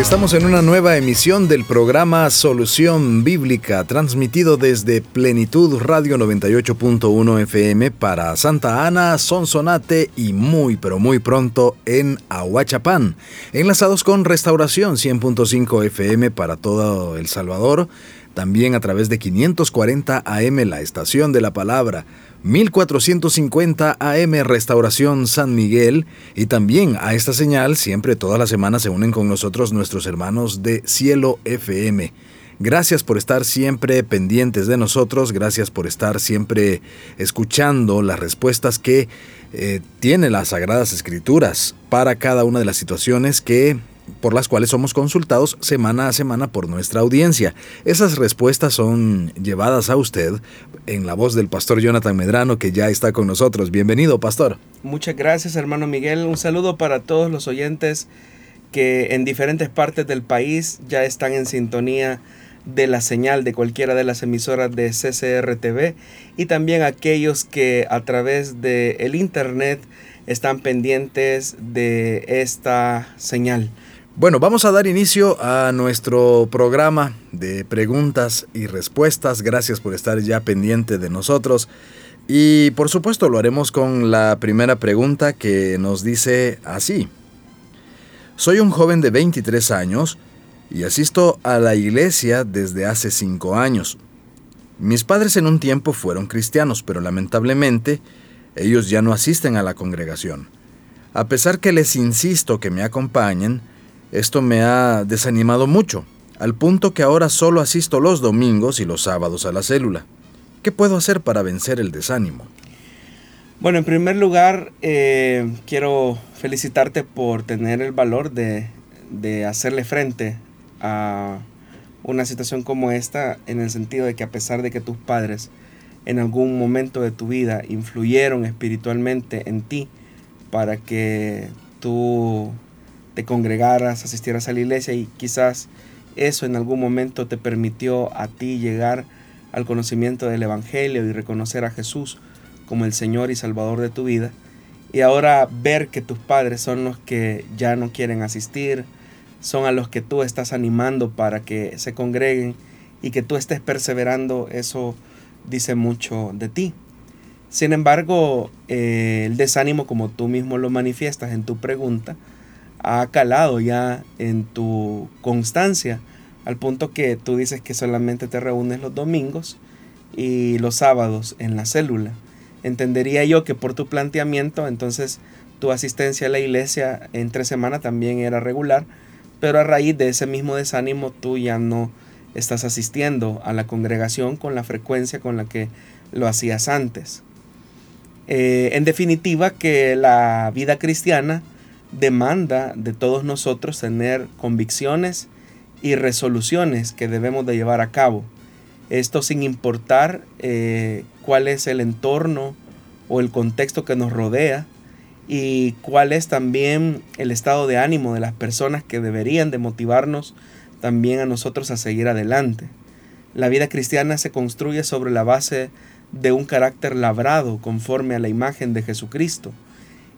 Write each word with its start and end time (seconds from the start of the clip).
Estamos 0.00 0.32
en 0.32 0.46
una 0.46 0.62
nueva 0.62 0.96
emisión 0.96 1.46
del 1.46 1.66
programa 1.66 2.30
Solución 2.30 3.22
Bíblica, 3.22 3.84
transmitido 3.84 4.56
desde 4.56 5.02
Plenitud 5.02 5.78
Radio 5.78 6.16
98.1 6.16 7.42
FM 7.42 7.90
para 7.90 8.34
Santa 8.36 8.86
Ana, 8.86 9.18
Sonsonate 9.18 10.10
y 10.16 10.32
muy 10.32 10.78
pero 10.78 10.98
muy 10.98 11.18
pronto 11.18 11.76
en 11.84 12.18
Ahuachapán, 12.30 13.14
enlazados 13.52 14.02
con 14.02 14.24
Restauración 14.24 14.94
100.5 14.96 15.84
FM 15.84 16.30
para 16.30 16.56
todo 16.56 17.18
El 17.18 17.26
Salvador, 17.26 17.86
también 18.32 18.74
a 18.74 18.80
través 18.80 19.10
de 19.10 19.18
540 19.18 20.22
AM 20.24 20.56
la 20.66 20.80
estación 20.80 21.30
de 21.32 21.42
la 21.42 21.52
palabra 21.52 22.06
1450 22.42 23.96
AM 24.00 24.32
Restauración 24.44 25.26
San 25.26 25.54
Miguel 25.54 26.06
y 26.34 26.46
también 26.46 26.96
a 26.98 27.14
esta 27.14 27.34
señal 27.34 27.76
siempre 27.76 28.16
toda 28.16 28.38
la 28.38 28.46
semana 28.46 28.78
se 28.78 28.88
unen 28.88 29.10
con 29.10 29.28
nosotros 29.28 29.72
nuestros 29.72 30.06
hermanos 30.06 30.62
de 30.62 30.82
Cielo 30.86 31.38
FM. 31.44 32.12
Gracias 32.58 33.02
por 33.02 33.18
estar 33.18 33.44
siempre 33.44 34.02
pendientes 34.04 34.66
de 34.66 34.76
nosotros, 34.76 35.32
gracias 35.32 35.70
por 35.70 35.86
estar 35.86 36.20
siempre 36.20 36.80
escuchando 37.18 38.02
las 38.02 38.18
respuestas 38.18 38.78
que 38.78 39.08
eh, 39.52 39.80
tiene 39.98 40.30
las 40.30 40.48
Sagradas 40.48 40.92
Escrituras 40.92 41.74
para 41.88 42.16
cada 42.16 42.44
una 42.44 42.58
de 42.58 42.64
las 42.64 42.76
situaciones 42.76 43.40
que 43.40 43.78
por 44.20 44.34
las 44.34 44.48
cuales 44.48 44.70
somos 44.70 44.94
consultados 44.94 45.56
semana 45.60 46.08
a 46.08 46.12
semana 46.12 46.52
por 46.52 46.68
nuestra 46.68 47.00
audiencia. 47.00 47.54
Esas 47.84 48.18
respuestas 48.18 48.74
son 48.74 49.32
llevadas 49.34 49.90
a 49.90 49.96
usted 49.96 50.34
en 50.86 51.06
la 51.06 51.14
voz 51.14 51.34
del 51.34 51.48
pastor 51.48 51.80
Jonathan 51.80 52.16
Medrano, 52.16 52.58
que 52.58 52.72
ya 52.72 52.88
está 52.88 53.12
con 53.12 53.26
nosotros. 53.26 53.70
Bienvenido, 53.70 54.20
pastor. 54.20 54.58
Muchas 54.82 55.16
gracias, 55.16 55.56
hermano 55.56 55.86
Miguel. 55.86 56.26
Un 56.26 56.36
saludo 56.36 56.76
para 56.76 57.00
todos 57.00 57.30
los 57.30 57.48
oyentes 57.48 58.08
que 58.72 59.14
en 59.14 59.24
diferentes 59.24 59.68
partes 59.68 60.06
del 60.06 60.22
país 60.22 60.80
ya 60.88 61.04
están 61.04 61.32
en 61.32 61.46
sintonía 61.46 62.20
de 62.64 62.86
la 62.86 63.00
señal 63.00 63.44
de 63.44 63.52
cualquiera 63.52 63.94
de 63.94 64.04
las 64.04 64.22
emisoras 64.22 64.74
de 64.74 64.90
CCR 64.90 65.56
TV 65.56 65.94
y 66.36 66.46
también 66.46 66.82
aquellos 66.82 67.44
que 67.44 67.86
a 67.90 68.00
través 68.02 68.60
de 68.60 68.96
el 69.00 69.14
internet 69.14 69.80
están 70.26 70.60
pendientes 70.60 71.56
de 71.58 72.24
esta 72.28 73.08
señal. 73.16 73.70
Bueno, 74.20 74.38
vamos 74.38 74.66
a 74.66 74.70
dar 74.70 74.86
inicio 74.86 75.42
a 75.42 75.72
nuestro 75.72 76.46
programa 76.52 77.16
de 77.32 77.64
preguntas 77.64 78.46
y 78.52 78.66
respuestas. 78.66 79.40
Gracias 79.40 79.80
por 79.80 79.94
estar 79.94 80.18
ya 80.20 80.40
pendiente 80.40 80.98
de 80.98 81.08
nosotros. 81.08 81.70
Y 82.28 82.70
por 82.72 82.90
supuesto 82.90 83.30
lo 83.30 83.38
haremos 83.38 83.72
con 83.72 84.10
la 84.10 84.36
primera 84.38 84.76
pregunta 84.76 85.32
que 85.32 85.78
nos 85.78 86.04
dice 86.04 86.58
así. 86.66 87.08
Soy 88.36 88.60
un 88.60 88.68
joven 88.70 89.00
de 89.00 89.08
23 89.08 89.70
años 89.70 90.18
y 90.68 90.82
asisto 90.82 91.40
a 91.42 91.58
la 91.58 91.74
iglesia 91.74 92.44
desde 92.44 92.84
hace 92.84 93.10
5 93.10 93.56
años. 93.56 93.96
Mis 94.78 95.02
padres 95.02 95.38
en 95.38 95.46
un 95.46 95.60
tiempo 95.60 95.94
fueron 95.94 96.26
cristianos, 96.26 96.82
pero 96.82 97.00
lamentablemente 97.00 98.02
ellos 98.54 98.90
ya 98.90 99.00
no 99.00 99.14
asisten 99.14 99.56
a 99.56 99.62
la 99.62 99.72
congregación. 99.72 100.50
A 101.14 101.26
pesar 101.26 101.58
que 101.58 101.72
les 101.72 101.96
insisto 101.96 102.60
que 102.60 102.70
me 102.70 102.82
acompañen, 102.82 103.62
esto 104.12 104.42
me 104.42 104.62
ha 104.62 105.04
desanimado 105.04 105.66
mucho, 105.66 106.04
al 106.38 106.54
punto 106.54 106.94
que 106.94 107.02
ahora 107.02 107.28
solo 107.28 107.60
asisto 107.60 108.00
los 108.00 108.20
domingos 108.20 108.80
y 108.80 108.84
los 108.84 109.02
sábados 109.02 109.46
a 109.46 109.52
la 109.52 109.62
célula. 109.62 110.04
¿Qué 110.62 110.72
puedo 110.72 110.96
hacer 110.96 111.20
para 111.20 111.42
vencer 111.42 111.80
el 111.80 111.90
desánimo? 111.90 112.44
Bueno, 113.60 113.78
en 113.78 113.84
primer 113.84 114.16
lugar, 114.16 114.72
eh, 114.82 115.50
quiero 115.66 116.18
felicitarte 116.34 117.04
por 117.04 117.42
tener 117.42 117.82
el 117.82 117.92
valor 117.92 118.30
de, 118.32 118.68
de 119.10 119.44
hacerle 119.44 119.84
frente 119.84 120.36
a 120.80 121.38
una 122.02 122.24
situación 122.24 122.62
como 122.62 122.90
esta, 122.90 123.38
en 123.46 123.60
el 123.60 123.70
sentido 123.70 124.06
de 124.06 124.14
que 124.14 124.24
a 124.24 124.30
pesar 124.30 124.62
de 124.62 124.70
que 124.70 124.80
tus 124.80 124.96
padres 124.96 125.50
en 126.06 126.18
algún 126.18 126.58
momento 126.58 127.02
de 127.02 127.10
tu 127.10 127.28
vida 127.28 127.62
influyeron 127.68 128.44
espiritualmente 128.44 129.48
en 129.48 129.60
ti 129.60 129.88
para 130.50 130.78
que 130.78 131.48
tú 131.80 132.50
te 133.20 133.26
congregaras, 133.26 134.02
asistieras 134.02 134.48
a 134.48 134.54
la 134.54 134.60
iglesia 134.60 134.94
y 134.94 135.06
quizás 135.18 135.68
eso 136.16 136.46
en 136.46 136.56
algún 136.56 136.80
momento 136.80 137.26
te 137.26 137.36
permitió 137.36 138.16
a 138.16 138.28
ti 138.28 138.58
llegar 138.58 139.04
al 139.52 139.66
conocimiento 139.66 140.26
del 140.26 140.42
Evangelio 140.42 141.04
y 141.04 141.12
reconocer 141.12 141.66
a 141.66 141.70
Jesús 141.70 142.16
como 142.64 142.86
el 142.86 142.94
Señor 142.94 143.30
y 143.30 143.36
Salvador 143.36 143.78
de 143.78 143.90
tu 143.90 144.04
vida. 144.04 144.30
Y 144.94 145.02
ahora 145.02 145.46
ver 145.50 145.88
que 145.88 146.00
tus 146.00 146.16
padres 146.16 146.62
son 146.62 146.82
los 146.82 146.96
que 146.96 147.44
ya 147.58 147.76
no 147.76 147.92
quieren 147.92 148.22
asistir, 148.22 148.86
son 149.42 149.66
a 149.66 149.70
los 149.70 149.90
que 149.90 150.00
tú 150.00 150.22
estás 150.22 150.54
animando 150.54 151.10
para 151.10 151.40
que 151.40 151.76
se 151.76 151.92
congreguen 151.92 152.54
y 153.02 153.10
que 153.10 153.20
tú 153.20 153.36
estés 153.36 153.60
perseverando, 153.60 154.48
eso 154.50 154.94
dice 155.46 155.74
mucho 155.74 156.30
de 156.32 156.48
ti. 156.48 156.72
Sin 157.50 157.74
embargo, 157.74 158.50
eh, 158.68 159.24
el 159.26 159.36
desánimo, 159.36 159.86
como 159.86 160.08
tú 160.08 160.26
mismo 160.26 160.56
lo 160.56 160.70
manifiestas 160.70 161.32
en 161.32 161.42
tu 161.42 161.58
pregunta, 161.58 162.16
ha 162.82 163.06
calado 163.08 163.60
ya 163.60 164.04
en 164.18 164.44
tu 164.44 165.08
constancia, 165.20 166.00
al 166.44 166.56
punto 166.56 166.92
que 166.92 167.16
tú 167.16 167.36
dices 167.36 167.60
que 167.60 167.74
solamente 167.74 168.26
te 168.26 168.40
reúnes 168.40 168.80
los 168.80 168.94
domingos 168.94 169.58
y 170.16 170.58
los 170.58 170.76
sábados 170.76 171.36
en 171.38 171.56
la 171.56 171.66
célula. 171.66 172.12
Entendería 172.62 173.24
yo 173.24 173.44
que 173.44 173.54
por 173.54 173.74
tu 173.74 173.86
planteamiento, 173.86 174.66
entonces 174.66 175.20
tu 175.60 175.72
asistencia 175.72 176.26
a 176.26 176.30
la 176.30 176.38
iglesia 176.38 177.08
entre 177.12 177.44
semana 177.44 177.80
también 177.80 178.18
era 178.18 178.40
regular, 178.40 178.84
pero 179.40 179.58
a 179.58 179.64
raíz 179.64 179.96
de 179.96 180.08
ese 180.08 180.26
mismo 180.26 180.56
desánimo 180.56 181.10
tú 181.10 181.38
ya 181.38 181.58
no 181.58 181.90
estás 182.34 182.64
asistiendo 182.64 183.40
a 183.44 183.52
la 183.52 183.66
congregación 183.66 184.36
con 184.36 184.54
la 184.54 184.64
frecuencia 184.64 185.20
con 185.20 185.36
la 185.36 185.44
que 185.44 185.68
lo 186.12 186.26
hacías 186.26 186.68
antes. 186.68 187.22
Eh, 188.28 188.70
en 188.74 188.84
definitiva, 188.84 189.50
que 189.50 189.96
la 189.96 190.52
vida 190.54 190.78
cristiana 190.78 191.42
demanda 191.92 192.72
de 192.76 192.92
todos 192.92 193.24
nosotros 193.24 193.80
tener 193.80 194.26
convicciones 194.38 195.28
y 195.82 195.94
resoluciones 195.94 196.92
que 196.92 197.08
debemos 197.08 197.46
de 197.46 197.56
llevar 197.56 197.80
a 197.80 197.90
cabo. 197.90 198.24
Esto 198.90 199.22
sin 199.22 199.42
importar 199.42 200.22
eh, 200.38 201.04
cuál 201.22 201.48
es 201.48 201.66
el 201.66 201.80
entorno 201.80 202.54
o 203.08 203.20
el 203.20 203.30
contexto 203.30 203.84
que 203.84 203.96
nos 203.96 204.12
rodea 204.12 204.66
y 205.28 205.72
cuál 205.82 206.12
es 206.12 206.28
también 206.28 207.02
el 207.18 207.30
estado 207.30 207.66
de 207.66 207.78
ánimo 207.78 208.14
de 208.14 208.20
las 208.20 208.32
personas 208.32 208.82
que 208.82 209.00
deberían 209.00 209.50
de 209.50 209.58
motivarnos 209.58 210.34
también 210.80 211.20
a 211.20 211.26
nosotros 211.26 211.70
a 211.70 211.76
seguir 211.76 212.08
adelante. 212.08 212.68
La 213.34 213.48
vida 213.48 213.68
cristiana 213.68 214.18
se 214.18 214.30
construye 214.30 214.82
sobre 214.82 215.12
la 215.12 215.22
base 215.22 215.70
de 216.10 216.32
un 216.32 216.44
carácter 216.44 216.96
labrado 216.96 217.58
conforme 217.58 218.16
a 218.16 218.18
la 218.18 218.28
imagen 218.28 218.74
de 218.74 218.82
Jesucristo 218.82 219.52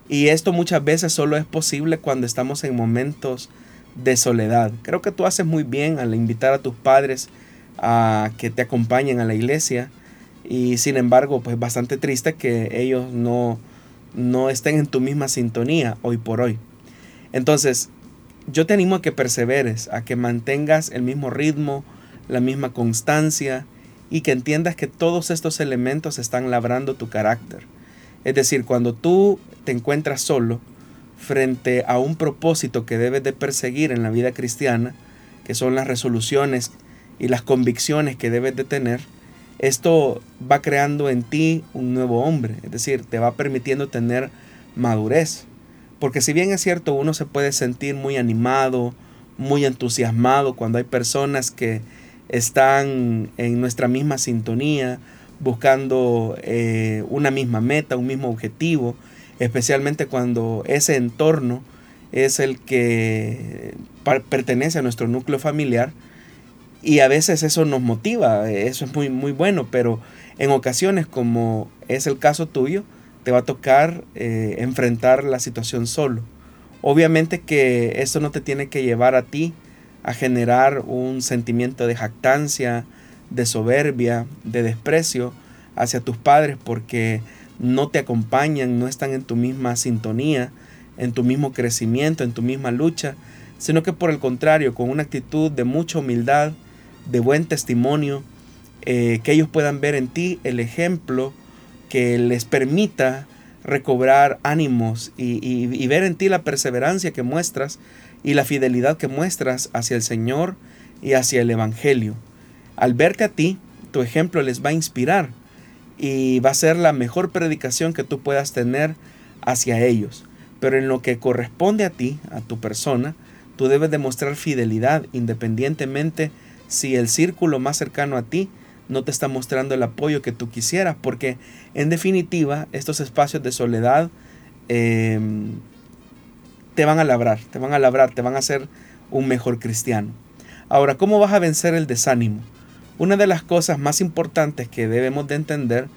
y 0.08 0.28
esto 0.28 0.52
muchas 0.52 0.84
veces 0.84 1.12
solo 1.12 1.36
es 1.36 1.44
posible 1.44 1.98
cuando 1.98 2.26
estamos 2.26 2.64
en 2.64 2.76
momentos 2.76 3.48
de 3.94 4.16
soledad. 4.16 4.72
Creo 4.82 5.02
que 5.02 5.12
tú 5.12 5.26
haces 5.26 5.46
muy 5.46 5.62
bien 5.62 5.98
al 5.98 6.14
invitar 6.14 6.52
a 6.52 6.58
tus 6.58 6.74
padres 6.74 7.28
a 7.78 8.30
que 8.36 8.50
te 8.50 8.62
acompañen 8.62 9.20
a 9.20 9.24
la 9.24 9.34
iglesia 9.34 9.90
y 10.44 10.78
sin 10.78 10.96
embargo 10.96 11.40
pues 11.40 11.58
bastante 11.58 11.96
triste 11.96 12.34
que 12.34 12.68
ellos 12.72 13.12
no, 13.12 13.58
no 14.14 14.50
estén 14.50 14.78
en 14.78 14.86
tu 14.86 15.00
misma 15.00 15.28
sintonía 15.28 15.96
hoy 16.02 16.16
por 16.16 16.40
hoy. 16.40 16.58
Entonces 17.32 17.88
yo 18.50 18.66
te 18.66 18.74
animo 18.74 18.96
a 18.96 19.02
que 19.02 19.12
perseveres, 19.12 19.88
a 19.92 20.04
que 20.04 20.16
mantengas 20.16 20.90
el 20.90 21.02
mismo 21.02 21.30
ritmo, 21.30 21.84
la 22.28 22.40
misma 22.40 22.72
constancia 22.72 23.66
y 24.10 24.22
que 24.22 24.32
entiendas 24.32 24.76
que 24.76 24.86
todos 24.86 25.30
estos 25.30 25.60
elementos 25.60 26.18
están 26.18 26.50
labrando 26.50 26.94
tu 26.94 27.08
carácter. 27.08 27.64
Es 28.24 28.34
decir, 28.34 28.64
cuando 28.64 28.94
tú 28.94 29.38
te 29.64 29.72
encuentras 29.72 30.20
solo 30.20 30.60
frente 31.18 31.84
a 31.86 31.98
un 31.98 32.16
propósito 32.16 32.84
que 32.84 32.98
debes 32.98 33.22
de 33.22 33.32
perseguir 33.32 33.92
en 33.92 34.02
la 34.02 34.10
vida 34.10 34.32
cristiana, 34.32 34.94
que 35.44 35.54
son 35.54 35.74
las 35.74 35.86
resoluciones 35.86 36.72
y 37.18 37.28
las 37.28 37.42
convicciones 37.42 38.16
que 38.16 38.30
debes 38.30 38.56
de 38.56 38.64
tener, 38.64 39.00
esto 39.58 40.20
va 40.50 40.60
creando 40.60 41.08
en 41.08 41.22
ti 41.22 41.62
un 41.72 41.94
nuevo 41.94 42.24
hombre, 42.24 42.56
es 42.62 42.70
decir, 42.70 43.04
te 43.04 43.18
va 43.18 43.34
permitiendo 43.34 43.88
tener 43.88 44.30
madurez. 44.74 45.44
Porque 46.00 46.20
si 46.20 46.32
bien 46.32 46.50
es 46.50 46.60
cierto, 46.60 46.94
uno 46.94 47.14
se 47.14 47.26
puede 47.26 47.52
sentir 47.52 47.94
muy 47.94 48.16
animado, 48.16 48.92
muy 49.38 49.64
entusiasmado 49.64 50.54
cuando 50.54 50.78
hay 50.78 50.84
personas 50.84 51.52
que 51.52 51.80
están 52.28 53.30
en 53.36 53.60
nuestra 53.60 53.86
misma 53.86 54.18
sintonía, 54.18 54.98
buscando 55.42 56.36
eh, 56.42 57.04
una 57.08 57.30
misma 57.30 57.60
meta, 57.60 57.96
un 57.96 58.06
mismo 58.06 58.28
objetivo, 58.28 58.96
especialmente 59.38 60.06
cuando 60.06 60.62
ese 60.66 60.96
entorno 60.96 61.62
es 62.12 62.38
el 62.40 62.60
que 62.60 63.74
pertenece 64.28 64.78
a 64.78 64.82
nuestro 64.82 65.08
núcleo 65.08 65.38
familiar 65.38 65.92
y 66.82 67.00
a 67.00 67.08
veces 67.08 67.42
eso 67.42 67.64
nos 67.64 67.80
motiva, 67.80 68.50
eso 68.50 68.84
es 68.84 68.94
muy, 68.94 69.08
muy 69.08 69.32
bueno, 69.32 69.68
pero 69.70 70.00
en 70.38 70.50
ocasiones 70.50 71.06
como 71.06 71.70
es 71.88 72.06
el 72.06 72.18
caso 72.18 72.46
tuyo, 72.46 72.84
te 73.24 73.30
va 73.30 73.38
a 73.38 73.44
tocar 73.44 74.04
eh, 74.14 74.56
enfrentar 74.58 75.24
la 75.24 75.38
situación 75.38 75.86
solo. 75.86 76.22
Obviamente 76.82 77.40
que 77.40 78.00
esto 78.02 78.20
no 78.20 78.30
te 78.30 78.40
tiene 78.40 78.68
que 78.68 78.82
llevar 78.82 79.14
a 79.14 79.22
ti 79.22 79.54
a 80.02 80.14
generar 80.14 80.80
un 80.80 81.22
sentimiento 81.22 81.86
de 81.86 81.94
jactancia, 81.94 82.84
de 83.34 83.46
soberbia, 83.46 84.26
de 84.44 84.62
desprecio 84.62 85.32
hacia 85.76 86.00
tus 86.00 86.16
padres 86.16 86.56
porque 86.62 87.22
no 87.58 87.88
te 87.88 87.98
acompañan, 87.98 88.78
no 88.78 88.88
están 88.88 89.12
en 89.12 89.22
tu 89.22 89.36
misma 89.36 89.76
sintonía, 89.76 90.50
en 90.98 91.12
tu 91.12 91.24
mismo 91.24 91.52
crecimiento, 91.52 92.24
en 92.24 92.32
tu 92.32 92.42
misma 92.42 92.70
lucha, 92.70 93.14
sino 93.58 93.82
que 93.82 93.92
por 93.92 94.10
el 94.10 94.18
contrario, 94.18 94.74
con 94.74 94.90
una 94.90 95.04
actitud 95.04 95.50
de 95.50 95.64
mucha 95.64 96.00
humildad, 96.00 96.52
de 97.10 97.20
buen 97.20 97.44
testimonio, 97.44 98.22
eh, 98.84 99.20
que 99.22 99.32
ellos 99.32 99.48
puedan 99.48 99.80
ver 99.80 99.94
en 99.94 100.08
ti 100.08 100.40
el 100.42 100.58
ejemplo 100.58 101.32
que 101.88 102.18
les 102.18 102.44
permita 102.44 103.26
recobrar 103.64 104.40
ánimos 104.42 105.12
y, 105.16 105.86
ver 105.86 106.02
en 106.02 106.16
ti 106.16 106.28
la 106.28 106.42
perseverancia 106.42 107.12
que 107.12 107.22
muestras 107.22 107.78
y 108.24 108.34
la 108.34 108.44
fidelidad 108.44 108.96
que 108.96 109.08
muestras 109.08 109.70
hacia 109.72 109.96
el 109.96 110.02
Señor 110.02 110.56
y 111.00 111.12
hacia 111.12 111.42
el 111.42 111.50
Evangelio. 111.50 112.14
Al 112.76 112.94
verte 112.94 113.24
a 113.24 113.28
ti, 113.28 113.58
tu 113.90 114.02
ejemplo 114.02 114.42
les 114.42 114.64
va 114.64 114.70
a 114.70 114.74
inspirar 114.74 115.30
y 115.98 116.40
va 116.40 116.50
a 116.50 116.54
ser 116.54 116.76
la 116.76 116.92
mejor 116.92 117.30
predicación 117.30 117.92
que 117.92 118.04
tú 118.04 118.20
puedas 118.20 118.52
tener 118.52 118.94
hacia 119.42 119.84
ellos. 119.84 120.24
Pero 120.60 120.78
en 120.78 120.88
lo 120.88 121.02
que 121.02 121.18
corresponde 121.18 121.84
a 121.84 121.90
ti, 121.90 122.18
a 122.30 122.40
tu 122.40 122.58
persona, 122.58 123.14
tú 123.56 123.68
debes 123.68 123.90
demostrar 123.90 124.36
fidelidad 124.36 125.06
independientemente 125.12 126.30
si 126.68 126.96
el 126.96 127.08
círculo 127.08 127.58
más 127.58 127.76
cercano 127.76 128.16
a 128.16 128.22
ti 128.22 128.48
no 128.88 129.04
te 129.04 129.10
está 129.10 129.28
mostrando 129.28 129.74
el 129.74 129.82
apoyo 129.82 130.22
que 130.22 130.32
tú 130.32 130.50
quisieras, 130.50 130.96
porque 131.00 131.38
en 131.74 131.88
definitiva 131.88 132.66
estos 132.72 133.00
espacios 133.00 133.42
de 133.42 133.52
soledad 133.52 134.10
em, 134.68 135.52
te 136.74 136.84
van 136.84 136.98
a 136.98 137.04
labrar, 137.04 137.38
te 137.50 137.58
van 137.58 137.74
a 137.74 137.78
labrar, 137.78 138.14
te 138.14 138.22
van 138.22 138.36
a 138.36 138.38
hacer 138.38 138.68
un 139.10 139.28
mejor 139.28 139.58
cristiano. 139.58 140.10
Ahora, 140.68 140.96
¿cómo 140.96 141.18
vas 141.18 141.32
a 141.32 141.38
vencer 141.38 141.74
el 141.74 141.86
desánimo? 141.86 142.40
Una 142.98 143.16
de 143.16 143.26
las 143.26 143.42
cosas 143.42 143.78
más 143.78 144.00
importantes 144.00 144.68
que 144.68 144.86
debemos 144.86 145.26
de 145.26 145.34
entender 145.34 145.88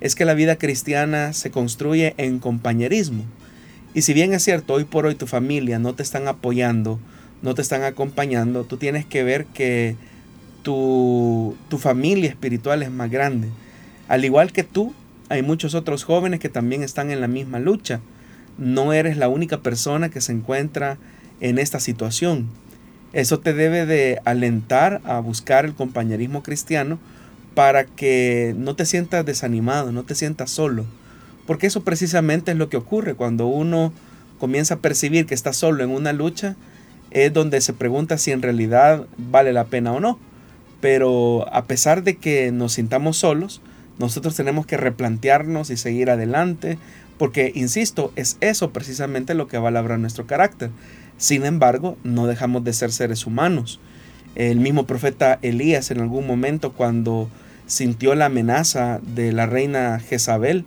es 0.00 0.14
que 0.14 0.24
la 0.24 0.34
vida 0.34 0.56
cristiana 0.56 1.32
se 1.32 1.50
construye 1.50 2.14
en 2.16 2.38
compañerismo. 2.38 3.24
Y 3.94 4.02
si 4.02 4.12
bien 4.12 4.32
es 4.32 4.42
cierto, 4.42 4.74
hoy 4.74 4.84
por 4.84 5.06
hoy 5.06 5.14
tu 5.14 5.26
familia 5.26 5.78
no 5.78 5.94
te 5.94 6.02
están 6.02 6.28
apoyando, 6.28 7.00
no 7.42 7.54
te 7.54 7.62
están 7.62 7.82
acompañando, 7.82 8.64
tú 8.64 8.76
tienes 8.76 9.04
que 9.04 9.22
ver 9.22 9.46
que 9.46 9.96
tu, 10.62 11.56
familia 11.78 12.30
espiritual 12.30 12.82
es 12.82 12.90
más 12.90 13.10
grande. 13.10 13.48
Al 14.08 14.24
igual 14.24 14.52
que 14.52 14.64
tú, 14.64 14.94
hay 15.28 15.42
muchos 15.42 15.74
otros 15.74 16.04
jóvenes 16.04 16.40
que 16.40 16.48
también 16.48 16.82
están 16.82 17.10
en 17.10 17.20
la 17.20 17.28
misma 17.28 17.58
lucha. 17.58 18.00
No 18.58 18.92
eres 18.92 19.16
la 19.16 19.28
única 19.28 19.58
persona 19.58 20.08
que 20.08 20.20
se 20.20 20.32
encuentra 20.32 20.98
en 21.40 21.58
esta 21.58 21.80
situación. 21.80 22.48
Eso 23.14 23.38
te 23.38 23.54
debe 23.54 23.86
de 23.86 24.20
alentar 24.24 25.00
a 25.04 25.20
buscar 25.20 25.64
el 25.64 25.74
compañerismo 25.74 26.42
cristiano 26.42 26.98
para 27.54 27.84
que 27.84 28.56
no 28.58 28.74
te 28.74 28.86
sientas 28.86 29.24
desanimado, 29.24 29.92
no 29.92 30.02
te 30.02 30.16
sientas 30.16 30.50
solo. 30.50 30.84
Porque 31.46 31.68
eso 31.68 31.84
precisamente 31.84 32.50
es 32.50 32.58
lo 32.58 32.68
que 32.68 32.76
ocurre 32.76 33.14
cuando 33.14 33.46
uno 33.46 33.92
comienza 34.40 34.74
a 34.74 34.78
percibir 34.78 35.26
que 35.26 35.34
está 35.34 35.52
solo 35.52 35.84
en 35.84 35.90
una 35.90 36.12
lucha, 36.12 36.56
es 37.12 37.32
donde 37.32 37.60
se 37.60 37.72
pregunta 37.72 38.18
si 38.18 38.32
en 38.32 38.42
realidad 38.42 39.06
vale 39.16 39.52
la 39.52 39.66
pena 39.66 39.92
o 39.92 40.00
no. 40.00 40.18
Pero 40.80 41.46
a 41.54 41.66
pesar 41.66 42.02
de 42.02 42.16
que 42.16 42.50
nos 42.50 42.72
sintamos 42.72 43.16
solos, 43.16 43.60
nosotros 43.96 44.34
tenemos 44.34 44.66
que 44.66 44.76
replantearnos 44.76 45.70
y 45.70 45.76
seguir 45.76 46.10
adelante, 46.10 46.78
porque, 47.16 47.52
insisto, 47.54 48.12
es 48.16 48.38
eso 48.40 48.72
precisamente 48.72 49.34
lo 49.34 49.46
que 49.46 49.58
va 49.58 49.68
a 49.68 49.72
labrar 49.72 50.00
nuestro 50.00 50.26
carácter. 50.26 50.70
Sin 51.16 51.44
embargo, 51.44 51.96
no 52.02 52.26
dejamos 52.26 52.64
de 52.64 52.72
ser 52.72 52.92
seres 52.92 53.26
humanos. 53.26 53.80
El 54.34 54.58
mismo 54.58 54.86
profeta 54.86 55.38
Elías 55.42 55.90
en 55.90 56.00
algún 56.00 56.26
momento 56.26 56.72
cuando 56.72 57.28
sintió 57.66 58.14
la 58.14 58.26
amenaza 58.26 59.00
de 59.14 59.32
la 59.32 59.46
reina 59.46 60.00
Jezabel, 60.00 60.64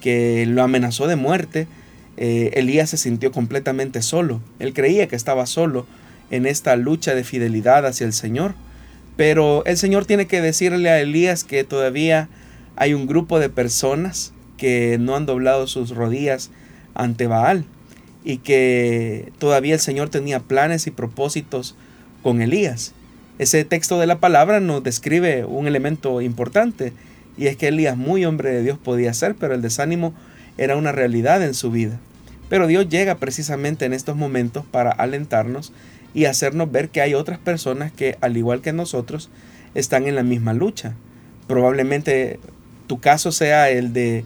que 0.00 0.46
lo 0.46 0.62
amenazó 0.62 1.06
de 1.06 1.16
muerte, 1.16 1.66
eh, 2.16 2.50
Elías 2.54 2.90
se 2.90 2.96
sintió 2.96 3.30
completamente 3.30 4.00
solo. 4.00 4.40
Él 4.58 4.72
creía 4.72 5.06
que 5.06 5.16
estaba 5.16 5.46
solo 5.46 5.86
en 6.30 6.46
esta 6.46 6.76
lucha 6.76 7.14
de 7.14 7.24
fidelidad 7.24 7.84
hacia 7.86 8.06
el 8.06 8.14
Señor. 8.14 8.54
Pero 9.16 9.64
el 9.66 9.76
Señor 9.76 10.06
tiene 10.06 10.26
que 10.26 10.40
decirle 10.40 10.88
a 10.88 11.00
Elías 11.00 11.44
que 11.44 11.62
todavía 11.64 12.28
hay 12.76 12.94
un 12.94 13.06
grupo 13.06 13.38
de 13.38 13.50
personas 13.50 14.32
que 14.56 14.96
no 14.98 15.14
han 15.14 15.26
doblado 15.26 15.66
sus 15.66 15.90
rodillas 15.90 16.50
ante 16.94 17.26
Baal 17.26 17.66
y 18.24 18.38
que 18.38 19.32
todavía 19.38 19.74
el 19.74 19.80
Señor 19.80 20.08
tenía 20.08 20.40
planes 20.40 20.86
y 20.86 20.90
propósitos 20.90 21.76
con 22.22 22.42
Elías. 22.42 22.92
Ese 23.38 23.64
texto 23.64 23.98
de 23.98 24.06
la 24.06 24.18
palabra 24.18 24.60
nos 24.60 24.82
describe 24.82 25.44
un 25.44 25.66
elemento 25.66 26.20
importante 26.20 26.92
y 27.36 27.46
es 27.46 27.56
que 27.56 27.68
Elías, 27.68 27.96
muy 27.96 28.24
hombre 28.24 28.50
de 28.50 28.62
Dios, 28.62 28.78
podía 28.78 29.14
ser, 29.14 29.34
pero 29.34 29.54
el 29.54 29.62
desánimo 29.62 30.12
era 30.58 30.76
una 30.76 30.92
realidad 30.92 31.42
en 31.42 31.54
su 31.54 31.70
vida. 31.70 31.98
Pero 32.50 32.66
Dios 32.66 32.88
llega 32.88 33.16
precisamente 33.16 33.86
en 33.86 33.94
estos 33.94 34.16
momentos 34.16 34.64
para 34.70 34.90
alentarnos 34.90 35.72
y 36.12 36.26
hacernos 36.26 36.70
ver 36.70 36.90
que 36.90 37.00
hay 37.00 37.14
otras 37.14 37.38
personas 37.38 37.92
que, 37.92 38.18
al 38.20 38.36
igual 38.36 38.60
que 38.60 38.72
nosotros, 38.72 39.30
están 39.74 40.06
en 40.06 40.16
la 40.16 40.22
misma 40.22 40.52
lucha. 40.52 40.94
Probablemente 41.46 42.40
tu 42.88 43.00
caso 43.00 43.32
sea 43.32 43.70
el 43.70 43.92
de, 43.92 44.24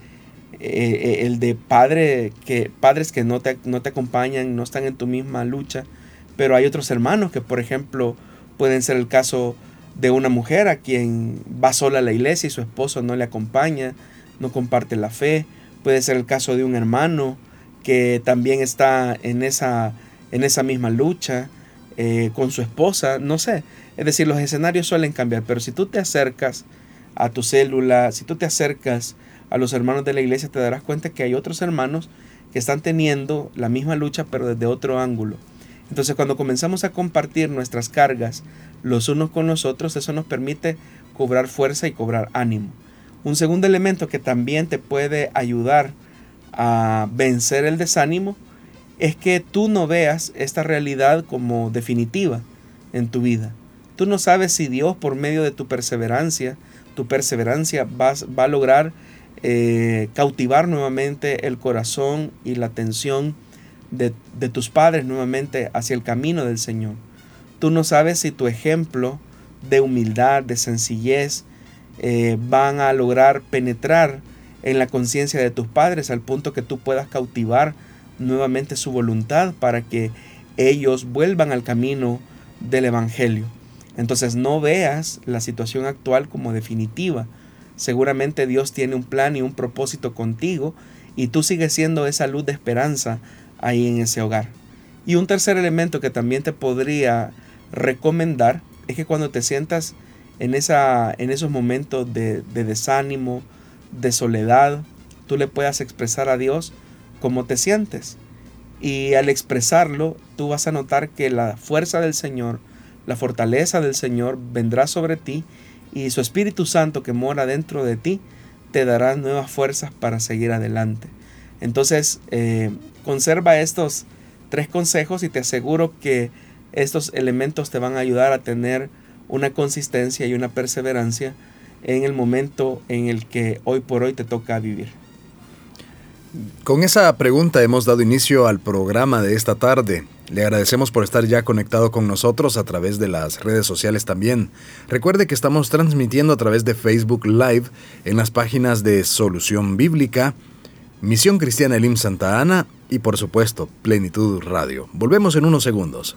eh, 0.64 1.20
eh, 1.20 1.26
el 1.26 1.38
de 1.40 1.54
padre 1.54 2.32
que, 2.44 2.70
padres 2.80 3.12
que 3.12 3.24
no 3.24 3.40
te, 3.40 3.58
no 3.64 3.82
te 3.82 3.90
acompañan, 3.90 4.56
no 4.56 4.62
están 4.62 4.84
en 4.84 4.96
tu 4.96 5.06
misma 5.06 5.44
lucha, 5.44 5.84
pero 6.36 6.56
hay 6.56 6.64
otros 6.64 6.90
hermanos 6.90 7.32
que, 7.32 7.40
por 7.40 7.60
ejemplo, 7.60 8.16
pueden 8.56 8.82
ser 8.82 8.96
el 8.96 9.08
caso 9.08 9.56
de 9.94 10.10
una 10.10 10.28
mujer 10.28 10.68
a 10.68 10.76
quien 10.76 11.42
va 11.62 11.72
sola 11.72 12.00
a 12.00 12.02
la 12.02 12.12
iglesia 12.12 12.46
y 12.48 12.50
su 12.50 12.60
esposo 12.60 13.02
no 13.02 13.14
le 13.14 13.24
acompaña, 13.24 13.94
no 14.40 14.50
comparte 14.50 14.96
la 14.96 15.10
fe. 15.10 15.46
Puede 15.82 16.02
ser 16.02 16.16
el 16.16 16.26
caso 16.26 16.56
de 16.56 16.64
un 16.64 16.74
hermano 16.74 17.36
que 17.82 18.20
también 18.24 18.60
está 18.60 19.16
en 19.22 19.42
esa, 19.42 19.92
en 20.32 20.42
esa 20.42 20.62
misma 20.62 20.90
lucha. 20.90 21.48
Eh, 21.96 22.32
con 22.34 22.50
su 22.50 22.60
esposa, 22.60 23.20
no 23.20 23.38
sé. 23.38 23.62
Es 23.96 24.04
decir, 24.04 24.26
los 24.26 24.40
escenarios 24.40 24.88
suelen 24.88 25.12
cambiar, 25.12 25.44
pero 25.46 25.60
si 25.60 25.70
tú 25.70 25.86
te 25.86 26.00
acercas 26.00 26.64
a 27.14 27.28
tu 27.28 27.44
célula, 27.44 28.10
si 28.10 28.24
tú 28.24 28.34
te 28.34 28.46
acercas 28.46 29.14
a 29.50 29.58
los 29.58 29.72
hermanos 29.72 30.04
de 30.04 30.12
la 30.12 30.20
iglesia, 30.20 30.48
te 30.48 30.58
darás 30.58 30.82
cuenta 30.82 31.10
que 31.10 31.22
hay 31.22 31.34
otros 31.34 31.62
hermanos 31.62 32.08
que 32.52 32.58
están 32.58 32.80
teniendo 32.80 33.50
la 33.54 33.68
misma 33.68 33.96
lucha, 33.96 34.24
pero 34.30 34.46
desde 34.46 34.66
otro 34.66 35.00
ángulo. 35.00 35.36
Entonces, 35.90 36.14
cuando 36.14 36.36
comenzamos 36.36 36.84
a 36.84 36.90
compartir 36.90 37.50
nuestras 37.50 37.88
cargas 37.88 38.42
los 38.82 39.08
unos 39.08 39.30
con 39.30 39.46
los 39.46 39.64
otros, 39.64 39.96
eso 39.96 40.12
nos 40.12 40.24
permite 40.24 40.76
cobrar 41.16 41.48
fuerza 41.48 41.86
y 41.86 41.92
cobrar 41.92 42.28
ánimo. 42.32 42.70
Un 43.24 43.36
segundo 43.36 43.66
elemento 43.66 44.08
que 44.08 44.18
también 44.18 44.66
te 44.66 44.78
puede 44.78 45.30
ayudar 45.34 45.92
a 46.52 47.08
vencer 47.12 47.64
el 47.64 47.78
desánimo 47.78 48.36
es 48.98 49.16
que 49.16 49.40
tú 49.40 49.68
no 49.68 49.86
veas 49.86 50.32
esta 50.36 50.62
realidad 50.62 51.24
como 51.24 51.70
definitiva 51.70 52.40
en 52.92 53.08
tu 53.08 53.22
vida. 53.22 53.52
Tú 53.96 54.06
no 54.06 54.18
sabes 54.18 54.52
si 54.52 54.68
Dios 54.68 54.96
por 54.96 55.14
medio 55.14 55.42
de 55.42 55.50
tu 55.50 55.66
perseverancia, 55.66 56.56
tu 56.94 57.06
perseverancia 57.06 57.84
va, 57.84 58.12
va 58.38 58.44
a 58.44 58.48
lograr 58.48 58.92
eh, 59.46 60.08
cautivar 60.14 60.68
nuevamente 60.68 61.46
el 61.46 61.58
corazón 61.58 62.30
y 62.46 62.54
la 62.54 62.64
atención 62.64 63.34
de, 63.90 64.14
tus 64.48 64.70
padres 64.70 65.04
nuevamente 65.04 65.70
hacia 65.74 65.92
el 65.92 66.02
camino 66.02 66.46
del 66.46 66.56
Señor. 66.56 66.94
Tú 67.58 67.70
no 67.70 67.84
sabes 67.84 68.18
si 68.18 68.30
tu 68.30 68.46
ejemplo 68.46 69.20
de 69.68 69.82
humildad, 69.82 70.42
de 70.44 70.56
sencillez, 70.56 71.44
eh, 71.98 72.38
van 72.40 72.80
a 72.80 72.94
lograr 72.94 73.42
penetrar 73.42 74.20
en 74.62 74.78
la 74.78 74.86
conciencia 74.86 75.40
de 75.40 75.50
tus 75.50 75.66
padres 75.66 76.10
al 76.10 76.22
punto 76.22 76.54
que 76.54 76.62
tú 76.62 76.78
puedas 76.78 77.06
cautivar 77.06 77.74
nuevamente 78.18 78.76
su 78.76 78.92
voluntad 78.92 79.52
para 79.60 79.82
que 79.82 80.10
ellos 80.56 81.04
vuelvan 81.04 81.52
al 81.52 81.64
camino 81.64 82.18
del 82.60 82.86
Evangelio. 82.86 83.44
Entonces 83.98 84.36
no 84.36 84.62
veas 84.62 85.20
la 85.26 85.42
situación 85.42 85.84
actual 85.84 86.30
como 86.30 86.54
definitiva. 86.54 87.26
Seguramente 87.76 88.46
Dios 88.46 88.72
tiene 88.72 88.94
un 88.94 89.04
plan 89.04 89.36
y 89.36 89.42
un 89.42 89.54
propósito 89.54 90.14
contigo 90.14 90.74
y 91.16 91.28
tú 91.28 91.42
sigues 91.42 91.72
siendo 91.72 92.06
esa 92.06 92.26
luz 92.26 92.44
de 92.46 92.52
esperanza 92.52 93.18
ahí 93.58 93.86
en 93.86 94.00
ese 94.00 94.20
hogar. 94.20 94.48
Y 95.06 95.16
un 95.16 95.26
tercer 95.26 95.56
elemento 95.56 96.00
que 96.00 96.10
también 96.10 96.42
te 96.42 96.52
podría 96.52 97.32
recomendar 97.72 98.62
es 98.88 98.96
que 98.96 99.04
cuando 99.04 99.30
te 99.30 99.42
sientas 99.42 99.94
en, 100.38 100.54
esa, 100.54 101.14
en 101.16 101.30
esos 101.30 101.50
momentos 101.50 102.12
de, 102.12 102.42
de 102.42 102.64
desánimo, 102.64 103.42
de 103.92 104.12
soledad, 104.12 104.82
tú 105.26 105.36
le 105.36 105.48
puedas 105.48 105.80
expresar 105.80 106.28
a 106.28 106.38
Dios 106.38 106.72
cómo 107.20 107.44
te 107.44 107.56
sientes. 107.56 108.16
Y 108.80 109.14
al 109.14 109.28
expresarlo, 109.28 110.16
tú 110.36 110.48
vas 110.48 110.66
a 110.66 110.72
notar 110.72 111.08
que 111.08 111.30
la 111.30 111.56
fuerza 111.56 112.00
del 112.00 112.14
Señor, 112.14 112.60
la 113.06 113.16
fortaleza 113.16 113.80
del 113.80 113.94
Señor 113.94 114.38
vendrá 114.52 114.86
sobre 114.86 115.16
ti 115.16 115.44
y 115.94 116.10
su 116.10 116.20
Espíritu 116.20 116.66
Santo 116.66 117.02
que 117.02 117.12
mora 117.12 117.46
dentro 117.46 117.84
de 117.84 117.96
ti 117.96 118.20
te 118.72 118.84
dará 118.84 119.16
nuevas 119.16 119.50
fuerzas 119.50 119.92
para 119.92 120.20
seguir 120.20 120.52
adelante. 120.52 121.08
Entonces, 121.60 122.20
eh, 122.30 122.70
conserva 123.04 123.58
estos 123.60 124.04
tres 124.50 124.68
consejos 124.68 125.22
y 125.22 125.28
te 125.28 125.38
aseguro 125.38 125.92
que 126.00 126.30
estos 126.72 127.12
elementos 127.14 127.70
te 127.70 127.78
van 127.78 127.96
a 127.96 128.00
ayudar 128.00 128.32
a 128.32 128.38
tener 128.38 128.90
una 129.28 129.50
consistencia 129.50 130.26
y 130.26 130.34
una 130.34 130.48
perseverancia 130.48 131.34
en 131.84 132.02
el 132.02 132.12
momento 132.12 132.82
en 132.88 133.08
el 133.08 133.26
que 133.26 133.60
hoy 133.64 133.80
por 133.80 134.02
hoy 134.02 134.12
te 134.12 134.24
toca 134.24 134.58
vivir. 134.58 134.88
Con 136.64 136.82
esa 136.82 137.16
pregunta 137.16 137.62
hemos 137.62 137.84
dado 137.84 138.02
inicio 138.02 138.48
al 138.48 138.58
programa 138.58 139.22
de 139.22 139.34
esta 139.34 139.54
tarde. 139.54 140.04
Le 140.28 140.42
agradecemos 140.42 140.90
por 140.90 141.04
estar 141.04 141.26
ya 141.26 141.42
conectado 141.42 141.90
con 141.90 142.08
nosotros 142.08 142.56
a 142.56 142.64
través 142.64 142.98
de 142.98 143.08
las 143.08 143.44
redes 143.44 143.66
sociales 143.66 144.06
también. 144.06 144.50
Recuerde 144.88 145.26
que 145.26 145.34
estamos 145.34 145.68
transmitiendo 145.68 146.32
a 146.32 146.36
través 146.38 146.64
de 146.64 146.74
Facebook 146.74 147.26
Live 147.26 147.64
en 148.04 148.16
las 148.16 148.30
páginas 148.30 148.82
de 148.82 149.04
Solución 149.04 149.76
Bíblica, 149.76 150.34
Misión 151.02 151.38
Cristiana 151.38 151.76
Elim 151.76 151.96
Santa 151.96 152.40
Ana 152.40 152.66
y 152.88 153.00
por 153.00 153.18
supuesto 153.18 153.68
Plenitud 153.82 154.42
Radio. 154.42 154.88
Volvemos 154.94 155.36
en 155.36 155.44
unos 155.44 155.62
segundos. 155.62 156.16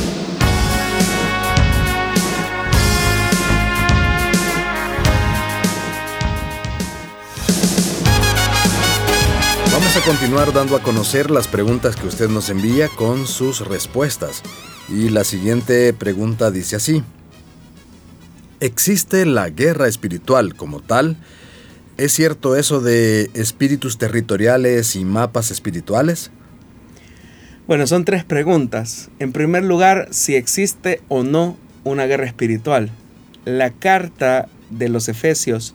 A 9.97 10.05
continuar 10.05 10.53
dando 10.53 10.77
a 10.77 10.81
conocer 10.81 11.29
las 11.31 11.49
preguntas 11.49 11.97
que 11.97 12.07
usted 12.07 12.29
nos 12.29 12.49
envía 12.49 12.87
con 12.87 13.27
sus 13.27 13.67
respuestas. 13.67 14.41
Y 14.87 15.09
la 15.09 15.25
siguiente 15.25 15.91
pregunta 15.91 16.49
dice 16.49 16.77
así. 16.77 17.03
¿Existe 18.61 19.25
la 19.25 19.49
guerra 19.49 19.89
espiritual 19.89 20.55
como 20.55 20.79
tal? 20.79 21.17
¿Es 21.97 22.13
cierto 22.13 22.55
eso 22.55 22.79
de 22.79 23.31
espíritus 23.33 23.97
territoriales 23.97 24.95
y 24.95 25.03
mapas 25.03 25.51
espirituales? 25.51 26.31
Bueno, 27.67 27.85
son 27.85 28.05
tres 28.05 28.23
preguntas. 28.23 29.09
En 29.19 29.33
primer 29.33 29.65
lugar, 29.65 30.07
si 30.11 30.35
existe 30.35 31.01
o 31.09 31.23
no 31.23 31.57
una 31.83 32.05
guerra 32.05 32.27
espiritual. 32.27 32.91
La 33.43 33.71
carta 33.71 34.47
de 34.69 34.87
los 34.87 35.09
Efesios 35.09 35.73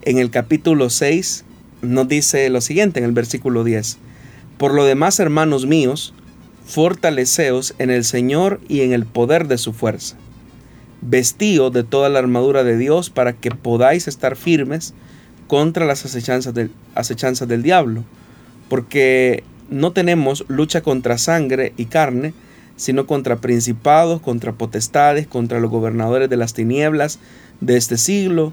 en 0.00 0.18
el 0.18 0.30
capítulo 0.30 0.88
6 0.88 1.44
nos 1.82 2.08
dice 2.08 2.48
lo 2.50 2.60
siguiente 2.60 3.00
en 3.00 3.06
el 3.06 3.12
versículo 3.12 3.64
10. 3.64 3.98
Por 4.58 4.74
lo 4.74 4.84
demás, 4.84 5.20
hermanos 5.20 5.66
míos, 5.66 6.14
fortaleceos 6.66 7.74
en 7.78 7.90
el 7.90 8.04
Señor 8.04 8.60
y 8.68 8.82
en 8.82 8.92
el 8.92 9.06
poder 9.06 9.48
de 9.48 9.58
su 9.58 9.72
fuerza. 9.72 10.16
Vestíos 11.00 11.72
de 11.72 11.82
toda 11.82 12.08
la 12.08 12.18
armadura 12.18 12.62
de 12.62 12.76
Dios 12.76 13.10
para 13.10 13.32
que 13.32 13.50
podáis 13.50 14.06
estar 14.06 14.36
firmes 14.36 14.94
contra 15.46 15.86
las 15.86 16.04
acechanzas 16.04 16.54
del, 16.54 16.70
acechanzas 16.94 17.48
del 17.48 17.62
diablo, 17.62 18.04
porque 18.68 19.42
no 19.68 19.92
tenemos 19.92 20.44
lucha 20.48 20.82
contra 20.82 21.18
sangre 21.18 21.72
y 21.76 21.86
carne, 21.86 22.34
sino 22.76 23.06
contra 23.06 23.36
principados, 23.36 24.20
contra 24.20 24.52
potestades, 24.52 25.26
contra 25.26 25.60
los 25.60 25.70
gobernadores 25.70 26.30
de 26.30 26.36
las 26.36 26.54
tinieblas 26.54 27.18
de 27.60 27.76
este 27.76 27.96
siglo, 27.96 28.52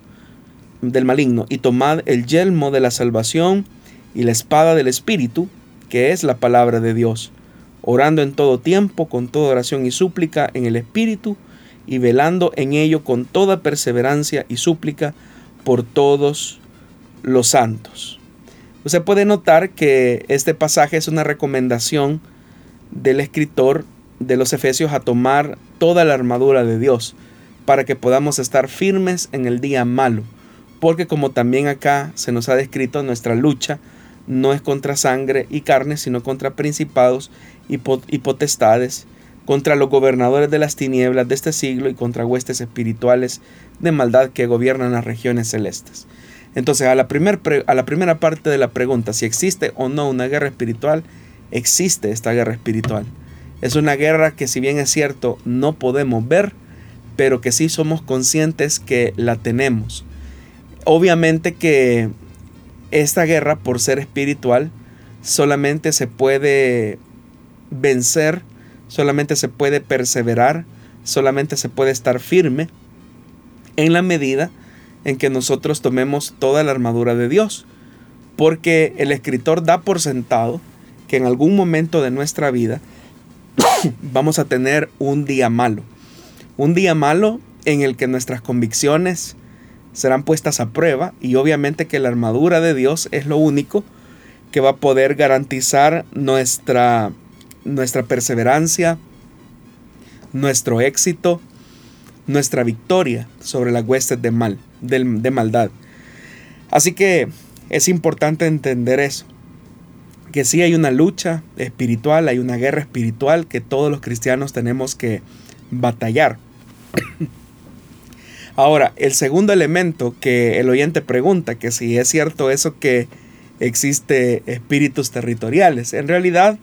del 0.81 1.05
maligno 1.05 1.45
y 1.49 1.59
tomad 1.59 2.01
el 2.05 2.25
yelmo 2.25 2.71
de 2.71 2.79
la 2.79 2.91
salvación 2.91 3.65
y 4.13 4.23
la 4.23 4.31
espada 4.31 4.75
del 4.75 4.87
Espíritu, 4.87 5.47
que 5.89 6.11
es 6.11 6.23
la 6.23 6.37
palabra 6.37 6.79
de 6.79 6.93
Dios, 6.93 7.31
orando 7.81 8.21
en 8.21 8.33
todo 8.33 8.59
tiempo 8.59 9.07
con 9.07 9.27
toda 9.27 9.51
oración 9.51 9.85
y 9.85 9.91
súplica 9.91 10.49
en 10.53 10.65
el 10.65 10.75
Espíritu 10.75 11.37
y 11.87 11.97
velando 11.97 12.51
en 12.55 12.73
ello 12.73 13.03
con 13.03 13.25
toda 13.25 13.61
perseverancia 13.61 14.45
y 14.49 14.57
súplica 14.57 15.13
por 15.63 15.83
todos 15.83 16.59
los 17.23 17.47
santos. 17.47 18.19
Usted 18.83 19.03
puede 19.03 19.25
notar 19.25 19.69
que 19.69 20.25
este 20.27 20.55
pasaje 20.55 20.97
es 20.97 21.07
una 21.07 21.23
recomendación 21.23 22.19
del 22.89 23.19
escritor 23.19 23.85
de 24.19 24.37
los 24.37 24.53
Efesios 24.53 24.91
a 24.91 24.99
tomar 24.99 25.57
toda 25.77 26.03
la 26.03 26.15
armadura 26.15 26.63
de 26.63 26.79
Dios 26.79 27.15
para 27.65 27.85
que 27.85 27.95
podamos 27.95 28.39
estar 28.39 28.67
firmes 28.67 29.29
en 29.31 29.45
el 29.45 29.61
día 29.61 29.85
malo 29.85 30.23
porque 30.81 31.05
como 31.05 31.29
también 31.29 31.67
acá 31.67 32.11
se 32.15 32.31
nos 32.31 32.49
ha 32.49 32.55
descrito, 32.55 33.03
nuestra 33.03 33.35
lucha 33.35 33.77
no 34.25 34.51
es 34.51 34.61
contra 34.61 34.97
sangre 34.97 35.45
y 35.51 35.61
carne, 35.61 35.95
sino 35.95 36.23
contra 36.23 36.55
principados 36.55 37.29
y, 37.69 37.77
potestades, 37.77 39.05
contra 39.45 39.75
los 39.75 39.89
gobernadores 39.89 40.49
de 40.49 40.57
las 40.57 40.75
tinieblas 40.75 41.27
de 41.27 41.35
este 41.35 41.53
siglo 41.53 41.87
y 41.87 41.93
contra 41.93 42.25
huestes 42.25 42.61
espirituales 42.61 43.41
de 43.79 43.91
maldad 43.91 44.31
que 44.31 44.47
gobiernan 44.47 44.91
las 44.91 45.05
regiones 45.05 45.49
celestes. 45.49 46.07
Entonces, 46.55 46.87
a 46.87 46.95
la, 46.95 47.07
a 47.67 47.73
la 47.75 47.85
primera 47.85 48.19
parte 48.19 48.49
de 48.49 48.57
la 48.57 48.71
pregunta, 48.71 49.13
si 49.13 49.25
existe 49.25 49.73
o 49.75 49.87
no 49.87 50.09
una 50.09 50.27
guerra 50.27 50.47
espiritual, 50.47 51.03
existe 51.51 52.09
esta 52.09 52.31
guerra 52.31 52.53
espiritual. 52.53 53.05
Es 53.61 53.75
una 53.75 53.95
guerra 53.95 54.31
que 54.31 54.47
si 54.47 54.59
bien 54.59 54.79
es 54.79 54.89
cierto 54.89 55.37
no 55.45 55.73
podemos 55.73 56.27
ver, 56.27 56.53
pero 57.17 57.39
que 57.39 57.51
sí 57.51 57.69
somos 57.69 58.01
conscientes 58.01 58.79
que 58.79 59.13
la 59.15 59.35
tenemos 59.35 60.05
Obviamente 60.85 61.53
que 61.53 62.09
esta 62.91 63.23
guerra, 63.25 63.55
por 63.57 63.79
ser 63.79 63.99
espiritual, 63.99 64.71
solamente 65.21 65.91
se 65.93 66.07
puede 66.07 66.97
vencer, 67.69 68.41
solamente 68.87 69.35
se 69.35 69.47
puede 69.47 69.81
perseverar, 69.81 70.65
solamente 71.03 71.55
se 71.57 71.69
puede 71.69 71.91
estar 71.91 72.19
firme 72.19 72.67
en 73.77 73.93
la 73.93 74.01
medida 74.01 74.51
en 75.05 75.17
que 75.17 75.29
nosotros 75.29 75.81
tomemos 75.81 76.35
toda 76.37 76.63
la 76.63 76.71
armadura 76.71 77.15
de 77.15 77.29
Dios. 77.29 77.65
Porque 78.35 78.93
el 78.97 79.11
escritor 79.11 79.63
da 79.63 79.81
por 79.81 79.99
sentado 79.99 80.61
que 81.07 81.17
en 81.17 81.25
algún 81.25 81.55
momento 81.55 82.01
de 82.01 82.11
nuestra 82.11 82.51
vida 82.51 82.81
vamos 84.01 84.39
a 84.39 84.45
tener 84.45 84.89
un 84.99 85.25
día 85.25 85.49
malo. 85.49 85.83
Un 86.57 86.73
día 86.73 86.95
malo 86.95 87.39
en 87.65 87.81
el 87.81 87.95
que 87.95 88.07
nuestras 88.07 88.41
convicciones, 88.41 89.35
serán 89.93 90.23
puestas 90.23 90.59
a 90.59 90.69
prueba 90.69 91.13
y 91.21 91.35
obviamente 91.35 91.87
que 91.87 91.99
la 91.99 92.09
armadura 92.09 92.61
de 92.61 92.73
Dios 92.73 93.09
es 93.11 93.25
lo 93.25 93.37
único 93.37 93.83
que 94.51 94.59
va 94.59 94.71
a 94.71 94.75
poder 94.75 95.15
garantizar 95.15 96.05
nuestra, 96.13 97.11
nuestra 97.63 98.03
perseverancia, 98.03 98.97
nuestro 100.33 100.81
éxito, 100.81 101.41
nuestra 102.27 102.63
victoria 102.63 103.27
sobre 103.41 103.71
las 103.71 103.85
huestes 103.85 104.21
de 104.21 104.31
mal, 104.31 104.57
de, 104.81 105.31
maldad. 105.31 105.71
Así 106.69 106.93
que 106.93 107.29
es 107.69 107.87
importante 107.87 108.45
entender 108.45 108.99
eso, 108.99 109.25
que 110.31 110.45
sí 110.45 110.61
hay 110.61 110.75
una 110.75 110.91
lucha 110.91 111.43
espiritual, 111.57 112.27
hay 112.27 112.39
una 112.39 112.55
guerra 112.55 112.81
espiritual 112.81 113.47
que 113.47 113.61
todos 113.61 113.91
los 113.91 114.01
cristianos 114.01 114.53
tenemos 114.53 114.95
que 114.95 115.21
batallar. 115.71 116.37
Ahora, 118.55 118.93
el 118.97 119.13
segundo 119.13 119.53
elemento 119.53 120.13
que 120.19 120.59
el 120.59 120.69
oyente 120.69 121.01
pregunta, 121.01 121.55
que 121.55 121.71
si 121.71 121.97
es 121.97 122.09
cierto 122.09 122.51
eso 122.51 122.77
que 122.79 123.07
existe 123.59 124.43
espíritus 124.45 125.11
territoriales, 125.11 125.93
en 125.93 126.07
realidad 126.07 126.57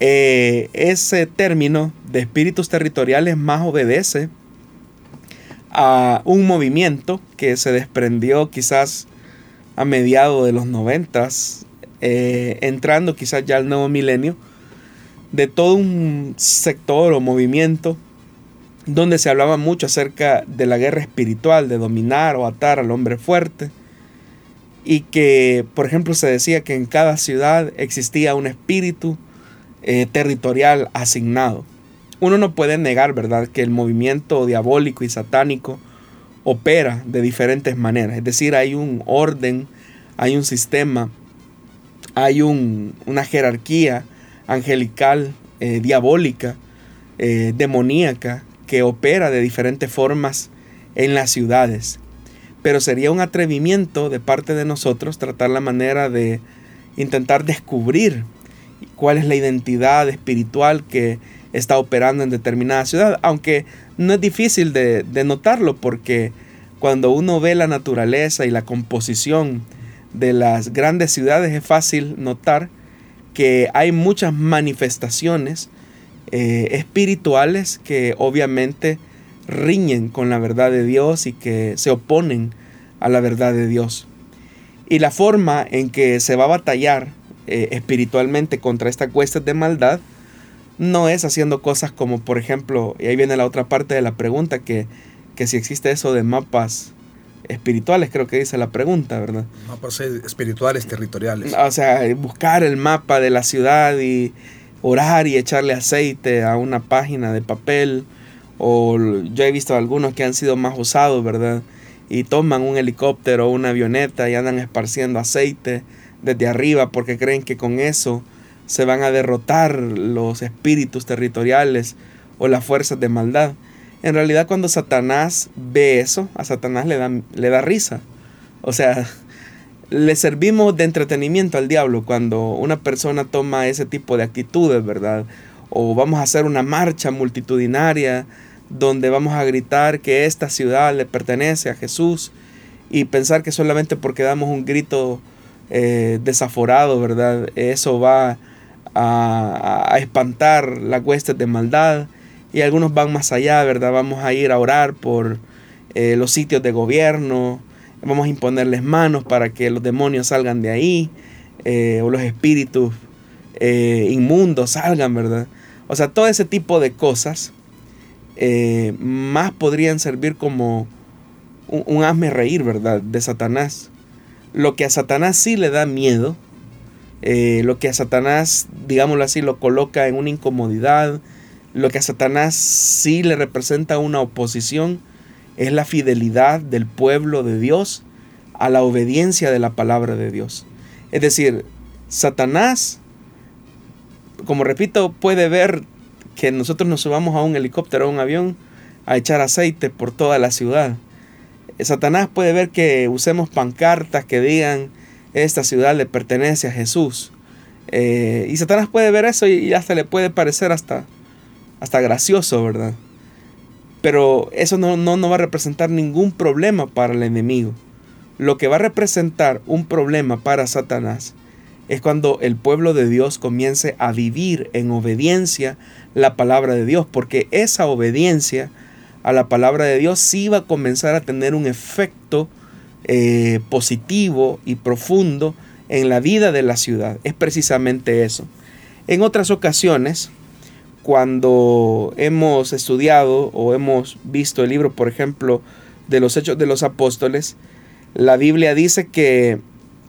eh, 0.00 0.70
ese 0.74 1.26
término 1.26 1.92
de 2.10 2.20
espíritus 2.20 2.68
territoriales 2.68 3.36
más 3.36 3.66
obedece 3.66 4.28
a 5.70 6.22
un 6.24 6.46
movimiento 6.46 7.20
que 7.36 7.56
se 7.56 7.72
desprendió 7.72 8.50
quizás 8.50 9.08
a 9.74 9.84
mediados 9.84 10.46
de 10.46 10.52
los 10.52 10.66
noventas, 10.66 11.66
eh, 12.00 12.58
entrando 12.62 13.16
quizás 13.16 13.44
ya 13.44 13.56
al 13.56 13.68
nuevo 13.68 13.88
milenio, 13.88 14.36
de 15.32 15.48
todo 15.48 15.74
un 15.74 16.34
sector 16.36 17.12
o 17.12 17.20
movimiento 17.20 17.96
donde 18.88 19.18
se 19.18 19.28
hablaba 19.28 19.58
mucho 19.58 19.86
acerca 19.86 20.44
de 20.46 20.64
la 20.64 20.78
guerra 20.78 21.02
espiritual, 21.02 21.68
de 21.68 21.76
dominar 21.76 22.36
o 22.36 22.46
atar 22.46 22.78
al 22.78 22.90
hombre 22.90 23.18
fuerte, 23.18 23.70
y 24.84 25.00
que, 25.00 25.66
por 25.74 25.84
ejemplo, 25.84 26.14
se 26.14 26.26
decía 26.26 26.62
que 26.62 26.74
en 26.74 26.86
cada 26.86 27.18
ciudad 27.18 27.70
existía 27.76 28.34
un 28.34 28.46
espíritu 28.46 29.18
eh, 29.82 30.06
territorial 30.10 30.88
asignado. 30.94 31.64
Uno 32.20 32.38
no 32.38 32.54
puede 32.54 32.78
negar, 32.78 33.12
¿verdad?, 33.12 33.48
que 33.48 33.60
el 33.62 33.70
movimiento 33.70 34.46
diabólico 34.46 35.04
y 35.04 35.10
satánico 35.10 35.78
opera 36.44 37.02
de 37.04 37.20
diferentes 37.20 37.76
maneras, 37.76 38.16
es 38.16 38.24
decir, 38.24 38.54
hay 38.56 38.74
un 38.74 39.02
orden, 39.04 39.68
hay 40.16 40.34
un 40.34 40.44
sistema, 40.44 41.10
hay 42.14 42.40
una 42.40 43.24
jerarquía 43.24 44.04
angelical, 44.46 45.34
eh, 45.60 45.80
diabólica, 45.80 46.56
eh, 47.18 47.52
demoníaca, 47.54 48.44
que 48.68 48.82
opera 48.82 49.30
de 49.30 49.40
diferentes 49.40 49.90
formas 49.90 50.50
en 50.94 51.14
las 51.14 51.30
ciudades. 51.30 51.98
Pero 52.62 52.80
sería 52.80 53.10
un 53.10 53.20
atrevimiento 53.20 54.10
de 54.10 54.20
parte 54.20 54.54
de 54.54 54.64
nosotros 54.64 55.18
tratar 55.18 55.50
la 55.50 55.60
manera 55.60 56.08
de 56.08 56.40
intentar 56.96 57.44
descubrir 57.44 58.24
cuál 58.94 59.16
es 59.18 59.24
la 59.24 59.34
identidad 59.34 60.08
espiritual 60.08 60.84
que 60.84 61.18
está 61.52 61.78
operando 61.78 62.22
en 62.22 62.30
determinada 62.30 62.84
ciudad, 62.84 63.18
aunque 63.22 63.64
no 63.96 64.12
es 64.12 64.20
difícil 64.20 64.72
de, 64.72 65.02
de 65.02 65.24
notarlo 65.24 65.74
porque 65.76 66.32
cuando 66.78 67.10
uno 67.10 67.40
ve 67.40 67.54
la 67.54 67.66
naturaleza 67.66 68.44
y 68.44 68.50
la 68.50 68.62
composición 68.62 69.62
de 70.12 70.34
las 70.34 70.72
grandes 70.72 71.10
ciudades 71.10 71.52
es 71.52 71.64
fácil 71.64 72.16
notar 72.18 72.68
que 73.32 73.68
hay 73.72 73.92
muchas 73.92 74.34
manifestaciones 74.34 75.70
eh, 76.32 76.68
espirituales 76.72 77.80
que 77.82 78.14
obviamente 78.18 78.98
riñen 79.46 80.08
con 80.08 80.28
la 80.30 80.38
verdad 80.38 80.70
de 80.70 80.84
Dios 80.84 81.26
y 81.26 81.32
que 81.32 81.74
se 81.76 81.90
oponen 81.90 82.54
a 83.00 83.08
la 83.08 83.20
verdad 83.20 83.52
de 83.54 83.66
Dios. 83.66 84.06
Y 84.88 84.98
la 84.98 85.10
forma 85.10 85.66
en 85.68 85.90
que 85.90 86.20
se 86.20 86.36
va 86.36 86.44
a 86.44 86.48
batallar 86.48 87.08
eh, 87.46 87.68
espiritualmente 87.72 88.58
contra 88.58 88.90
esta 88.90 89.08
cuesta 89.08 89.40
de 89.40 89.54
maldad 89.54 90.00
no 90.78 91.08
es 91.08 91.24
haciendo 91.24 91.60
cosas 91.62 91.92
como, 91.92 92.20
por 92.20 92.38
ejemplo, 92.38 92.94
y 92.98 93.06
ahí 93.06 93.16
viene 93.16 93.36
la 93.36 93.46
otra 93.46 93.68
parte 93.68 93.94
de 93.94 94.02
la 94.02 94.16
pregunta, 94.16 94.60
que, 94.60 94.86
que 95.34 95.46
si 95.46 95.56
existe 95.56 95.90
eso 95.90 96.12
de 96.12 96.22
mapas 96.22 96.92
espirituales, 97.48 98.10
creo 98.12 98.26
que 98.26 98.38
dice 98.38 98.58
la 98.58 98.70
pregunta, 98.70 99.18
¿verdad? 99.18 99.44
Mapas 99.66 100.00
espirituales 100.00 100.86
territoriales. 100.86 101.54
O 101.54 101.70
sea, 101.70 102.02
buscar 102.14 102.62
el 102.62 102.76
mapa 102.76 103.18
de 103.18 103.30
la 103.30 103.42
ciudad 103.42 103.98
y 103.98 104.32
orar 104.82 105.26
y 105.26 105.36
echarle 105.36 105.72
aceite 105.72 106.44
a 106.44 106.56
una 106.56 106.80
página 106.80 107.32
de 107.32 107.42
papel. 107.42 108.04
O 108.58 108.98
yo 108.98 109.44
he 109.44 109.52
visto 109.52 109.76
algunos 109.76 110.14
que 110.14 110.24
han 110.24 110.34
sido 110.34 110.56
más 110.56 110.78
osados, 110.78 111.22
¿verdad? 111.22 111.62
Y 112.08 112.24
toman 112.24 112.62
un 112.62 112.76
helicóptero 112.76 113.48
o 113.48 113.50
una 113.50 113.70
avioneta 113.70 114.28
y 114.28 114.34
andan 114.34 114.58
esparciendo 114.58 115.18
aceite 115.18 115.82
desde 116.22 116.48
arriba 116.48 116.90
porque 116.90 117.18
creen 117.18 117.42
que 117.42 117.56
con 117.56 117.78
eso 117.78 118.22
se 118.66 118.84
van 118.84 119.02
a 119.02 119.10
derrotar 119.10 119.78
los 119.78 120.42
espíritus 120.42 121.06
territoriales 121.06 121.96
o 122.38 122.48
las 122.48 122.64
fuerzas 122.64 122.98
de 123.00 123.08
maldad. 123.08 123.52
En 124.02 124.14
realidad 124.14 124.46
cuando 124.46 124.68
Satanás 124.68 125.50
ve 125.56 126.00
eso, 126.00 126.28
a 126.34 126.44
Satanás 126.44 126.86
le 126.86 126.96
da, 126.96 127.10
le 127.34 127.48
da 127.48 127.60
risa. 127.60 128.00
O 128.62 128.72
sea, 128.72 129.08
le 129.90 130.16
servimos 130.16 130.76
de 130.76 130.84
entretenimiento 130.84 131.56
al 131.58 131.68
diablo 131.68 132.02
cuando 132.04 132.50
una 132.50 132.78
persona 132.80 133.24
toma 133.24 133.68
ese 133.68 133.86
tipo 133.86 134.16
de 134.16 134.24
actitudes, 134.24 134.84
¿verdad? 134.84 135.24
O 135.70 135.94
vamos 135.94 136.20
a 136.20 136.24
hacer 136.24 136.44
una 136.44 136.62
marcha 136.62 137.10
multitudinaria 137.10 138.26
donde 138.68 139.08
vamos 139.08 139.32
a 139.32 139.44
gritar 139.44 140.00
que 140.00 140.26
esta 140.26 140.50
ciudad 140.50 140.94
le 140.94 141.06
pertenece 141.06 141.70
a 141.70 141.74
Jesús 141.74 142.32
y 142.90 143.04
pensar 143.04 143.42
que 143.42 143.52
solamente 143.52 143.96
porque 143.96 144.22
damos 144.22 144.50
un 144.50 144.64
grito 144.64 145.20
eh, 145.70 146.18
desaforado, 146.22 147.00
¿verdad? 147.00 147.50
Eso 147.54 147.98
va 148.00 148.38
a, 148.94 149.96
espantar 150.00 150.78
las 150.78 151.02
huestes 151.04 151.36
de 151.36 151.46
maldad 151.46 152.06
y 152.52 152.62
algunos 152.62 152.94
van 152.94 153.12
más 153.12 153.32
allá, 153.32 153.62
¿verdad? 153.64 153.92
Vamos 153.92 154.24
a 154.24 154.32
ir 154.32 154.52
a 154.52 154.58
orar 154.58 154.94
por 154.94 155.38
eh, 155.94 156.16
los 156.16 156.30
sitios 156.30 156.62
de 156.62 156.72
gobierno, 156.72 157.60
vamos 158.02 158.26
a 158.26 158.28
imponerles 158.28 158.82
manos 158.82 159.24
para 159.24 159.50
que 159.50 159.70
los 159.70 159.82
demonios 159.82 160.28
salgan 160.28 160.62
de 160.62 160.70
ahí, 160.70 161.10
eh, 161.64 162.00
o 162.02 162.10
los 162.10 162.22
espíritus 162.22 162.94
eh, 163.60 164.08
inmundos 164.10 164.70
salgan, 164.70 165.14
¿verdad? 165.14 165.46
O 165.88 165.96
sea, 165.96 166.08
todo 166.08 166.28
ese 166.28 166.44
tipo 166.44 166.80
de 166.80 166.92
cosas 166.92 167.52
eh, 168.36 168.94
más 168.98 169.50
podrían 169.52 169.98
servir 169.98 170.36
como 170.36 170.86
un, 171.66 171.82
un, 171.86 172.04
hazme 172.04 172.30
reír, 172.30 172.62
¿verdad? 172.62 173.02
De 173.02 173.20
Satanás. 173.20 173.90
Lo 174.52 174.76
que 174.76 174.84
a 174.84 174.90
Satanás 174.90 175.36
sí 175.36 175.56
le 175.56 175.70
da 175.70 175.86
miedo, 175.86 176.36
lo 177.20 177.78
que 177.78 177.88
a 177.88 177.92
Satanás, 177.92 178.68
digámoslo 178.86 179.24
así, 179.24 179.42
lo 179.42 179.58
coloca 179.58 180.06
en 180.06 180.14
una 180.14 180.30
incomodidad, 180.30 181.20
lo 181.74 181.90
que 181.90 181.98
a 181.98 182.02
Satanás 182.02 182.54
sí 182.54 183.22
le 183.22 183.36
representa 183.36 183.98
una 183.98 184.20
oposición, 184.20 185.00
es 185.58 185.72
la 185.72 185.84
fidelidad 185.84 186.60
del 186.60 186.86
pueblo 186.86 187.42
de 187.42 187.58
Dios 187.58 188.04
a 188.54 188.70
la 188.70 188.82
obediencia 188.82 189.50
de 189.50 189.58
la 189.58 189.70
palabra 189.70 190.16
de 190.16 190.30
Dios. 190.30 190.64
Es 191.10 191.20
decir, 191.20 191.64
Satanás, 192.08 193.00
como 194.46 194.64
repito, 194.64 195.12
puede 195.12 195.48
ver 195.48 195.82
que 196.36 196.52
nosotros 196.52 196.88
nos 196.88 197.00
subamos 197.00 197.34
a 197.34 197.42
un 197.42 197.56
helicóptero 197.56 198.06
o 198.06 198.10
un 198.10 198.20
avión 198.20 198.56
a 199.04 199.16
echar 199.16 199.40
aceite 199.40 199.90
por 199.90 200.12
toda 200.12 200.38
la 200.38 200.52
ciudad. 200.52 200.96
Satanás 201.80 202.28
puede 202.32 202.52
ver 202.52 202.70
que 202.70 203.08
usemos 203.08 203.50
pancartas 203.50 204.24
que 204.24 204.40
digan 204.40 204.90
esta 205.34 205.64
ciudad 205.64 205.94
le 205.94 206.06
pertenece 206.06 206.68
a 206.68 206.72
Jesús. 206.72 207.32
Eh, 207.88 208.46
y 208.48 208.56
Satanás 208.56 208.88
puede 208.88 209.10
ver 209.10 209.24
eso 209.24 209.46
y 209.46 209.72
hasta 209.74 209.94
le 209.94 210.04
puede 210.04 210.30
parecer 210.30 210.72
hasta, 210.72 211.04
hasta 211.80 212.00
gracioso, 212.00 212.62
¿verdad? 212.62 212.94
Pero 214.08 214.48
eso 214.54 214.78
no, 214.78 214.96
no, 214.96 215.28
va 215.28 215.34
a 215.34 215.38
representar 215.38 215.90
ningún 215.90 216.32
problema 216.32 216.86
para 216.86 217.12
el 217.12 217.22
enemigo. 217.22 217.74
Lo 218.38 218.56
que 218.56 218.66
va 218.66 218.76
a 218.76 218.78
representar 218.78 219.60
un 219.66 219.84
problema 219.84 220.42
para 220.42 220.66
Satanás 220.66 221.34
es 221.90 222.00
cuando 222.00 222.38
el 222.40 222.56
pueblo 222.56 222.94
de 222.94 223.06
Dios 223.06 223.36
comience 223.36 223.96
a 223.98 224.12
vivir 224.12 224.70
en 224.72 224.90
obediencia 224.92 225.76
la 226.14 226.36
palabra 226.36 226.72
de 226.72 226.86
Dios, 226.86 227.06
porque 227.10 227.48
esa 227.50 227.84
obediencia 227.84 228.70
a 229.24 229.34
la 229.34 229.46
palabra 229.50 229.84
de 229.84 229.98
Dios 229.98 230.18
sí 230.20 230.48
va 230.48 230.56
a 230.56 230.66
comenzar 230.66 231.14
a 231.14 231.20
tener 231.20 231.54
un 231.54 231.66
efecto 231.66 232.48
eh, 233.04 233.60
positivo 233.68 234.58
y 234.64 234.76
profundo 234.76 235.54
en 235.90 236.08
la 236.08 236.20
vida 236.20 236.50
de 236.50 236.62
la 236.62 236.78
ciudad. 236.78 237.18
Es 237.24 237.34
precisamente 237.34 238.24
eso. 238.24 238.48
En 239.06 239.20
otras 239.20 239.50
ocasiones, 239.50 240.30
cuando 241.08 242.12
hemos 242.18 242.74
estudiado 242.74 243.46
o 243.54 243.72
hemos 243.72 244.18
visto 244.24 244.62
el 244.62 244.68
libro, 244.68 244.92
por 244.92 245.08
ejemplo, 245.08 245.62
de 246.06 246.20
los 246.20 246.36
Hechos 246.36 246.58
de 246.58 246.66
los 246.66 246.82
Apóstoles, 246.82 247.56
la 248.12 248.36
Biblia 248.36 248.74
dice 248.74 249.06
que 249.06 249.58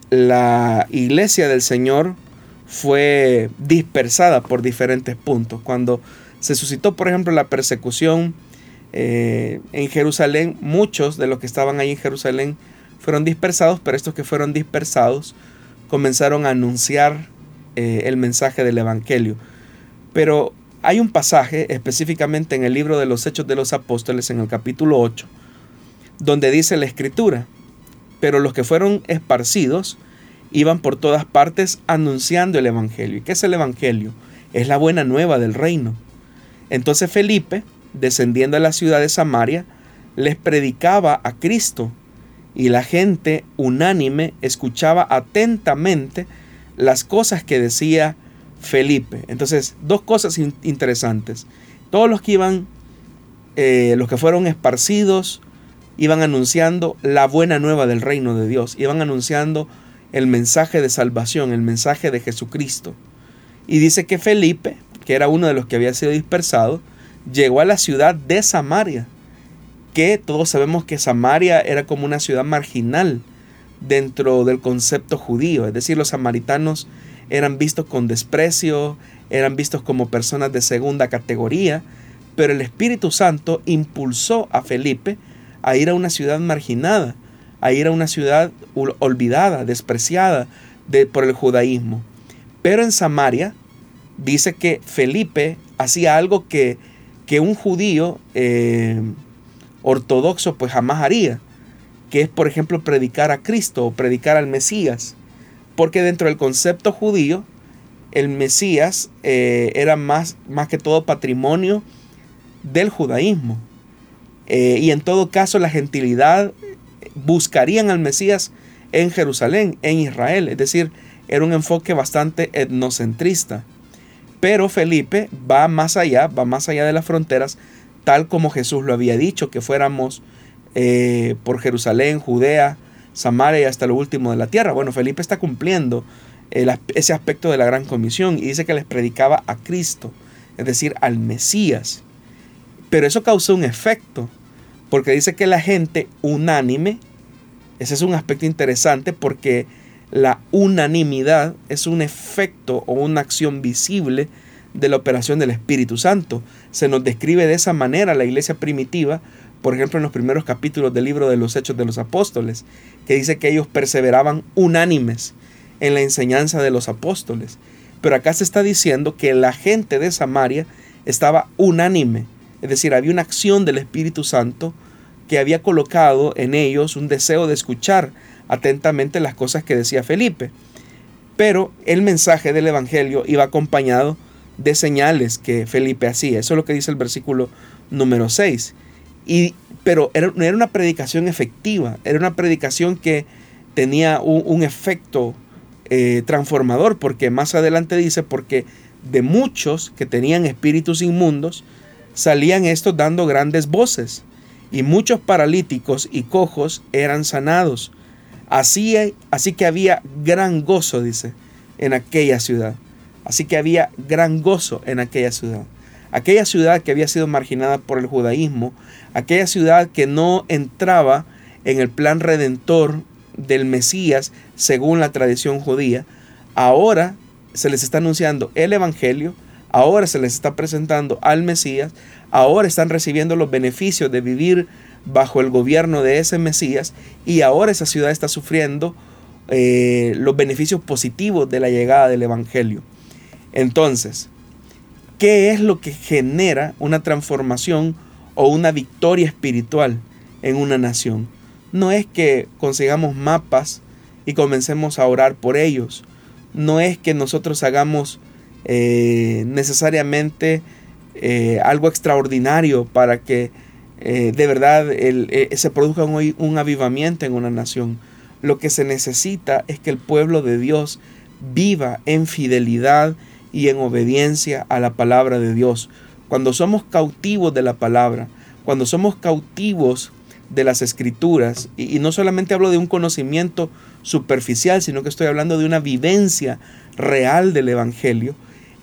la 0.09 0.87
iglesia 0.89 1.47
del 1.47 1.61
Señor 1.61 2.15
fue 2.67 3.49
dispersada 3.59 4.41
por 4.41 4.61
diferentes 4.61 5.15
puntos. 5.15 5.61
Cuando 5.63 6.01
se 6.41 6.53
suscitó, 6.53 6.97
por 6.97 7.07
ejemplo, 7.07 7.31
la 7.31 7.47
persecución 7.47 8.33
eh, 8.91 9.61
en 9.71 9.87
Jerusalén, 9.87 10.57
muchos 10.59 11.15
de 11.15 11.27
los 11.27 11.39
que 11.39 11.45
estaban 11.45 11.79
ahí 11.79 11.91
en 11.91 11.97
Jerusalén 11.97 12.57
fueron 12.99 13.23
dispersados, 13.23 13.79
pero 13.79 13.95
estos 13.95 14.13
que 14.13 14.25
fueron 14.25 14.51
dispersados 14.51 15.33
comenzaron 15.87 16.45
a 16.45 16.49
anunciar 16.49 17.29
eh, 17.77 18.01
el 18.03 18.17
mensaje 18.17 18.65
del 18.65 18.79
Evangelio. 18.79 19.37
Pero 20.11 20.53
hay 20.81 20.99
un 20.99 21.09
pasaje 21.09 21.73
específicamente 21.73 22.55
en 22.55 22.63
el 22.63 22.73
libro 22.73 22.97
de 22.97 23.05
los 23.05 23.25
Hechos 23.25 23.47
de 23.47 23.55
los 23.55 23.73
Apóstoles, 23.73 24.29
en 24.29 24.39
el 24.39 24.47
capítulo 24.47 24.99
8, 24.99 25.27
donde 26.19 26.51
dice 26.51 26.77
la 26.77 26.85
escritura, 26.85 27.47
pero 28.19 28.39
los 28.39 28.53
que 28.53 28.63
fueron 28.63 29.03
esparcidos 29.07 29.97
iban 30.51 30.79
por 30.79 30.95
todas 30.95 31.25
partes 31.25 31.79
anunciando 31.87 32.59
el 32.59 32.67
Evangelio. 32.67 33.17
¿Y 33.17 33.21
qué 33.21 33.33
es 33.33 33.43
el 33.43 33.53
Evangelio? 33.53 34.13
Es 34.53 34.67
la 34.67 34.77
buena 34.77 35.03
nueva 35.03 35.37
del 35.37 35.53
reino. 35.53 35.95
Entonces 36.69 37.11
Felipe, 37.11 37.63
descendiendo 37.93 38.57
a 38.57 38.61
la 38.61 38.71
ciudad 38.71 38.99
de 38.99 39.09
Samaria, 39.09 39.65
les 40.15 40.35
predicaba 40.35 41.19
a 41.23 41.33
Cristo 41.33 41.91
y 42.55 42.69
la 42.69 42.83
gente 42.83 43.43
unánime 43.57 44.33
escuchaba 44.41 45.05
atentamente 45.09 46.25
las 46.77 47.03
cosas 47.03 47.43
que 47.43 47.59
decía 47.59 48.15
Felipe. 48.59 49.23
Entonces, 49.27 49.75
dos 49.81 50.01
cosas 50.01 50.37
interesantes. 50.37 51.47
Todos 51.89 52.09
los 52.09 52.21
que 52.21 52.33
iban, 52.33 52.67
eh, 53.55 53.95
los 53.97 54.07
que 54.07 54.17
fueron 54.17 54.47
esparcidos, 54.47 55.41
iban 55.97 56.21
anunciando 56.21 56.95
la 57.01 57.27
buena 57.27 57.59
nueva 57.59 57.87
del 57.87 58.01
reino 58.01 58.35
de 58.35 58.47
Dios, 58.47 58.75
iban 58.77 59.01
anunciando 59.01 59.67
el 60.11 60.27
mensaje 60.27 60.81
de 60.81 60.89
salvación, 60.89 61.51
el 61.51 61.61
mensaje 61.61 62.09
de 62.09 62.19
Jesucristo. 62.19 62.93
Y 63.67 63.79
dice 63.79 64.05
que 64.05 64.17
Felipe, 64.17 64.77
que 65.05 65.13
era 65.13 65.27
uno 65.27 65.47
de 65.47 65.53
los 65.53 65.65
que 65.65 65.75
había 65.75 65.93
sido 65.93 66.11
dispersado, 66.11 66.81
llegó 67.31 67.59
a 67.59 67.65
la 67.65 67.77
ciudad 67.77 68.15
de 68.15 68.41
Samaria, 68.41 69.07
que 69.93 70.17
todos 70.17 70.49
sabemos 70.49 70.85
que 70.85 70.97
Samaria 70.97 71.59
era 71.59 71.85
como 71.85 72.05
una 72.05 72.19
ciudad 72.19 72.43
marginal 72.43 73.21
dentro 73.81 74.45
del 74.45 74.59
concepto 74.59 75.17
judío, 75.17 75.67
es 75.67 75.73
decir, 75.73 75.97
los 75.97 76.09
samaritanos 76.09 76.87
eran 77.29 77.57
vistos 77.57 77.85
con 77.85 78.07
desprecio, 78.07 78.97
eran 79.29 79.55
vistos 79.55 79.81
como 79.81 80.09
personas 80.09 80.51
de 80.51 80.61
segunda 80.61 81.07
categoría, 81.07 81.83
pero 82.35 82.53
el 82.53 82.61
Espíritu 82.61 83.11
Santo 83.11 83.61
impulsó 83.65 84.47
a 84.51 84.61
Felipe 84.61 85.17
a 85.61 85.75
ir 85.75 85.89
a 85.89 85.93
una 85.93 86.09
ciudad 86.09 86.39
marginada, 86.39 87.15
a 87.61 87.71
ir 87.71 87.87
a 87.87 87.91
una 87.91 88.07
ciudad 88.07 88.51
olvidada, 88.99 89.65
despreciada 89.65 90.47
por 91.11 91.23
el 91.25 91.33
judaísmo. 91.33 92.01
Pero 92.61 92.83
en 92.83 92.91
Samaria 92.91 93.53
dice 94.17 94.53
que 94.53 94.81
Felipe 94.83 95.57
hacía 95.77 96.17
algo 96.17 96.47
que, 96.47 96.77
que 97.25 97.39
un 97.39 97.55
judío 97.55 98.19
eh, 98.33 99.01
ortodoxo 99.81 100.55
pues 100.55 100.71
jamás 100.71 101.01
haría, 101.03 101.39
que 102.09 102.21
es 102.21 102.29
por 102.29 102.47
ejemplo 102.47 102.81
predicar 102.81 103.31
a 103.31 103.39
Cristo 103.39 103.85
o 103.85 103.91
predicar 103.91 104.37
al 104.37 104.47
Mesías, 104.47 105.15
porque 105.79 106.01
dentro 106.01 106.27
del 106.27 106.35
concepto 106.35 106.91
judío 106.91 107.45
el 108.11 108.27
Mesías 108.27 109.11
eh, 109.23 109.71
era 109.75 109.95
más, 109.95 110.35
más 110.49 110.67
que 110.67 110.77
todo 110.77 111.05
patrimonio 111.05 111.83
del 112.63 112.89
judaísmo. 112.89 113.57
Eh, 114.47 114.79
y 114.81 114.91
en 114.91 114.99
todo 114.99 115.31
caso 115.31 115.57
la 115.57 115.69
gentilidad 115.69 116.51
buscarían 117.15 117.89
al 117.89 117.99
Mesías 117.99 118.51
en 118.91 119.09
Jerusalén, 119.09 119.77
en 119.81 119.99
Israel. 119.99 120.49
Es 120.49 120.57
decir, 120.57 120.91
era 121.29 121.45
un 121.45 121.53
enfoque 121.53 121.93
bastante 121.93 122.49
etnocentrista. 122.51 123.63
Pero 124.41 124.67
Felipe 124.67 125.29
va 125.49 125.69
más 125.69 125.95
allá, 125.95 126.27
va 126.27 126.43
más 126.43 126.67
allá 126.67 126.83
de 126.83 126.91
las 126.91 127.05
fronteras, 127.05 127.57
tal 128.03 128.27
como 128.27 128.49
Jesús 128.49 128.83
lo 128.83 128.93
había 128.93 129.17
dicho, 129.17 129.49
que 129.49 129.61
fuéramos 129.61 130.23
eh, 130.75 131.37
por 131.45 131.61
Jerusalén, 131.61 132.19
Judea, 132.19 132.75
Samaria 133.19 133.59
y 133.59 133.63
hasta 133.65 133.85
lo 133.85 133.95
último 133.95 134.31
de 134.31 134.37
la 134.37 134.47
tierra. 134.47 134.71
Bueno, 134.71 134.93
Felipe 134.93 135.21
está 135.21 135.39
cumpliendo 135.39 136.05
ese 136.51 137.11
aspecto 137.11 137.51
de 137.51 137.57
la 137.57 137.65
gran 137.65 137.83
comisión 137.83 138.37
y 138.37 138.43
dice 138.43 138.63
que 138.63 138.73
les 138.73 138.85
predicaba 138.85 139.43
a 139.45 139.57
Cristo, 139.57 140.13
es 140.57 140.65
decir, 140.65 140.95
al 141.01 141.19
Mesías. 141.19 142.01
Pero 142.89 143.05
eso 143.05 143.21
causó 143.21 143.55
un 143.55 143.65
efecto, 143.65 144.29
porque 144.89 145.11
dice 145.11 145.35
que 145.35 145.47
la 145.47 145.59
gente 145.59 146.07
unánime, 146.21 146.97
ese 147.79 147.93
es 147.93 148.01
un 148.03 148.13
aspecto 148.13 148.45
interesante 148.45 149.11
porque 149.11 149.67
la 150.11 150.39
unanimidad 150.51 151.55
es 151.67 151.87
un 151.87 152.01
efecto 152.01 152.85
o 152.87 152.93
una 152.93 153.19
acción 153.19 153.61
visible 153.61 154.29
de 154.73 154.87
la 154.87 154.95
operación 154.95 155.39
del 155.39 155.49
Espíritu 155.49 155.97
Santo. 155.97 156.41
Se 156.71 156.87
nos 156.87 157.03
describe 157.03 157.47
de 157.47 157.55
esa 157.55 157.73
manera 157.73 158.15
la 158.15 158.23
iglesia 158.23 158.55
primitiva, 158.55 159.21
por 159.61 159.75
ejemplo 159.75 159.97
en 159.97 160.03
los 160.03 160.11
primeros 160.11 160.43
capítulos 160.43 160.93
del 160.93 161.05
libro 161.05 161.29
de 161.29 161.37
los 161.37 161.55
Hechos 161.55 161.77
de 161.77 161.85
los 161.85 161.97
Apóstoles, 161.97 162.65
que 163.07 163.15
dice 163.15 163.37
que 163.37 163.49
ellos 163.49 163.67
perseveraban 163.67 164.43
unánimes 164.55 165.33
en 165.79 165.93
la 165.93 166.01
enseñanza 166.01 166.61
de 166.61 166.71
los 166.71 166.89
apóstoles. 166.89 167.57
Pero 168.01 168.15
acá 168.15 168.33
se 168.33 168.43
está 168.43 168.63
diciendo 168.63 169.15
que 169.17 169.33
la 169.33 169.51
gente 169.53 169.99
de 169.99 170.11
Samaria 170.11 170.65
estaba 171.05 171.47
unánime, 171.57 172.25
es 172.61 172.69
decir, 172.69 172.93
había 172.93 173.11
una 173.11 173.21
acción 173.21 173.65
del 173.65 173.77
Espíritu 173.77 174.23
Santo 174.23 174.73
que 175.27 175.39
había 175.39 175.61
colocado 175.61 176.33
en 176.35 176.53
ellos 176.53 176.95
un 176.95 177.07
deseo 177.07 177.47
de 177.47 177.53
escuchar 177.53 178.11
atentamente 178.47 179.19
las 179.19 179.35
cosas 179.35 179.63
que 179.63 179.75
decía 179.75 180.03
Felipe. 180.03 180.51
Pero 181.37 181.71
el 181.85 182.01
mensaje 182.01 182.51
del 182.51 182.67
Evangelio 182.67 183.23
iba 183.25 183.43
acompañado 183.43 184.17
de 184.57 184.75
señales 184.75 185.37
que 185.37 185.67
Felipe 185.67 186.07
hacía. 186.07 186.39
Eso 186.39 186.53
es 186.53 186.57
lo 186.57 186.65
que 186.65 186.73
dice 186.73 186.91
el 186.91 186.97
versículo 186.97 187.49
número 187.91 188.27
6. 188.27 188.73
Y, 189.29 189.53
pero 189.83 190.09
era, 190.15 190.33
era 190.37 190.55
una 190.55 190.71
predicación 190.71 191.27
efectiva, 191.27 191.99
era 192.03 192.17
una 192.17 192.35
predicación 192.35 192.97
que 192.97 193.27
tenía 193.75 194.21
un, 194.21 194.63
efecto 194.63 195.35
eh, 195.91 196.23
transformador, 196.25 196.97
porque 196.97 197.29
más 197.29 197.53
adelante 197.53 197.95
dice, 197.95 198.23
porque 198.23 198.65
de 199.11 199.21
muchos 199.21 199.93
que 199.95 200.07
tenían 200.07 200.47
espíritus 200.47 201.03
inmundos, 201.03 201.63
salían 202.15 202.65
estos 202.65 202.97
dando 202.97 203.27
grandes 203.27 203.67
voces 203.67 204.23
y 204.71 204.81
muchos 204.81 205.19
paralíticos 205.19 206.09
y 206.11 206.23
cojos 206.23 206.81
eran 206.91 207.23
sanados. 207.23 207.91
Así, 208.49 208.95
así 209.29 209.53
que 209.53 209.67
había 209.67 210.01
gran 210.23 210.65
gozo, 210.65 211.03
dice, 211.03 211.33
en 211.77 211.93
aquella 211.93 212.39
ciudad. 212.39 212.73
Así 213.25 213.45
que 213.45 213.57
había 213.57 213.91
gran 214.07 214.41
gozo 214.41 214.81
en 214.87 214.99
aquella 214.99 215.31
ciudad. 215.31 215.65
Aquella 216.11 216.45
ciudad 216.45 216.81
que 216.81 216.91
había 216.91 217.07
sido 217.07 217.27
marginada 217.27 217.77
por 217.77 217.99
el 217.99 218.07
judaísmo, 218.07 218.73
aquella 219.13 219.47
ciudad 219.47 219.87
que 219.87 220.07
no 220.07 220.45
entraba 220.47 221.25
en 221.65 221.79
el 221.79 221.89
plan 221.89 222.19
redentor 222.19 223.03
del 223.37 223.65
Mesías 223.65 224.31
según 224.55 224.99
la 224.99 225.11
tradición 225.11 225.59
judía, 225.59 226.05
ahora 226.55 227.15
se 227.53 227.69
les 227.69 227.83
está 227.83 227.99
anunciando 227.99 228.51
el 228.55 228.73
Evangelio, 228.73 229.35
ahora 229.71 230.07
se 230.07 230.19
les 230.19 230.33
está 230.33 230.55
presentando 230.55 231.19
al 231.21 231.43
Mesías, 231.43 231.93
ahora 232.31 232.67
están 232.67 232.89
recibiendo 232.89 233.35
los 233.35 233.51
beneficios 233.51 234.11
de 234.11 234.21
vivir 234.21 234.67
bajo 235.05 235.41
el 235.41 235.49
gobierno 235.49 236.01
de 236.01 236.19
ese 236.19 236.37
Mesías 236.37 236.93
y 237.25 237.41
ahora 237.41 237.71
esa 237.71 237.85
ciudad 237.85 238.11
está 238.11 238.27
sufriendo 238.27 238.95
eh, 239.47 240.13
los 240.15 240.35
beneficios 240.35 240.81
positivos 240.81 241.49
de 241.49 241.59
la 241.59 241.69
llegada 241.69 242.07
del 242.07 242.23
Evangelio. 242.23 242.81
Entonces, 243.51 244.29
¿qué 245.19 245.51
es 245.51 245.59
lo 245.59 245.81
que 245.81 245.91
genera 245.91 246.73
una 246.79 247.03
transformación 247.03 247.95
o 248.33 248.47
una 248.47 248.71
victoria 248.71 249.27
espiritual 249.27 249.99
en 250.41 250.55
una 250.55 250.77
nación? 250.77 251.27
No 251.71 251.91
es 251.91 252.07
que 252.07 252.47
consigamos 252.57 253.15
mapas 253.15 253.81
y 254.25 254.33
comencemos 254.33 254.97
a 254.97 255.05
orar 255.05 255.35
por 255.35 255.57
ellos. 255.57 256.03
No 256.53 256.79
es 256.79 256.97
que 256.97 257.13
nosotros 257.13 257.61
hagamos 257.63 258.19
eh, 258.65 259.43
necesariamente 259.45 260.61
eh, 261.15 261.59
algo 261.63 261.89
extraordinario 261.89 262.85
para 262.85 263.19
que 263.19 263.51
eh, 263.99 264.31
de 264.33 264.47
verdad 264.47 264.87
se 265.55 265.69
produzca 265.69 266.05
un, 266.05 266.35
un 266.37 266.57
avivamiento 266.57 267.25
en 267.25 267.33
una 267.33 267.49
nación. 267.49 267.99
Lo 268.41 268.57
que 268.57 268.69
se 268.69 268.85
necesita 268.85 269.65
es 269.67 269.79
que 269.79 269.89
el 269.89 269.97
pueblo 269.97 270.41
de 270.41 270.57
Dios 270.57 270.99
viva 271.53 271.99
en 272.05 272.25
fidelidad 272.25 273.15
y 273.51 273.69
en 273.69 273.77
obediencia 273.77 274.65
a 274.69 274.79
la 274.79 274.93
palabra 274.93 275.39
de 275.39 275.53
Dios. 275.53 275.89
Cuando 276.27 276.53
somos 276.53 276.83
cautivos 276.83 277.53
de 277.53 277.61
la 277.61 277.73
palabra, 277.73 278.27
cuando 278.65 278.85
somos 278.85 279.15
cautivos 279.15 280.11
de 280.49 280.63
las 280.63 280.81
escrituras, 280.81 281.69
y, 281.77 281.95
y, 281.95 281.99
no 281.99 282.11
solamente 282.11 282.53
hablo 282.53 282.69
de 282.69 282.77
un 282.77 282.87
conocimiento 282.87 283.69
superficial, 284.01 284.81
sino 284.81 285.03
que 285.03 285.09
estoy 285.09 285.27
hablando 285.27 285.57
de 285.57 285.65
una 285.65 285.79
vivencia 285.79 286.59
real 286.95 287.53
del 287.53 287.69
Evangelio, 287.69 288.35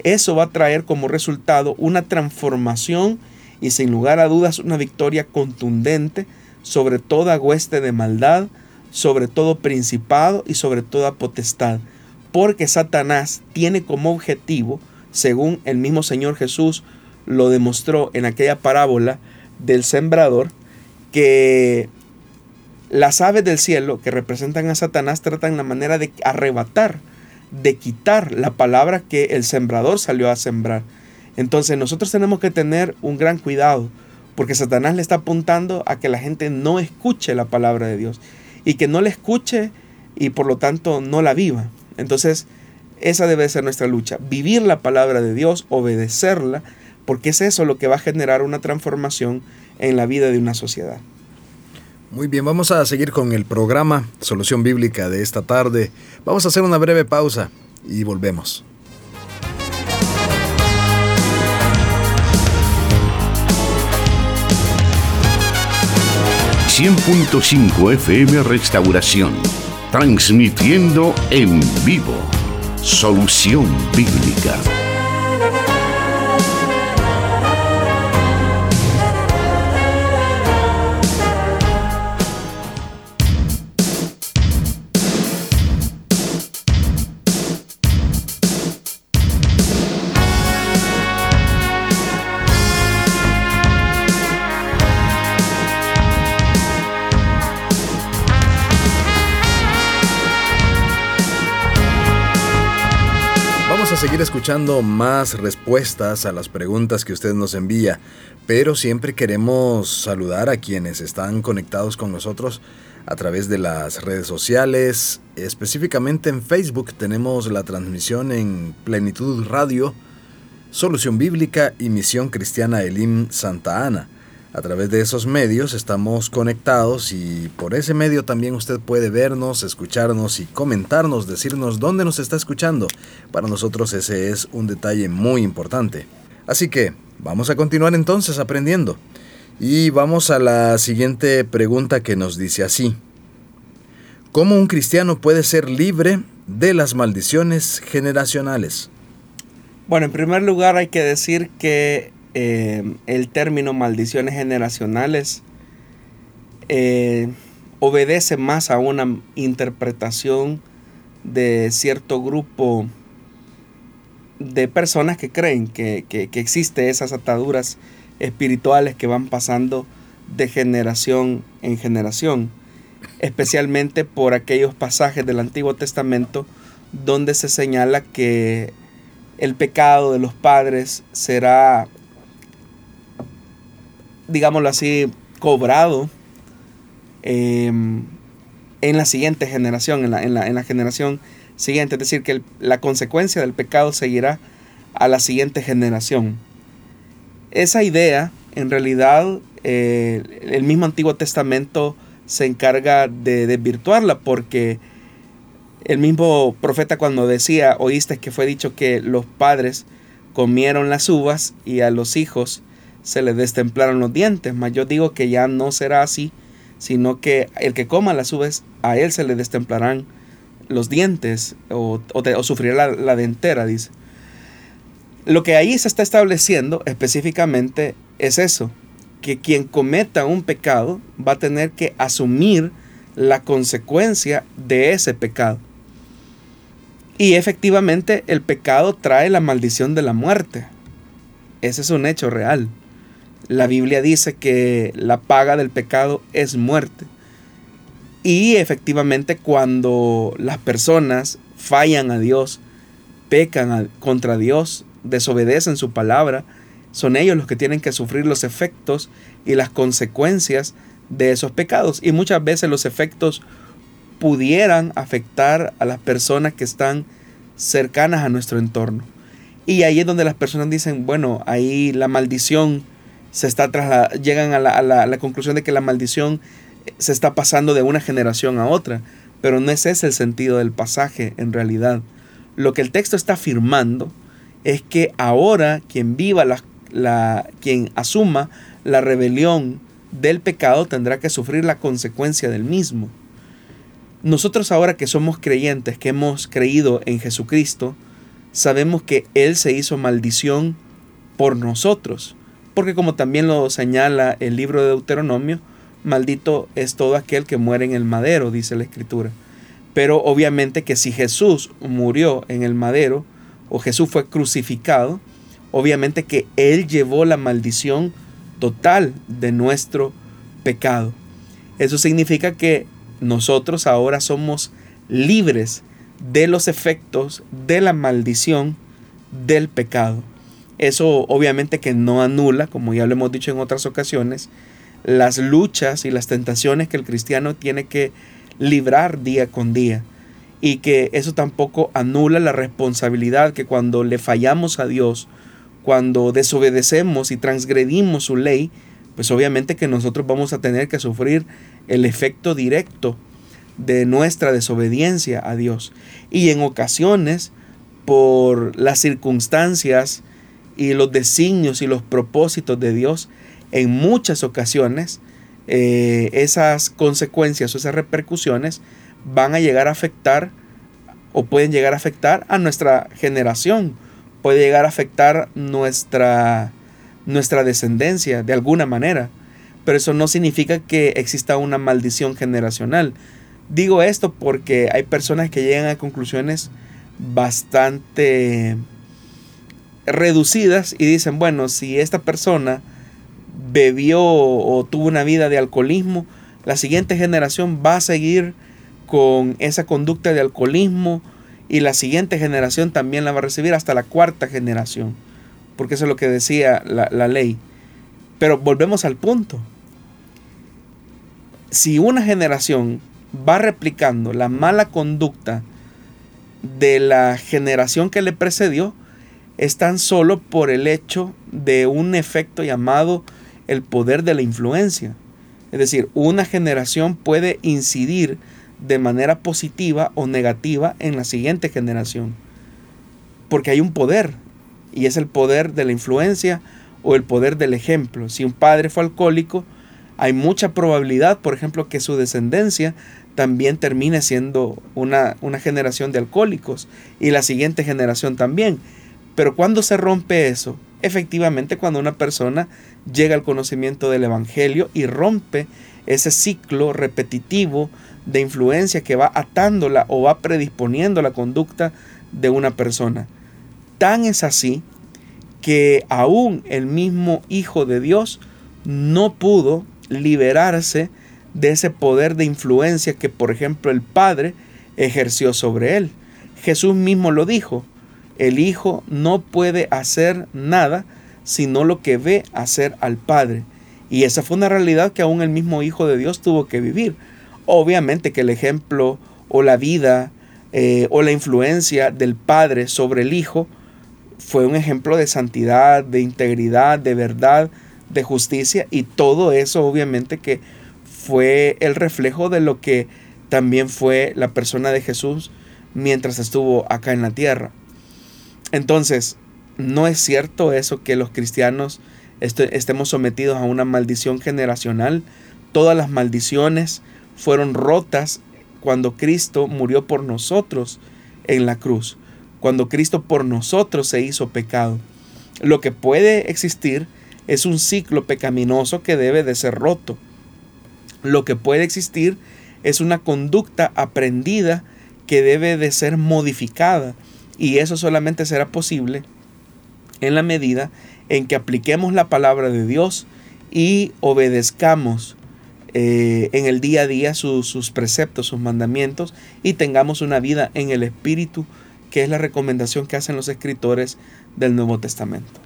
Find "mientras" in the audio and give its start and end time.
505.95-506.39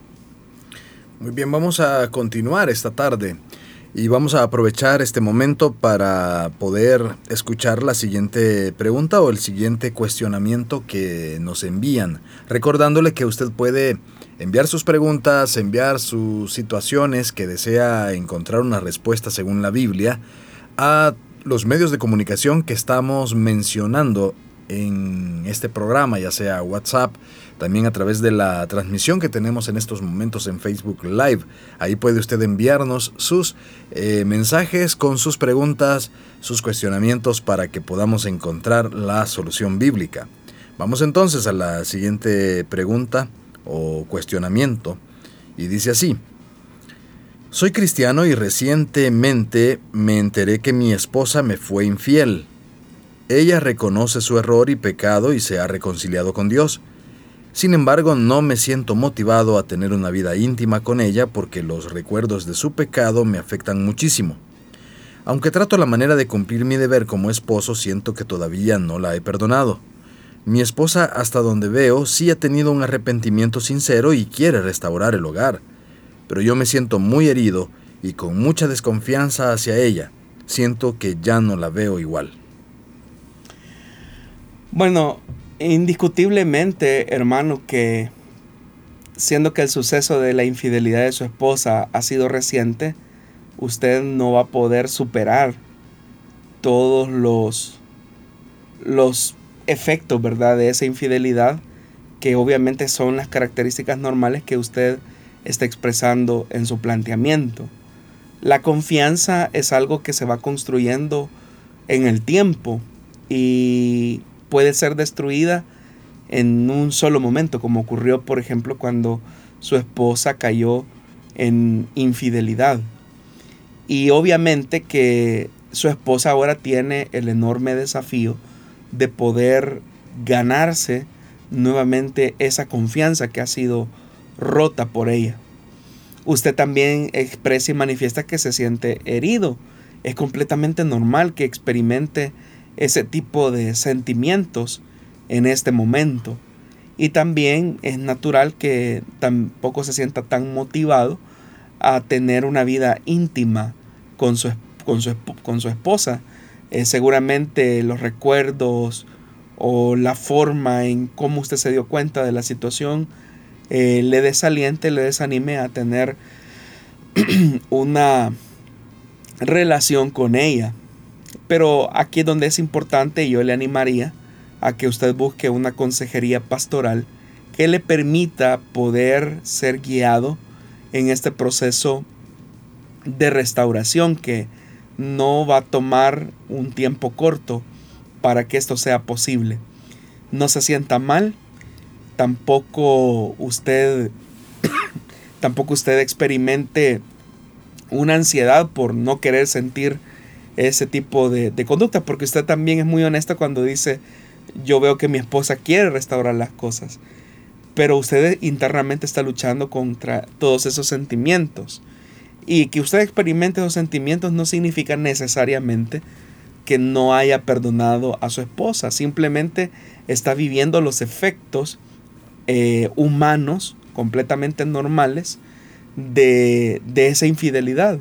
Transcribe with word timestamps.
Muy 1.19 1.33
bien, 1.33 1.51
vamos 1.51 1.81
a 1.81 2.11
continuar 2.11 2.71
esta 2.71 2.91
tarde 2.93 3.37
y 3.93 4.09
vamos 4.09 4.35
a 4.35 4.43
aprovechar 4.45 5.03
este 5.03 5.21
momento 5.21 5.73
para 5.73 6.51
poder 6.59 7.17
escuchar 7.29 7.83
la 7.83 7.95
siguiente 7.95 8.73
pregunta 8.73 9.21
o 9.21 9.31
el 9.31 9.39
siguiente 9.39 9.93
cuestionamiento 9.93 10.85
que 10.87 11.39
nos 11.41 11.65
envían, 11.65 12.21
recordándole 12.49 13.13
que 13.13 13.25
usted 13.25 13.51
puede 13.51 13.99
enviar 14.39 14.69
sus 14.69 14.85
preguntas, 14.85 15.57
enviar 15.57 15.99
sus 15.99 16.53
situaciones 16.53 17.33
que 17.33 17.49
desea 17.49 18.13
encontrar 18.13 18.61
una 18.61 18.81
respuesta 18.81 19.31
según 19.31 19.61
la 19.61 19.71
Biblia 19.71 20.21
a 20.77 21.15
los 21.45 21.67
medios 21.67 21.91
de 21.91 21.99
comunicación 21.99 22.63
que 22.63 22.75
estamos 22.75 23.35
mencionando 23.35 24.35
en 24.69 25.43
este 25.47 25.69
programa, 25.69 26.21
ya 26.21 26.31
sea 26.31 26.63
WhatsApp, 26.63 27.13
también 27.61 27.87
a 27.87 27.93
través 27.93 28.21
de 28.21 28.33
la 28.33 28.67
transmisión 28.67 29.21
que 29.21 29.29
tenemos 29.29 29.69
en 29.69 29.77
estos 29.77 30.03
momentos 30.03 30.49
en 30.49 30.59
Facebook 30.59 31.05
Live. 31.05 31.45
Ahí 31.79 31.95
puede 31.95 32.19
usted 32.19 32.43
enviarnos 32.43 33.13
sus 33.19 33.55
eh, 33.93 34.25
mensajes 34.25 34.97
con 34.97 35.19
sus 35.19 35.39
preguntas, 35.39 36.11
sus 36.41 36.63
cuestionamientos 36.63 37.41
para 37.43 37.69
que 37.69 37.81
podamos 37.81 38.25
encontrar 38.25 38.95
la 38.95 39.27
solución 39.27 39.79
bíblica. 39.79 40.27
Vamos 40.79 41.03
entonces 41.03 41.47
a 41.47 41.53
la 41.53 41.85
siguiente 41.85 42.65
pregunta 42.65 43.29
o 43.67 44.07
cuestionamiento 44.09 44.97
y 45.57 45.69
dice 45.69 45.91
así. 45.91 46.17
Soy 47.51 47.73
cristiano 47.73 48.25
y 48.25 48.35
recientemente 48.35 49.81
me 49.93 50.19
enteré 50.19 50.61
que 50.61 50.73
mi 50.73 50.93
esposa 50.93 51.43
me 51.43 51.59
fue 51.59 51.85
infiel. 51.85 52.47
Ella 53.29 53.61
reconoce 53.61 54.23
su 54.23 54.39
error 54.39 54.71
y 54.71 54.77
pecado 54.77 55.35
y 55.35 55.41
se 55.41 55.59
ha 55.59 55.67
reconciliado 55.67 56.33
con 56.33 56.49
Dios. 56.49 56.81
Sin 57.53 57.75
embargo, 57.75 58.15
no 58.15 58.43
me 58.43 58.57
siento 58.57 58.95
motivado 58.95 59.59
a 59.59 59.65
tener 59.65 59.93
una 59.93 60.11
vida 60.11 60.37
íntima 60.37 60.81
con 60.81 61.01
ella 61.01 61.27
porque 61.27 61.63
los 61.63 61.93
recuerdos 61.93 62.47
de 62.47 62.55
su 62.55 62.73
pecado 62.73 63.25
me 63.25 63.39
afectan 63.39 63.85
muchísimo. 63.85 64.37
Aunque 65.25 65.51
trato 65.51 65.77
la 65.77 65.87
manera 65.87 66.17
de 66.17 66.27
cumplir 66.27 66.65
mi 66.65 66.77
deber 66.77 67.07
como 67.07 67.31
esposo, 67.31 67.75
siento 67.75 68.15
que 68.15 68.25
todavía 68.25 68.79
no 68.79 68.99
la 68.99 69.15
he 69.15 69.21
perdonado. 69.21 69.81
Mi 70.47 70.61
esposa, 70.61 71.05
hasta 71.05 71.41
donde 71.41 71.69
veo, 71.69 72.07
sí 72.07 72.31
ha 72.31 72.37
tenido 72.37 72.73
un 72.73 72.83
arrepentimiento 72.83 73.61
sincero 73.61 74.15
y 74.15 74.25
quiere 74.25 74.63
restaurar 74.63 75.15
el 75.15 75.27
hogar, 75.27 75.61
pero 76.29 76.41
yo 76.41 76.55
me 76.55 76.65
siento 76.65 76.99
muy 76.99 77.29
herido 77.29 77.69
y 78.03 78.15
con 78.15 78.39
mucha 78.39 78.67
desconfianza 78.67 79.53
hacia 79.53 79.77
ella. 79.77 80.11
Siento 80.47 80.97
que 80.99 81.19
ya 81.21 81.41
no 81.41 81.57
la 81.57 81.69
veo 81.69 81.99
igual. 81.99 82.33
Bueno, 84.73 85.21
Indiscutiblemente, 85.61 87.15
hermano, 87.15 87.61
que 87.67 88.11
siendo 89.19 89.53
que 89.53 89.61
el 89.61 89.69
suceso 89.69 90.19
de 90.19 90.33
la 90.33 90.45
infidelidad 90.45 91.05
de 91.05 91.13
su 91.13 91.25
esposa 91.25 91.91
ha 91.93 92.01
sido 92.01 92.29
reciente, 92.29 92.95
usted 93.59 94.03
no 94.03 94.33
va 94.33 94.41
a 94.41 94.47
poder 94.47 94.89
superar 94.89 95.53
todos 96.63 97.11
los, 97.11 97.79
los 98.83 99.35
efectos, 99.67 100.23
¿verdad?, 100.23 100.57
de 100.57 100.71
esa 100.71 100.87
infidelidad, 100.87 101.61
que 102.21 102.37
obviamente 102.37 102.89
son 102.89 103.17
las 103.17 103.29
características 103.29 103.99
normales 103.99 104.43
que 104.43 104.57
usted 104.57 104.99
está 105.45 105.67
expresando 105.67 106.47
en 106.49 106.65
su 106.65 106.79
planteamiento. 106.79 107.69
La 108.41 108.63
confianza 108.63 109.51
es 109.53 109.75
algo 109.75 110.03
que 110.03 110.15
se 110.15 110.25
va 110.25 110.39
construyendo 110.39 111.29
en 111.87 112.07
el 112.07 112.23
tiempo 112.23 112.81
y 113.29 114.23
puede 114.51 114.75
ser 114.75 114.97
destruida 114.97 115.65
en 116.29 116.71
un 116.71 116.93
solo 116.93 117.21
momento, 117.21 117.61
como 117.61 117.81
ocurrió, 117.81 118.23
por 118.23 118.39
ejemplo, 118.39 118.77
cuando 118.77 119.21
su 119.61 119.77
esposa 119.77 120.35
cayó 120.35 120.85
en 121.35 121.89
infidelidad. 121.95 122.81
Y 123.89 124.11
obviamente 124.11 124.83
que 124.83 125.51
su 125.73 125.89
esposa 125.89 126.31
ahora 126.31 126.57
tiene 126.57 127.09
el 127.13 127.29
enorme 127.29 127.75
desafío 127.75 128.37
de 128.93 129.09
poder 129.09 129.81
ganarse 130.25 131.07
nuevamente 131.51 132.35
esa 132.39 132.67
confianza 132.67 133.29
que 133.29 133.41
ha 133.41 133.47
sido 133.47 133.89
rota 134.39 134.87
por 134.87 135.09
ella. 135.09 135.37
Usted 136.25 136.55
también 136.55 137.11
expresa 137.13 137.73
y 137.73 137.75
manifiesta 137.75 138.25
que 138.25 138.39
se 138.39 138.53
siente 138.53 139.01
herido. 139.05 139.57
Es 140.05 140.15
completamente 140.15 140.85
normal 140.85 141.35
que 141.35 141.45
experimente 141.45 142.33
ese 142.77 143.05
tipo 143.05 143.51
de 143.51 143.75
sentimientos 143.75 144.83
en 145.29 145.47
este 145.47 145.73
momento. 145.73 146.37
Y 146.97 147.11
también 147.11 147.79
es 147.83 147.99
natural 147.99 148.55
que 148.55 149.03
tampoco 149.21 149.85
se 149.85 149.93
sienta 149.93 150.23
tan 150.23 150.53
motivado 150.53 151.19
a 151.79 152.01
tener 152.03 152.45
una 152.45 152.65
vida 152.65 152.99
íntima 153.07 153.75
con 154.17 154.37
su, 154.37 154.53
con 154.85 155.01
su, 155.61 155.69
esposa. 155.69 156.21
Eh, 156.71 156.85
seguramente 156.85 157.83
los 157.83 158.01
recuerdos 158.01 159.07
o 159.57 159.97
la 159.97 160.15
forma 160.15 160.85
en 160.85 161.07
cómo 161.07 161.41
usted 161.41 161.57
se 161.57 161.71
dio 161.71 161.87
cuenta 161.87 162.25
de 162.25 162.33
la 162.33 162.43
situación 162.43 163.09
eh, 163.71 164.03
le 164.03 164.21
desaliente, 164.21 164.91
le 164.91 165.03
desanime 165.03 165.59
a 165.59 165.69
tener 165.69 166.17
una 167.71 168.33
relación 169.39 170.11
con 170.11 170.35
ella. 170.35 170.75
Pero 171.51 171.91
aquí 171.97 172.21
es 172.21 172.27
donde 172.27 172.47
es 172.47 172.61
importante, 172.61 173.29
yo 173.29 173.43
le 173.43 173.53
animaría 173.53 174.13
a 174.61 174.77
que 174.77 174.87
usted 174.87 175.17
busque 175.17 175.51
una 175.51 175.73
consejería 175.73 176.39
pastoral 176.39 177.07
que 177.57 177.67
le 177.67 177.81
permita 177.81 178.61
poder 178.73 179.41
ser 179.43 179.81
guiado 179.81 180.39
en 180.93 181.11
este 181.11 181.33
proceso 181.33 182.05
de 183.05 183.31
restauración 183.31 184.15
que 184.15 184.47
no 184.97 185.45
va 185.45 185.57
a 185.57 185.63
tomar 185.63 186.31
un 186.49 186.71
tiempo 186.71 187.11
corto 187.11 187.63
para 188.21 188.47
que 188.47 188.57
esto 188.57 188.77
sea 188.77 189.03
posible. 189.03 189.59
No 190.31 190.47
se 190.47 190.61
sienta 190.61 191.01
mal, 191.01 191.35
tampoco 192.15 193.35
usted 193.39 194.13
tampoco 195.41 195.75
usted 195.75 195.99
experimente 195.99 197.01
una 197.91 198.15
ansiedad 198.15 198.69
por 198.69 198.95
no 198.95 199.19
querer 199.19 199.49
sentir 199.49 199.99
ese 200.57 200.87
tipo 200.87 201.31
de, 201.31 201.53
conducta, 201.65 202.05
porque 202.05 202.25
usted 202.25 202.45
también 202.45 202.79
es 202.79 202.87
muy 202.87 203.03
honesta 203.03 203.35
cuando 203.35 203.63
dice, 203.63 204.01
yo 204.65 204.81
veo 204.81 204.99
que 204.99 205.09
mi 205.09 205.19
esposa 205.19 205.57
quiere 205.57 205.91
restaurar 205.91 206.35
las 206.35 206.51
cosas, 206.51 206.99
pero 207.75 207.97
usted 207.97 208.39
internamente 208.41 209.07
está 209.07 209.23
luchando 209.23 209.71
contra 209.71 210.27
todos 210.39 210.67
esos 210.67 210.87
sentimientos. 210.87 211.83
Y 212.47 212.67
que 212.67 212.81
usted 212.81 213.01
experimente 213.01 213.61
esos 213.61 213.75
sentimientos 213.75 214.33
no 214.33 214.45
significa 214.45 214.97
necesariamente 214.97 216.03
que 216.65 216.79
no 216.79 217.15
haya 217.15 217.43
perdonado 217.43 218.19
a 218.21 218.31
su 218.31 218.41
esposa, 218.41 218.91
simplemente 218.91 219.71
está 220.09 220.35
viviendo 220.35 220.81
los 220.81 221.01
efectos 221.01 221.79
eh, 222.47 222.91
humanos 222.97 223.77
completamente 223.93 224.65
normales 224.67 225.39
de, 225.97 226.83
de 226.87 227.09
esa 227.09 227.27
infidelidad. 227.27 227.99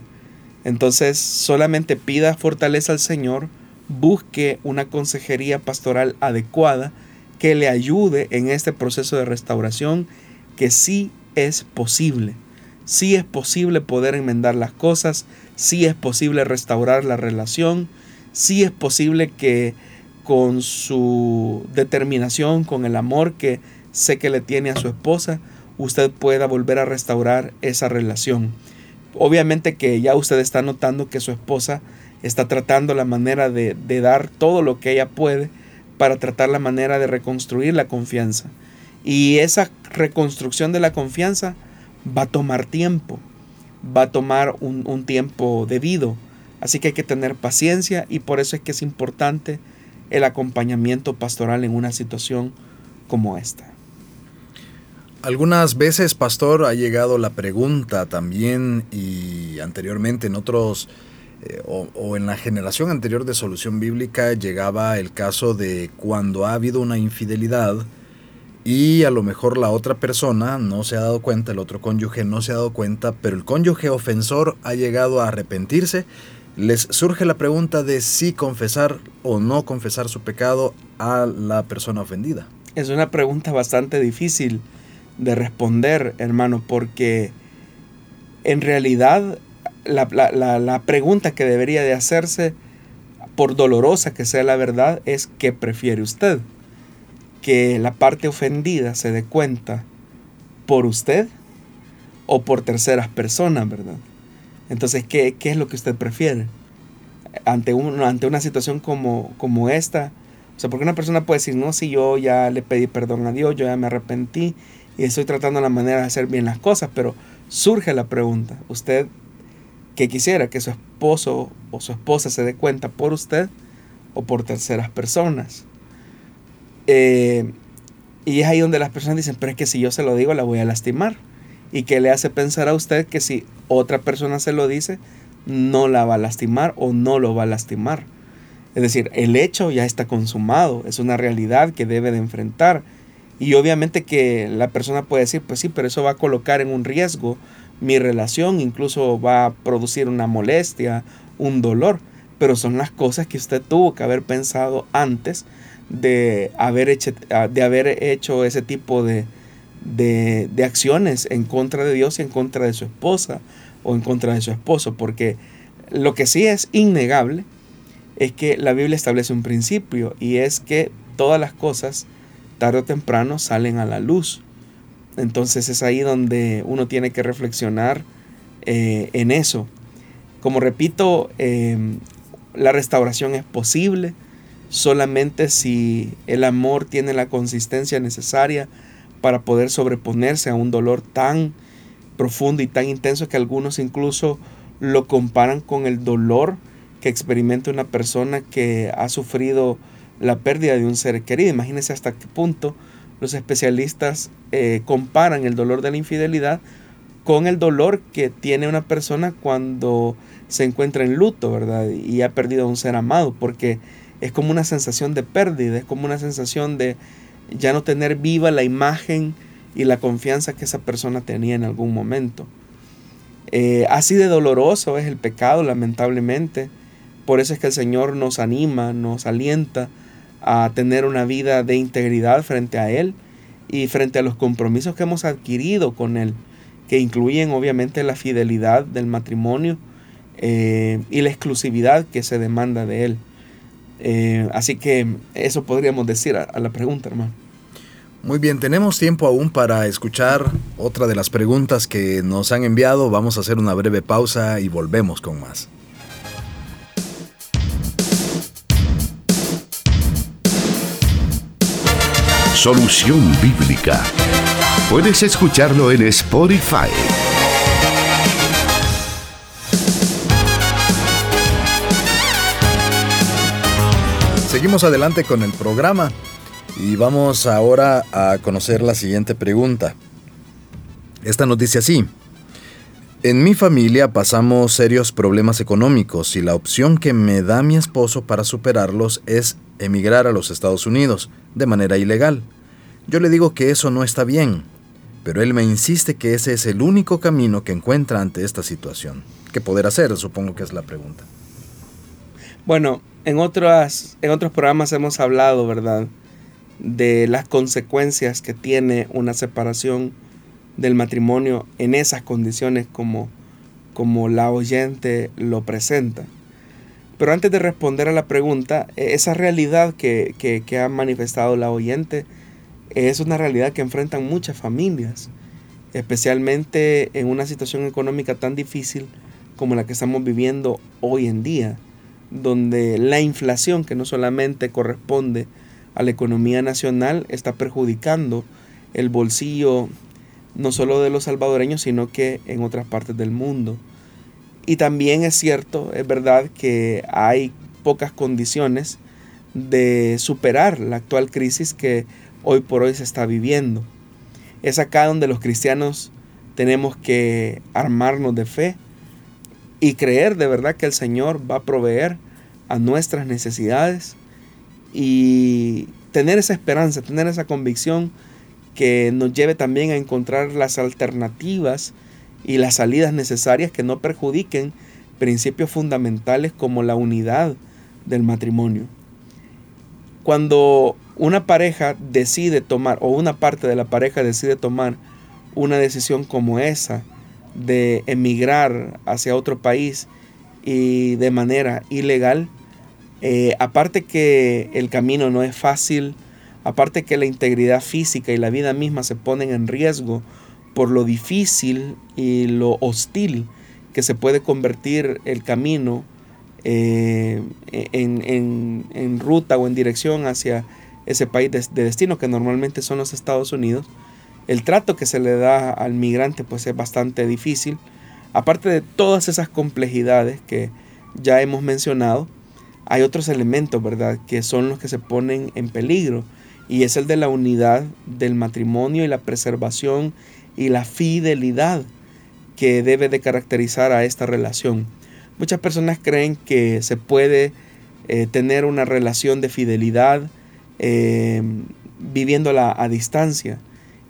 Entonces 0.64 1.18
solamente 1.18 1.96
pida 1.96 2.36
fortaleza 2.36 2.92
al 2.92 3.00
Señor, 3.00 3.48
busque 3.88 4.60
una 4.64 4.86
consejería 4.86 5.60
pastoral 5.60 6.16
adecuada 6.20 6.92
que 7.40 7.56
le 7.56 7.70
ayude 7.70 8.28
en 8.32 8.50
este 8.50 8.74
proceso 8.74 9.16
de 9.18 9.26
restauración 9.26 10.08
que 10.56 10.70
sí 10.70 11.12
es 11.36 11.64
posible. 11.64 12.36
Sí 12.86 13.16
es 13.16 13.24
posible 13.24 13.82
poder 13.82 14.16
enmendar 14.16 14.56
las 14.56 14.72
cosas, 14.72 15.26
sí 15.56 15.86
es 15.86 15.96
posible 15.96 16.44
restaurar 16.44 17.06
la 17.06 17.18
relación, 17.18 17.88
sí 18.34 18.64
es 18.64 18.72
posible 18.72 19.30
que 19.30 19.74
con 20.24 20.62
su 20.62 21.66
determinación, 21.74 22.64
con 22.64 22.86
el 22.86 22.96
amor 22.96 23.34
que 23.34 23.60
sé 23.92 24.18
que 24.18 24.30
le 24.30 24.42
tiene 24.42 24.70
a 24.70 24.76
su 24.76 24.88
esposa, 24.88 25.40
usted 25.78 26.12
pueda 26.12 26.46
volver 26.46 26.78
a 26.78 26.86
restaurar 26.86 27.54
esa 27.62 27.90
relación. 27.90 28.52
Obviamente 29.16 29.76
que 29.76 30.02
ya 30.02 30.16
usted 30.16 30.40
está 30.40 30.62
notando 30.62 31.10
que 31.10 31.20
su 31.20 31.32
esposa 31.32 31.82
está 32.24 32.48
tratando 32.48 32.94
la 32.94 33.06
manera 33.06 33.50
de, 33.50 33.76
de 33.76 34.02
dar 34.02 34.28
todo 34.28 34.62
lo 34.62 34.80
que 34.80 34.92
ella 34.92 35.08
puede 35.08 35.50
para 35.98 36.18
tratar 36.18 36.50
la 36.50 36.60
manera 36.60 37.00
de 37.00 37.08
reconstruir 37.08 37.74
la 37.74 37.88
confianza. 37.88 38.50
Y 39.04 39.40
esa 39.40 39.70
reconstrucción 39.92 40.72
de 40.72 40.80
la 40.80 40.94
confianza 40.94 41.56
va 42.18 42.24
a 42.24 42.28
tomar 42.28 42.66
tiempo, 42.66 43.20
va 43.96 44.04
a 44.04 44.12
tomar 44.12 44.56
un, 44.60 44.84
un 44.86 45.06
tiempo 45.06 45.66
debido. 45.68 46.16
Así 46.62 46.80
que 46.80 46.90
hay 46.90 46.94
que 46.94 47.04
tener 47.04 47.36
paciencia 47.36 48.06
y 48.10 48.20
por 48.20 48.40
eso 48.40 48.56
es 48.56 48.62
que 48.62 48.72
es 48.72 48.82
importante 48.82 49.60
el 50.10 50.24
acompañamiento 50.24 51.14
pastoral 51.14 51.64
en 51.64 51.76
una 51.76 51.92
situación 51.92 52.54
como 53.08 53.38
esta. 53.38 53.66
Algunas 55.22 55.78
veces, 55.78 56.16
pastor, 56.16 56.64
ha 56.64 56.74
llegado 56.74 57.18
la 57.18 57.32
pregunta 57.32 58.06
también 58.06 58.86
y 58.90 59.60
anteriormente 59.60 60.28
en 60.28 60.36
otros 60.38 60.88
eh, 61.42 61.62
o, 61.66 62.16
en 62.16 62.26
la 62.26 62.38
generación 62.38 62.90
anterior 62.90 63.26
de 63.26 63.34
solución 63.34 63.82
bíblica 63.82 64.32
llegaba 64.32 64.98
el 64.98 65.12
caso 65.12 65.54
de 65.54 65.92
cuando 65.98 66.46
ha 66.46 66.54
habido 66.54 66.80
una 66.80 66.98
infidelidad 66.98 67.76
y 68.64 69.04
a 69.04 69.12
lo 69.12 69.22
mejor 69.22 69.58
la 69.58 69.70
otra 69.72 69.96
persona 69.96 70.58
no 70.58 70.86
se 70.86 70.96
ha 70.96 71.02
dado 71.02 71.22
cuenta, 71.22 71.52
el 71.52 71.60
otro 71.60 71.82
cónyuge 71.82 72.24
no 72.24 72.42
se 72.42 72.54
ha 72.54 72.56
dado 72.56 72.72
cuenta, 72.72 73.12
pero 73.12 73.36
el 73.36 73.44
cónyuge 73.44 73.90
ofensor 73.90 74.56
ha 74.64 74.74
llegado 74.74 75.22
a 75.22 75.28
arrepentirse, 75.28 76.06
les 76.56 76.88
surge 76.92 77.26
la 77.26 77.38
pregunta 77.38 77.84
de 77.84 78.00
si 78.00 78.32
confesar 78.32 79.00
o 79.24 79.42
no 79.42 79.66
confesar 79.66 80.08
su 80.08 80.22
pecado 80.22 80.74
a 80.98 81.26
la 81.26 81.64
persona 81.64 82.02
ofendida. 82.02 82.48
Es 82.76 82.88
una 82.88 83.12
pregunta 83.12 83.52
bastante 83.52 84.00
difícil 84.00 84.62
de 85.20 85.36
responder, 85.36 86.16
hermano, 86.18 86.64
porque 86.66 87.32
en 88.44 88.62
realidad 88.62 89.38
la, 89.86 90.82
pregunta 90.86 91.32
que 91.32 91.46
debería 91.46 91.84
de 91.84 91.94
hacerse, 91.94 92.54
por 93.36 93.56
dolorosa 93.56 94.14
que 94.14 94.26
sea 94.26 94.44
la 94.44 94.56
verdad, 94.56 95.02
es 95.06 95.30
¿qué 95.38 95.54
prefiere 95.54 96.02
usted? 96.02 96.40
Que 97.42 97.80
la 97.80 97.94
parte 97.94 98.28
ofendida 98.28 98.96
se 98.96 99.12
dé 99.12 99.24
cuenta 99.24 99.84
por 100.66 100.86
usted 100.86 101.28
o 102.26 102.42
por 102.42 102.62
terceras 102.62 103.08
personas, 103.08 103.70
¿verdad? 103.70 103.96
Entonces, 104.70 105.06
¿qué, 105.08 105.36
es 105.42 105.58
lo 105.58 105.68
que 105.68 105.76
usted 105.76 105.96
prefiere? 105.96 106.48
Ante, 107.46 107.74
ante 108.04 108.28
una 108.28 108.42
situación 108.42 108.80
como, 108.80 109.34
como 109.38 109.70
esta, 109.70 110.12
o 110.58 110.60
sea, 110.60 110.70
porque 110.70 110.84
una 110.84 110.96
persona 110.96 111.26
puede 111.26 111.40
decir, 111.40 111.56
no, 111.56 111.72
si 111.72 111.90
yo 111.90 112.18
ya 112.18 112.50
le 112.50 112.62
pedí 112.62 112.88
perdón 112.88 113.26
a 113.26 113.32
Dios, 113.32 113.56
yo 113.56 113.66
ya 113.66 113.78
me 113.78 113.88
arrepentí, 113.88 114.56
y 115.00 115.06
estoy 115.06 115.24
tratando 115.24 115.62
la 115.62 115.70
manera 115.70 116.02
de 116.02 116.08
hacer 116.08 116.28
bien 116.28 116.44
las 116.44 116.58
cosas, 116.58 116.90
pero 116.94 117.16
surge 117.48 117.94
la 117.94 118.08
pregunta, 118.08 118.58
¿usted 118.68 119.08
que 119.96 120.10
quisiera 120.10 120.50
que 120.50 120.60
su 120.60 120.72
esposo 120.72 121.50
o 121.72 121.80
su 121.80 121.94
esposa 121.94 122.30
se 122.30 122.44
dé 122.44 122.54
cuenta 122.54 122.90
por 122.90 123.14
usted 123.14 123.48
o 124.14 124.24
por 124.24 124.44
terceras 124.44 124.90
personas? 124.90 125.64
Eh, 126.86 127.54
y 128.26 128.42
es 128.42 128.48
ahí 128.48 128.60
donde 128.60 128.78
las 128.78 128.90
personas 128.90 129.16
dicen, 129.16 129.38
pero 129.40 129.52
es 129.52 129.56
que 129.56 129.66
si 129.66 129.80
yo 129.80 129.90
se 129.90 130.04
lo 130.04 130.18
digo 130.18 130.34
la 130.34 130.44
voy 130.44 130.60
a 130.60 130.66
lastimar. 130.66 131.16
Y 131.72 131.84
que 131.84 132.02
le 132.02 132.10
hace 132.10 132.30
pensar 132.30 132.68
a 132.68 132.74
usted 132.74 133.08
que 133.08 133.22
si 133.22 133.46
otra 133.70 134.00
persona 134.00 134.40
se 134.40 134.52
lo 134.52 134.68
dice, 134.68 135.00
no 135.46 135.88
la 135.88 136.04
va 136.04 136.16
a 136.16 136.18
lastimar 136.18 136.74
o 136.76 136.92
no 136.92 137.20
lo 137.20 137.36
va 137.36 137.44
a 137.44 137.46
lastimar. 137.46 138.04
Es 138.76 138.82
decir, 138.82 139.12
el 139.14 139.38
hecho 139.38 139.72
ya 139.72 139.86
está 139.86 140.08
consumado, 140.08 140.84
es 140.86 141.00
una 141.00 141.16
realidad 141.16 141.72
que 141.72 141.86
debe 141.86 142.12
de 142.12 142.18
enfrentar 142.18 142.84
y 143.40 143.54
obviamente 143.54 144.04
que 144.04 144.50
la 144.50 144.68
persona 144.68 145.04
puede 145.04 145.24
decir, 145.24 145.42
pues 145.42 145.62
sí, 145.62 145.70
pero 145.70 145.88
eso 145.88 146.04
va 146.04 146.12
a 146.12 146.16
colocar 146.16 146.60
en 146.60 146.68
un 146.70 146.84
riesgo 146.84 147.38
mi 147.80 147.98
relación, 147.98 148.60
incluso 148.60 149.20
va 149.20 149.46
a 149.46 149.54
producir 149.54 150.10
una 150.10 150.28
molestia, 150.28 151.04
un 151.38 151.62
dolor. 151.62 152.00
Pero 152.38 152.56
son 152.56 152.78
las 152.78 152.92
cosas 152.92 153.28
que 153.28 153.38
usted 153.38 153.62
tuvo 153.62 153.96
que 153.96 154.04
haber 154.04 154.22
pensado 154.22 154.86
antes 154.92 155.46
de 155.90 156.52
haber 156.58 156.90
hecho, 156.90 157.12
de 157.52 157.62
haber 157.64 158.04
hecho 158.04 158.46
ese 158.46 158.62
tipo 158.62 159.04
de, 159.04 159.26
de, 159.84 160.50
de 160.54 160.64
acciones 160.64 161.28
en 161.32 161.44
contra 161.44 161.84
de 161.84 161.94
Dios 161.94 162.20
y 162.20 162.22
en 162.22 162.30
contra 162.30 162.66
de 162.66 162.74
su 162.74 162.86
esposa 162.86 163.40
o 163.84 163.96
en 163.96 164.02
contra 164.02 164.34
de 164.34 164.42
su 164.42 164.52
esposo. 164.52 164.94
Porque 164.96 165.38
lo 165.92 166.14
que 166.14 166.28
sí 166.28 166.46
es 166.46 166.70
innegable 166.72 167.46
es 168.18 168.34
que 168.34 168.58
la 168.58 168.74
Biblia 168.74 168.96
establece 168.96 169.34
un 169.34 169.44
principio 169.44 170.16
y 170.20 170.38
es 170.38 170.60
que 170.60 170.92
todas 171.16 171.40
las 171.40 171.54
cosas 171.54 172.06
tarde 172.60 172.80
o 172.80 172.84
temprano 172.84 173.40
salen 173.40 173.80
a 173.80 173.86
la 173.86 174.00
luz. 174.00 174.42
Entonces 175.18 175.70
es 175.70 175.82
ahí 175.82 176.02
donde 176.02 176.64
uno 176.66 176.88
tiene 176.88 177.12
que 177.12 177.24
reflexionar 177.24 178.04
eh, 178.62 179.10
en 179.14 179.32
eso. 179.32 179.68
Como 180.42 180.60
repito, 180.60 181.30
em, 181.38 182.00
la 182.54 182.72
restauración 182.72 183.36
es 183.36 183.44
posible 183.44 184.14
solamente 184.70 185.50
si 185.50 186.14
el 186.28 186.44
amor 186.44 186.86
tiene 186.86 187.14
la 187.14 187.28
consistencia 187.28 188.00
necesaria 188.00 188.70
para 189.22 189.42
poder 189.42 189.70
sobreponerse 189.70 190.50
a 190.50 190.56
un 190.56 190.72
dolor 190.72 191.02
tan 191.02 191.54
profundo 192.18 192.62
y 192.62 192.68
tan 192.68 192.88
intenso 192.88 193.28
que 193.28 193.38
algunos 193.38 193.80
incluso 193.80 194.40
lo 194.80 195.08
comparan 195.08 195.62
con 195.62 195.86
el 195.86 196.04
dolor 196.04 196.58
que 197.02 197.10
experimenta 197.10 197.72
una 197.72 197.86
persona 197.86 198.42
que 198.42 198.92
ha 198.96 199.10
sufrido 199.10 199.78
la 200.20 200.38
pérdida 200.38 200.76
de 200.76 200.86
un 200.86 200.96
ser 200.96 201.22
querido. 201.24 201.50
Imagínense 201.50 201.94
hasta 201.94 202.12
qué 202.12 202.28
punto 202.28 202.76
los 203.22 203.34
especialistas 203.34 204.32
eh, 204.52 204.82
comparan 204.86 205.46
el 205.46 205.56
dolor 205.56 205.82
de 205.82 205.92
la 205.92 205.98
infidelidad 205.98 206.62
con 207.24 207.48
el 207.48 207.60
dolor 207.60 208.02
que 208.14 208.30
tiene 208.30 208.68
una 208.68 208.82
persona 208.82 209.34
cuando 209.34 210.16
se 210.48 210.64
encuentra 210.64 211.04
en 211.04 211.16
luto, 211.16 211.52
¿verdad? 211.52 211.90
Y 211.90 212.22
ha 212.22 212.34
perdido 212.34 212.64
a 212.64 212.68
un 212.68 212.78
ser 212.78 212.96
amado, 212.96 213.36
porque 213.40 213.78
es 214.22 214.32
como 214.32 214.52
una 214.52 214.64
sensación 214.64 215.14
de 215.14 215.24
pérdida, 215.24 215.78
es 215.78 215.86
como 215.86 216.06
una 216.06 216.18
sensación 216.18 216.78
de 216.78 216.96
ya 217.58 217.74
no 217.74 217.84
tener 217.84 218.16
viva 218.16 218.52
la 218.52 218.64
imagen 218.64 219.36
y 219.76 219.84
la 219.84 219.98
confianza 219.98 220.54
que 220.54 220.66
esa 220.66 220.80
persona 220.80 221.22
tenía 221.22 221.56
en 221.56 221.64
algún 221.64 221.94
momento. 221.94 222.48
Eh, 223.52 223.86
así 223.90 224.16
de 224.16 224.26
doloroso 224.26 224.98
es 224.98 225.06
el 225.06 225.18
pecado, 225.18 225.64
lamentablemente. 225.64 226.70
Por 227.26 227.40
eso 227.40 227.54
es 227.54 227.60
que 227.60 227.68
el 227.68 227.74
Señor 227.74 228.16
nos 228.16 228.40
anima, 228.40 228.94
nos 228.94 229.26
alienta 229.26 229.90
a 230.42 230.72
tener 230.74 231.06
una 231.06 231.26
vida 231.26 231.64
de 231.64 231.76
integridad 231.76 232.44
frente 232.44 232.80
a 232.80 232.90
Él 232.90 233.14
y 233.68 233.88
frente 233.88 234.20
a 234.20 234.22
los 234.22 234.36
compromisos 234.36 234.96
que 234.96 235.04
hemos 235.04 235.26
adquirido 235.26 235.94
con 235.94 236.18
Él, 236.18 236.34
que 236.88 237.00
incluyen 237.00 237.52
obviamente 237.52 238.04
la 238.04 238.16
fidelidad 238.16 238.86
del 238.86 239.06
matrimonio 239.06 239.78
eh, 240.38 241.02
y 241.10 241.22
la 241.22 241.30
exclusividad 241.30 242.06
que 242.06 242.24
se 242.24 242.40
demanda 242.40 242.86
de 242.86 243.06
Él. 243.06 243.18
Eh, 244.00 244.50
así 244.54 244.78
que 244.78 245.06
eso 245.34 245.64
podríamos 245.64 246.08
decir 246.08 246.38
a, 246.38 246.44
a 246.44 246.60
la 246.60 246.70
pregunta, 246.70 247.10
hermano. 247.10 247.32
Muy 248.24 248.40
bien, 248.40 248.60
tenemos 248.60 249.00
tiempo 249.00 249.28
aún 249.28 249.50
para 249.50 249.88
escuchar 249.88 250.52
otra 250.78 251.08
de 251.08 251.16
las 251.16 251.30
preguntas 251.30 251.88
que 251.88 252.22
nos 252.22 252.52
han 252.52 252.64
enviado. 252.64 253.10
Vamos 253.10 253.38
a 253.38 253.42
hacer 253.42 253.58
una 253.58 253.74
breve 253.74 254.02
pausa 254.02 254.60
y 254.60 254.68
volvemos 254.68 255.22
con 255.22 255.40
más. 255.40 255.70
Solución 262.60 263.32
Bíblica. 263.42 264.04
Puedes 264.90 265.24
escucharlo 265.24 265.94
en 265.94 266.02
Spotify. 266.08 266.90
Seguimos 274.50 274.84
adelante 274.84 275.24
con 275.24 275.42
el 275.44 275.54
programa 275.54 276.12
y 276.76 276.98
vamos 276.98 277.48
ahora 277.48 278.04
a 278.12 278.40
conocer 278.40 278.82
la 278.82 278.94
siguiente 278.94 279.36
pregunta. 279.36 279.96
Esta 281.24 281.46
nos 281.46 281.58
dice 281.58 281.78
así. 281.78 282.06
En 283.24 283.42
mi 283.42 283.54
familia 283.54 284.12
pasamos 284.12 284.74
serios 284.74 285.14
problemas 285.14 285.62
económicos 285.62 286.36
y 286.36 286.42
la 286.42 286.56
opción 286.56 286.98
que 286.98 287.14
me 287.14 287.42
da 287.42 287.64
mi 287.64 287.78
esposo 287.78 288.24
para 288.24 288.44
superarlos 288.44 289.22
es 289.26 289.56
emigrar 289.80 290.28
a 290.28 290.34
los 290.34 290.52
Estados 290.52 290.86
Unidos 290.86 291.30
de 291.56 291.66
manera 291.66 291.98
ilegal. 291.98 292.42
Yo 293.08 293.20
le 293.20 293.30
digo 293.30 293.54
que 293.54 293.72
eso 293.72 293.90
no 293.90 294.04
está 294.04 294.24
bien, 294.24 294.64
pero 295.24 295.42
él 295.42 295.54
me 295.54 295.64
insiste 295.64 296.16
que 296.16 296.34
ese 296.34 296.54
es 296.54 296.66
el 296.66 296.82
único 296.82 297.20
camino 297.20 297.64
que 297.64 297.72
encuentra 297.72 298.22
ante 298.22 298.44
esta 298.44 298.64
situación. 298.64 299.24
¿Qué 299.52 299.62
poder 299.62 299.88
hacer? 299.88 300.16
Supongo 300.16 300.56
que 300.56 300.64
es 300.64 300.74
la 300.74 300.84
pregunta. 300.84 301.24
Bueno, 302.66 303.02
en, 303.26 303.40
otras, 303.40 304.18
en 304.22 304.32
otros 304.32 304.52
programas 304.52 304.94
hemos 304.94 305.20
hablado, 305.20 305.66
¿verdad? 305.66 306.08
De 306.78 307.28
las 307.28 307.48
consecuencias 307.48 308.42
que 308.42 308.54
tiene 308.54 309.08
una 309.12 309.34
separación 309.34 310.14
del 310.78 310.96
matrimonio 310.96 311.66
en 311.78 311.96
esas 311.96 312.22
condiciones 312.22 312.88
como, 312.92 313.30
como 313.94 314.30
la 314.30 314.52
oyente 314.52 315.32
lo 315.36 315.64
presenta. 315.64 316.26
Pero 317.20 317.34
antes 317.34 317.52
de 317.52 317.60
responder 317.60 318.08
a 318.08 318.14
la 318.14 318.28
pregunta, 318.28 318.88
e, 318.96 319.14
esa 319.14 319.36
realidad 319.36 319.94
que, 319.94 320.34
que, 320.66 320.80
ha 320.80 320.88
manifestado 320.90 321.58
la 321.58 321.70
oyente 321.70 322.26
es 322.96 323.20
una 323.20 323.38
realidad 323.38 323.74
que 323.74 323.82
enfrentan 323.82 324.26
muchas 324.26 324.58
familias, 324.58 325.30
especialmente 325.94 327.12
en 327.14 327.28
una 327.28 327.46
situación 327.46 327.86
económica 327.86 328.36
tan 328.36 328.56
difícil 328.56 329.06
como 329.58 329.76
la 329.76 329.86
que 329.86 329.94
estamos 329.94 330.24
viviendo 330.24 330.80
hoy 331.02 331.28
en 331.28 331.44
día, 331.44 331.78
donde 332.32 332.98
la 332.98 333.20
inflación, 333.20 333.84
que 333.84 333.96
no 333.96 334.06
solamente 334.06 334.70
corresponde 334.70 335.46
a 335.96 336.04
la 336.04 336.12
economía 336.12 336.62
nacional, 336.62 337.26
está 337.28 337.52
perjudicando 337.52 338.46
el 338.94 339.10
bolsillo 339.10 339.90
no 340.56 340.72
solo 340.72 341.02
de 341.02 341.10
los 341.10 341.26
salvadoreños, 341.26 341.82
sino 341.82 342.10
que 342.10 342.40
en 342.46 342.64
otras 342.64 342.88
partes 342.88 343.18
del 343.18 343.32
mundo. 343.32 343.78
Y 344.70 344.76
también 344.76 345.24
es 345.24 345.34
cierto, 345.34 345.92
es 345.96 346.06
verdad 346.06 346.46
que 346.56 347.04
hay 347.12 347.52
pocas 347.82 348.12
condiciones 348.12 349.00
de 349.56 350.18
superar 350.20 350.80
la 350.80 350.98
actual 350.98 351.32
crisis 351.32 351.74
que 351.74 352.06
hoy 352.44 352.60
por 352.60 352.84
hoy 352.84 352.94
se 352.94 353.02
está 353.02 353.26
viviendo. 353.26 353.84
Es 354.62 354.78
acá 354.78 355.08
donde 355.08 355.26
los 355.26 355.40
cristianos 355.40 356.12
tenemos 356.54 356.96
que 356.96 357.64
armarnos 357.74 358.36
de 358.36 358.46
fe 358.46 358.76
y 359.80 359.96
creer 359.96 360.38
de 360.38 360.46
verdad 360.46 360.76
que 360.76 360.86
el 360.86 360.94
Señor 360.94 361.42
va 361.50 361.56
a 361.56 361.64
proveer 361.64 362.18
a 362.68 362.78
nuestras 362.78 363.26
necesidades 363.26 364.18
y 364.94 365.88
tener 366.12 366.38
esa 366.38 366.54
esperanza, 366.54 367.02
tener 367.02 367.26
esa 367.26 367.46
convicción 367.46 368.12
que 368.76 369.10
nos 369.16 369.34
lleve 369.34 369.56
también 369.56 369.90
a 369.90 369.96
encontrar 369.96 370.52
las 370.52 370.78
alternativas 370.78 371.92
y 372.44 372.58
las 372.58 372.76
salidas 372.76 373.14
necesarias 373.14 373.72
que 373.72 373.84
no 373.84 374.00
perjudiquen 374.00 374.74
principios 375.20 375.70
fundamentales 375.70 376.52
como 376.52 376.84
la 376.84 376.96
unidad 376.96 377.56
del 378.06 378.24
matrimonio. 378.24 378.84
Cuando 380.24 380.96
una 381.16 381.46
pareja 381.46 381.96
decide 382.12 382.62
tomar, 382.62 382.98
o 383.02 383.10
una 383.10 383.38
parte 383.38 383.68
de 383.68 383.76
la 383.76 383.86
pareja 383.86 384.24
decide 384.24 384.56
tomar 384.56 384.96
una 385.56 385.78
decisión 385.78 386.24
como 386.24 386.60
esa, 386.60 387.04
de 387.56 388.04
emigrar 388.06 389.00
hacia 389.06 389.36
otro 389.36 389.58
país 389.58 390.08
y 390.64 391.16
de 391.16 391.32
manera 391.32 391.84
ilegal, 391.90 392.48
eh, 393.22 393.56
aparte 393.60 394.04
que 394.04 394.70
el 394.74 394.90
camino 394.90 395.30
no 395.30 395.44
es 395.44 395.56
fácil, 395.56 396.16
aparte 396.64 397.04
que 397.04 397.18
la 397.18 397.26
integridad 397.26 397.82
física 397.82 398.32
y 398.32 398.38
la 398.38 398.50
vida 398.50 398.74
misma 398.74 399.04
se 399.04 399.16
ponen 399.16 399.52
en 399.52 399.68
riesgo 399.68 400.22
por 400.74 400.90
lo 400.90 401.04
difícil 401.04 401.96
y 402.16 402.48
lo 402.48 402.78
hostil 402.80 403.48
que 403.94 404.04
se 404.04 404.16
puede 404.16 404.42
convertir 404.42 405.22
el 405.26 405.44
camino 405.44 406.04
eh, 406.64 407.42
en, 407.72 409.20
ruta 409.20 409.58
o 409.58 409.68
en 409.68 409.76
dirección 409.76 410.28
hacia 410.28 410.66
ese 411.06 411.26
país 411.26 411.52
de, 411.52 411.84
destino 411.84 412.18
que 412.18 412.28
normalmente 412.28 412.82
son 412.82 412.98
los 412.98 413.14
Estados 413.14 413.52
Unidos, 413.54 413.86
el 414.48 414.64
trato 414.64 414.96
que 414.96 415.06
se 415.06 415.20
le 415.20 415.36
da 415.36 415.72
al 415.72 415.94
migrante 415.94 416.44
pues 416.44 416.68
es 416.68 416.76
bastante 416.76 417.26
difícil. 417.28 417.78
Aparte 418.34 418.70
de 418.70 418.82
todas 418.82 419.28
esas 419.28 419.50
complejidades 419.50 420.40
que 420.48 420.70
ya 421.16 421.42
hemos 421.42 421.62
mencionado, 421.62 422.28
hay 422.86 423.04
otros 423.04 423.28
elementos, 423.30 423.82
¿verdad?, 423.82 424.20
que 424.28 424.42
son 424.42 424.70
los 424.70 424.80
que 424.80 424.88
se 424.88 425.00
ponen 425.00 425.52
en 425.56 425.70
peligro 425.70 426.24
y 426.68 426.84
es 426.84 426.98
el 426.98 427.08
de 427.08 427.18
la 427.18 427.30
unidad 427.30 427.84
del 428.06 428.36
matrimonio 428.36 429.04
y 429.04 429.08
la 429.08 429.18
preservación 429.20 430.14
y 430.60 430.68
la 430.68 430.84
fidelidad 430.84 431.84
que 432.58 432.84
debe 432.84 433.08
de 433.08 433.22
caracterizar 433.22 433.94
a 433.94 434.04
esta 434.04 434.26
relación. 434.26 434.88
Muchas 435.38 435.62
personas 435.62 436.00
creen 436.04 436.36
que 436.36 436.82
se 436.82 436.98
puede 436.98 437.54
eh, 438.10 438.28
tener 438.30 438.66
una 438.66 438.84
relación 438.84 439.40
de 439.40 439.48
fidelidad 439.48 440.30
eh, 440.78 441.42
viviéndola 441.98 442.76
a 442.78 442.90
distancia. 442.90 443.58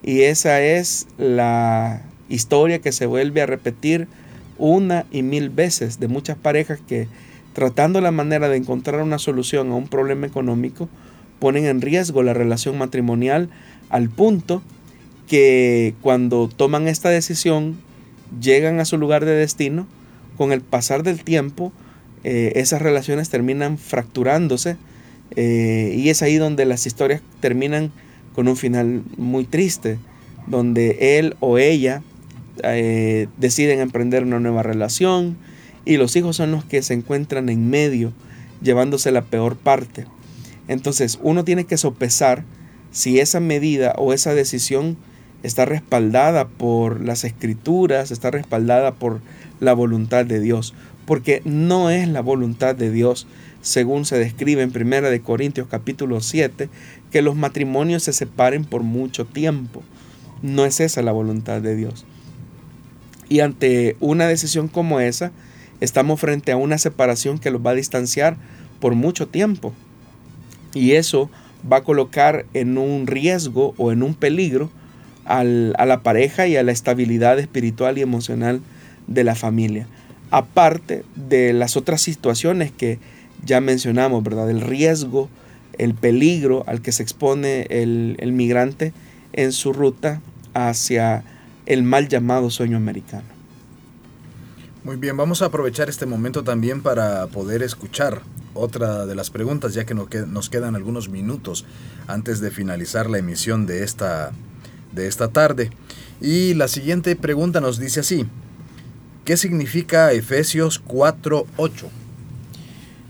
Y 0.02 0.22
esa 0.22 0.60
es 0.60 1.06
la 1.20 2.02
historia 2.30 2.80
que 2.80 2.94
se 2.94 3.06
vuelve 3.06 3.44
a 3.44 3.46
repetir 3.46 4.08
una 4.58 5.06
y 5.12 5.22
mil 5.22 5.52
veces 5.52 6.00
de 6.00 6.08
muchas 6.08 6.36
parejas 6.36 6.80
que 6.88 7.08
tratando 7.54 8.02
la 8.02 8.12
manera 8.12 8.50
de 8.50 8.58
encontrar 8.58 9.04
una 9.04 9.20
solución 9.20 9.70
a 9.70 9.76
un 9.76 9.88
problema 9.88 10.26
económico 10.26 10.90
ponen 11.38 11.68
en 11.68 11.80
riesgo 11.80 12.24
la 12.24 12.34
relación 12.34 12.76
matrimonial 12.76 13.50
al 13.92 14.10
punto 14.10 14.64
que 15.30 15.94
cuando 16.02 16.50
toman 16.50 16.88
esta 16.88 17.10
decisión 17.10 17.78
llegan 18.42 18.80
a 18.80 18.86
su 18.86 18.98
lugar 18.98 19.24
de 19.24 19.32
destino, 19.32 19.88
con 20.36 20.52
el 20.52 20.62
pasar 20.62 21.04
del 21.04 21.24
tiempo 21.24 21.72
eh, 22.24 22.54
esas 22.56 22.82
relaciones 22.82 23.30
terminan 23.30 23.78
fracturándose 23.78 24.76
eh, 25.36 25.94
y 25.96 26.10
es 26.10 26.22
ahí 26.22 26.36
donde 26.36 26.66
las 26.66 26.86
historias 26.86 27.22
terminan 27.40 27.92
con 28.34 28.48
un 28.48 28.58
final 28.58 29.04
muy 29.18 29.46
triste, 29.46 30.00
donde 30.48 31.18
él 31.20 31.36
o 31.40 31.58
ella 31.58 32.02
eh, 32.64 33.28
deciden 33.38 33.80
emprender 33.80 34.24
una 34.24 34.40
nueva 34.40 34.64
relación 34.64 35.38
y 35.86 35.98
los 35.98 36.16
hijos 36.16 36.36
son 36.36 36.52
los 36.52 36.66
que 36.66 36.82
se 36.82 36.94
encuentran 36.94 37.50
en 37.50 37.70
medio, 37.70 38.14
llevándose 38.62 39.12
la 39.12 39.22
peor 39.22 39.56
parte. 39.56 40.06
Entonces 40.68 41.20
uno 41.22 41.44
tiene 41.44 41.66
que 41.66 41.78
sopesar 41.78 42.44
si 42.92 43.20
esa 43.20 43.40
medida 43.40 43.94
o 43.98 44.14
esa 44.14 44.34
decisión 44.34 44.98
está 45.44 45.66
respaldada 45.66 46.48
por 46.48 47.02
las 47.02 47.24
escrituras, 47.24 48.12
está 48.12 48.32
respaldada 48.32 48.94
por 48.94 49.22
la 49.60 49.74
voluntad 49.74 50.26
de 50.26 50.40
Dios, 50.40 50.74
porque 51.06 51.42
no 51.46 51.90
es 51.90 52.08
la 52.08 52.22
voluntad 52.22 52.76
de 52.76 52.92
Dios, 52.92 53.28
según 53.62 54.06
se 54.06 54.18
describe 54.18 54.62
en 54.62 54.72
1 54.76 55.10
de 55.10 55.22
Corintios 55.22 55.68
capítulo 55.70 56.22
7, 56.22 56.70
que 57.12 57.22
los 57.22 57.36
matrimonios 57.36 58.04
se 58.04 58.14
separen 58.14 58.64
por 58.64 58.84
mucho 58.84 59.26
tiempo. 59.26 59.82
No 60.42 60.66
es 60.66 60.80
esa 60.80 61.02
la 61.02 61.12
voluntad 61.12 61.62
de 61.62 61.76
Dios. 61.76 62.06
Y 63.28 63.42
ante 63.42 63.96
una 64.00 64.28
decisión 64.28 64.68
como 64.68 65.00
esa, 65.00 65.32
estamos 65.82 66.20
frente 66.20 66.52
a 66.52 66.58
una 66.58 66.78
separación 66.78 67.40
que 67.40 67.52
los 67.52 67.66
va 67.66 67.72
a 67.72 67.76
distanciar 67.76 68.38
por 68.80 68.96
mucho 68.96 69.28
tiempo. 69.28 69.74
Y 70.74 70.92
eso 70.92 71.30
va 71.70 71.78
a 71.78 71.84
colocar 71.84 72.46
en 72.54 72.78
un 72.78 73.08
riesgo 73.08 73.74
o 73.78 73.92
en 73.92 74.04
un 74.04 74.14
peligro 74.14 74.70
a 75.30 75.86
la 75.86 76.00
pareja 76.02 76.48
y 76.48 76.58
a 76.58 76.64
la 76.64 76.72
estabilidad 76.72 77.38
espiritual 77.40 77.98
y 77.98 78.02
emocional 78.02 78.62
de 79.08 79.24
la 79.24 79.36
familia. 79.36 79.88
Aparte 80.32 81.06
de 81.16 81.54
las 81.54 81.78
otras 81.78 82.02
situaciones 82.02 82.72
que 82.72 83.00
ya 83.46 83.62
mencionamos, 83.62 84.24
¿verdad? 84.24 84.50
El 84.50 84.62
riesgo, 84.62 85.30
el 85.78 85.94
peligro 85.94 86.64
al 86.68 86.82
que 86.82 86.92
se 86.92 87.04
expone 87.04 87.68
el, 87.70 88.16
el 88.20 88.32
migrante 88.32 88.92
en 89.34 89.52
su 89.52 89.72
ruta 89.72 90.22
hacia 90.54 91.24
el 91.66 91.84
mal 91.84 92.08
llamado 92.08 92.50
sueño 92.50 92.78
americano. 92.78 93.40
Muy 94.84 94.96
bien, 94.96 95.16
vamos 95.16 95.42
a 95.42 95.46
aprovechar 95.46 95.90
este 95.90 96.06
momento 96.06 96.44
también 96.44 96.82
para 96.82 97.28
poder 97.28 97.62
escuchar 97.62 98.22
otra 98.54 99.06
de 99.06 99.14
las 99.14 99.30
preguntas, 99.30 99.74
ya 99.74 99.86
que 99.86 99.94
nos 99.94 100.50
quedan 100.50 100.76
algunos 100.76 101.10
minutos 101.10 101.66
antes 102.08 102.40
de 102.40 102.50
finalizar 102.50 103.10
la 103.10 103.20
emisión 103.20 103.66
de 103.66 103.84
esta, 103.84 104.32
de 104.92 105.08
esta 105.08 105.30
tarde. 105.30 105.70
Y 106.22 106.54
la 106.54 106.68
siguiente 106.68 107.16
pregunta 107.16 107.62
nos 107.62 107.80
dice 107.80 108.02
así, 108.02 108.26
¿qué 109.26 109.38
significa 109.38 110.12
Efesios 110.12 110.84
4.8? 110.86 111.88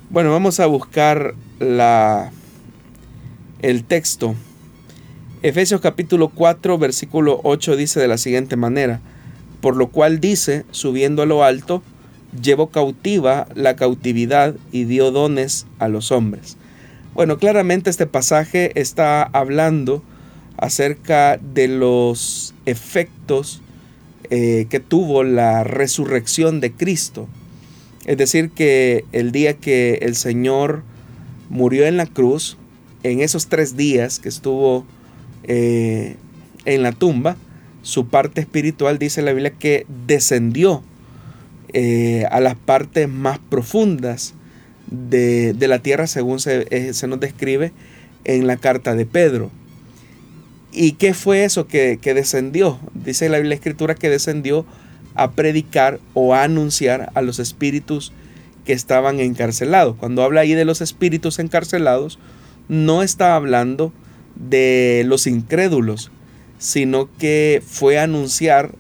Bueno, 0.10 0.32
vamos 0.32 0.60
a 0.60 0.66
buscar 0.66 1.36
la, 1.60 2.32
el 3.62 3.84
texto. 3.84 4.36
Efesios 5.42 5.82
capítulo 5.82 6.30
4, 6.30 6.78
versículo 6.78 7.40
8 7.44 7.76
dice 7.76 8.00
de 8.00 8.08
la 8.08 8.18
siguiente 8.18 8.56
manera, 8.56 9.00
por 9.62 9.76
lo 9.76 9.90
cual 9.90 10.20
dice, 10.20 10.66
subiendo 10.72 11.22
a 11.22 11.26
lo 11.26 11.44
alto, 11.44 11.82
llevó 12.42 12.70
cautiva 12.70 13.48
la 13.56 13.76
cautividad 13.76 14.56
y 14.72 14.84
dio 14.84 15.12
dones 15.12 15.66
a 15.80 15.88
los 15.88 16.12
hombres. 16.12 16.58
Bueno, 17.14 17.38
claramente 17.38 17.90
este 17.90 18.06
pasaje 18.06 18.80
está 18.80 19.24
hablando 19.24 20.04
acerca 20.62 21.38
de 21.38 21.68
los 21.68 22.54
efectos 22.66 23.62
eh, 24.30 24.68
que 24.70 24.80
tuvo 24.80 25.24
la 25.24 25.64
resurrección 25.64 26.60
de 26.60 26.72
Cristo 26.72 27.28
es 28.10 28.18
decir, 28.18 28.50
que 28.50 29.06
el 29.12 29.32
día 29.32 29.54
que 29.54 30.00
el 30.02 30.16
Señor 30.16 30.82
murió 31.50 31.86
en 31.86 31.96
la 31.96 32.08
cruz, 32.08 32.58
en 33.04 33.22
esos 33.22 33.50
tres 33.50 33.78
días 33.78 34.18
que 34.18 34.30
estuvo 34.30 34.84
eh, 35.44 36.16
en 36.66 36.82
la 36.82 36.92
tumba, 36.92 37.38
su 37.84 38.08
parte 38.08 38.42
espiritual 38.42 38.98
dice 38.98 39.22
la 39.22 39.32
Biblia 39.32 39.52
que 39.52 39.86
descendió 40.08 40.82
eh, 41.72 42.26
a 42.32 42.40
las 42.40 42.56
partes 42.56 43.08
más 43.08 43.38
profundas 43.38 44.34
de, 44.90 45.56
la 45.60 45.78
tierra, 45.78 46.08
según 46.08 46.40
se, 46.40 46.94
se, 46.96 47.08
nos 47.08 47.20
describe 47.20 47.72
en 48.24 48.48
la 48.48 48.58
carta 48.58 48.96
de 48.96 49.06
Pedro. 49.06 49.52
¿Y 50.72 50.94
qué 50.94 51.14
fue 51.14 51.46
eso 51.46 51.68
que, 51.68 51.98
descendió? 52.04 52.80
Dice 52.94 53.30
la 53.30 53.38
Biblia 53.38 53.56
Escritura 53.56 53.96
que 53.96 54.10
descendió 54.10 54.66
a 55.16 55.32
predicar 55.32 56.00
o 56.14 56.36
a 56.36 56.44
anunciar 56.44 57.12
a 57.16 57.22
los 57.22 57.40
espíritus 57.40 58.14
que 58.66 58.74
estaban 58.74 59.20
encarcelados. 59.20 59.96
Cuando 59.98 60.24
habla 60.24 60.42
ahí 60.42 60.54
de 60.54 60.66
los 60.66 60.82
espíritus 60.82 61.40
encarcelados, 61.40 62.20
no 62.68 63.02
está 63.02 63.36
hablando 63.36 63.92
de 64.36 65.04
los 65.08 65.26
incrédulos, 65.26 66.12
sino 66.60 67.10
que 67.18 67.64
fue 67.66 67.98
a 67.98 68.04
anunciar 68.04 68.72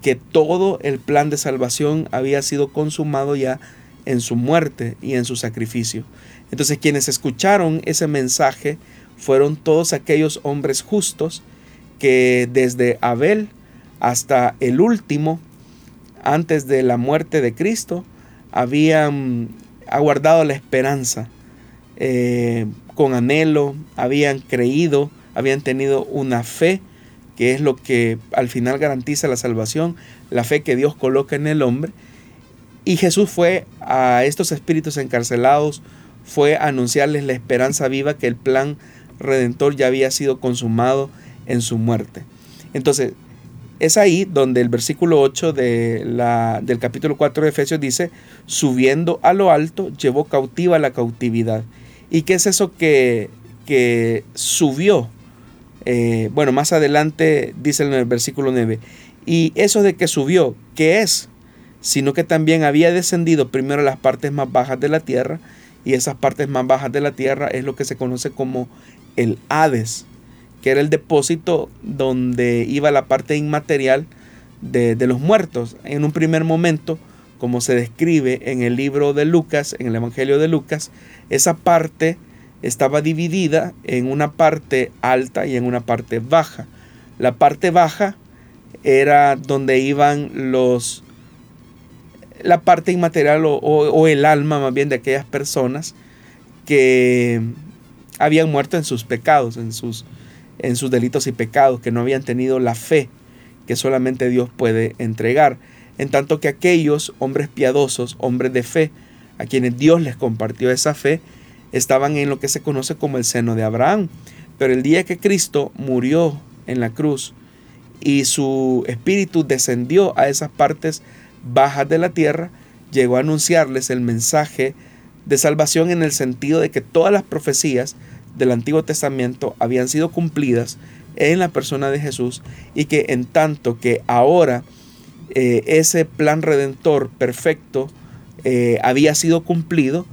que 0.00 0.14
todo 0.14 0.78
el 0.82 0.98
plan 0.98 1.28
de 1.28 1.36
salvación 1.36 2.08
había 2.12 2.40
sido 2.40 2.68
consumado 2.68 3.36
ya 3.36 3.60
en 4.06 4.20
su 4.20 4.36
muerte 4.36 4.96
y 5.02 5.14
en 5.14 5.24
su 5.24 5.36
sacrificio. 5.36 6.04
Entonces 6.50 6.78
quienes 6.78 7.08
escucharon 7.08 7.82
ese 7.84 8.06
mensaje 8.06 8.78
fueron 9.16 9.56
todos 9.56 9.92
aquellos 9.92 10.40
hombres 10.42 10.82
justos 10.82 11.42
que 11.98 12.48
desde 12.52 12.98
Abel 13.00 13.48
hasta 14.00 14.54
el 14.60 14.80
último 14.80 15.40
antes 16.26 16.66
de 16.66 16.82
la 16.82 16.96
muerte 16.96 17.40
de 17.40 17.54
Cristo, 17.54 18.04
habían 18.50 19.48
aguardado 19.86 20.44
la 20.44 20.54
esperanza 20.54 21.28
eh, 21.96 22.66
con 22.94 23.14
anhelo, 23.14 23.76
habían 23.96 24.40
creído, 24.40 25.10
habían 25.34 25.60
tenido 25.60 26.04
una 26.04 26.42
fe, 26.42 26.80
que 27.36 27.52
es 27.52 27.60
lo 27.60 27.76
que 27.76 28.18
al 28.32 28.48
final 28.48 28.78
garantiza 28.78 29.28
la 29.28 29.36
salvación, 29.36 29.96
la 30.30 30.42
fe 30.42 30.62
que 30.62 30.74
Dios 30.74 30.96
coloca 30.96 31.36
en 31.36 31.46
el 31.46 31.62
hombre. 31.62 31.92
Y 32.84 32.96
Jesús 32.96 33.30
fue 33.30 33.64
a 33.80 34.24
estos 34.24 34.52
espíritus 34.52 34.96
encarcelados, 34.96 35.82
fue 36.24 36.56
a 36.56 36.66
anunciarles 36.66 37.24
la 37.24 37.34
esperanza 37.34 37.86
viva 37.88 38.14
que 38.14 38.26
el 38.26 38.36
plan 38.36 38.78
redentor 39.18 39.76
ya 39.76 39.86
había 39.86 40.10
sido 40.10 40.40
consumado 40.40 41.10
en 41.46 41.62
su 41.62 41.78
muerte. 41.78 42.24
Entonces, 42.74 43.12
es 43.78 43.96
ahí 43.96 44.24
donde 44.24 44.60
el 44.60 44.68
versículo 44.68 45.20
8 45.20 45.52
de 45.52 46.02
la, 46.06 46.60
del 46.62 46.78
capítulo 46.78 47.16
4 47.16 47.44
de 47.44 47.50
Efesios 47.50 47.80
dice, 47.80 48.10
subiendo 48.46 49.20
a 49.22 49.32
lo 49.32 49.50
alto, 49.50 49.90
llevó 49.96 50.24
cautiva 50.24 50.78
la 50.78 50.92
cautividad. 50.92 51.62
¿Y 52.10 52.22
qué 52.22 52.34
es 52.34 52.46
eso 52.46 52.72
que, 52.76 53.28
que 53.66 54.24
subió? 54.34 55.08
Eh, 55.84 56.30
bueno, 56.32 56.52
más 56.52 56.72
adelante 56.72 57.54
dice 57.62 57.84
en 57.84 57.92
el 57.92 58.06
versículo 58.06 58.50
9, 58.50 58.80
y 59.24 59.52
eso 59.54 59.82
de 59.82 59.94
que 59.94 60.08
subió, 60.08 60.56
¿qué 60.74 61.02
es? 61.02 61.28
Sino 61.80 62.12
que 62.12 62.24
también 62.24 62.64
había 62.64 62.90
descendido 62.90 63.50
primero 63.50 63.82
a 63.82 63.84
las 63.84 63.96
partes 63.96 64.32
más 64.32 64.50
bajas 64.50 64.80
de 64.80 64.88
la 64.88 65.00
tierra, 65.00 65.38
y 65.84 65.94
esas 65.94 66.16
partes 66.16 66.48
más 66.48 66.66
bajas 66.66 66.90
de 66.90 67.00
la 67.00 67.12
tierra 67.12 67.46
es 67.46 67.62
lo 67.62 67.76
que 67.76 67.84
se 67.84 67.96
conoce 67.96 68.30
como 68.30 68.68
el 69.16 69.38
Hades 69.48 70.06
que 70.66 70.72
era 70.72 70.80
el 70.80 70.90
depósito 70.90 71.70
donde 71.84 72.66
iba 72.68 72.90
la 72.90 73.06
parte 73.06 73.36
inmaterial 73.36 74.04
de, 74.62 74.96
los 75.06 75.20
muertos. 75.20 75.76
En 75.84 76.04
un 76.04 76.10
primer 76.10 76.42
momento, 76.42 76.98
como 77.38 77.60
se 77.60 77.76
describe 77.76 78.50
en 78.50 78.62
el 78.62 78.74
libro 78.74 79.12
de 79.12 79.26
Lucas, 79.26 79.76
en 79.78 79.86
el 79.86 79.94
Evangelio 79.94 80.40
de 80.40 80.48
Lucas, 80.48 80.90
esa 81.30 81.54
parte 81.54 82.18
estaba 82.62 83.00
dividida 83.00 83.74
en 83.84 84.10
una 84.10 84.32
parte 84.32 84.90
alta 85.02 85.46
y 85.46 85.54
en 85.54 85.66
una 85.66 85.82
parte 85.82 86.18
baja. 86.18 86.66
La 87.20 87.34
parte 87.36 87.70
baja 87.70 88.16
era 88.82 89.36
donde 89.36 89.78
iban 89.78 90.50
los 90.50 91.04
la 92.42 92.60
parte 92.62 92.90
inmaterial 92.90 93.46
o, 93.46 93.54
o, 93.54 94.08
el 94.08 94.24
alma 94.24 94.58
más 94.58 94.74
bien 94.74 94.88
de 94.88 94.96
aquellas 94.96 95.24
personas 95.24 95.94
que 96.66 97.40
habían 98.18 98.50
muerto 98.50 98.76
en 98.76 98.84
sus 98.84 99.04
pecados, 99.04 99.56
en 99.56 99.72
sus 99.72 100.04
en 100.58 100.76
sus 100.76 100.90
delitos 100.90 101.26
y 101.26 101.32
pecados, 101.32 101.80
que 101.80 101.90
no 101.90 102.00
habían 102.00 102.22
tenido 102.22 102.58
la 102.58 102.74
fe 102.74 103.10
que 103.66 103.76
solamente 103.76 104.30
Dios 104.30 104.48
puede 104.56 104.94
entregar. 104.98 105.58
En 105.98 106.08
tanto 106.08 106.40
que 106.40 106.48
aquellos 106.48 107.12
hombres 107.18 107.48
piadosos, 107.48 108.16
hombres 108.18 108.52
de 108.52 108.62
fe, 108.62 108.90
a 109.38 109.44
quienes 109.44 109.76
Dios 109.76 110.00
les 110.00 110.16
compartió 110.16 110.70
esa 110.70 110.94
fe, 110.94 111.20
estaban 111.72 112.16
en 112.16 112.28
lo 112.30 112.38
que 112.38 112.48
se 112.48 112.60
conoce 112.60 112.94
como 112.94 113.18
el 113.18 113.24
seno 113.24 113.54
de 113.54 113.64
Abraham. 113.64 114.08
Pero 114.58 114.72
el 114.72 114.82
día 114.82 115.04
que 115.04 115.18
Cristo 115.18 115.72
murió 115.74 116.40
en 116.66 116.80
la 116.80 116.90
cruz 116.90 117.34
y 118.00 118.24
su 118.24 118.84
espíritu 118.86 119.46
descendió 119.46 120.18
a 120.18 120.28
esas 120.28 120.50
partes 120.50 121.02
bajas 121.44 121.88
de 121.88 121.98
la 121.98 122.10
tierra, 122.10 122.50
llegó 122.92 123.16
a 123.16 123.20
anunciarles 123.20 123.90
el 123.90 124.00
mensaje 124.00 124.74
de 125.26 125.38
salvación 125.38 125.90
en 125.90 126.02
el 126.02 126.12
sentido 126.12 126.60
de 126.60 126.70
que 126.70 126.80
todas 126.80 127.12
las 127.12 127.22
profecías 127.22 127.96
del 128.36 128.52
Antiguo 128.52 128.84
Testamento 128.84 129.54
habían 129.58 129.88
sido 129.88 130.10
cumplidas 130.10 130.78
en 131.16 131.38
la 131.38 131.48
persona 131.48 131.90
de 131.90 132.00
Jesús 132.00 132.42
y 132.74 132.86
que 132.86 133.06
en 133.08 133.24
tanto 133.24 133.78
que 133.78 134.02
ahora 134.06 134.62
eh, 135.34 135.62
ese 135.66 136.04
plan 136.04 136.42
redentor 136.42 137.10
perfecto 137.10 137.88
eh, 138.44 138.78
había 138.82 139.14
sido 139.14 139.42
cumplido, 139.42 140.06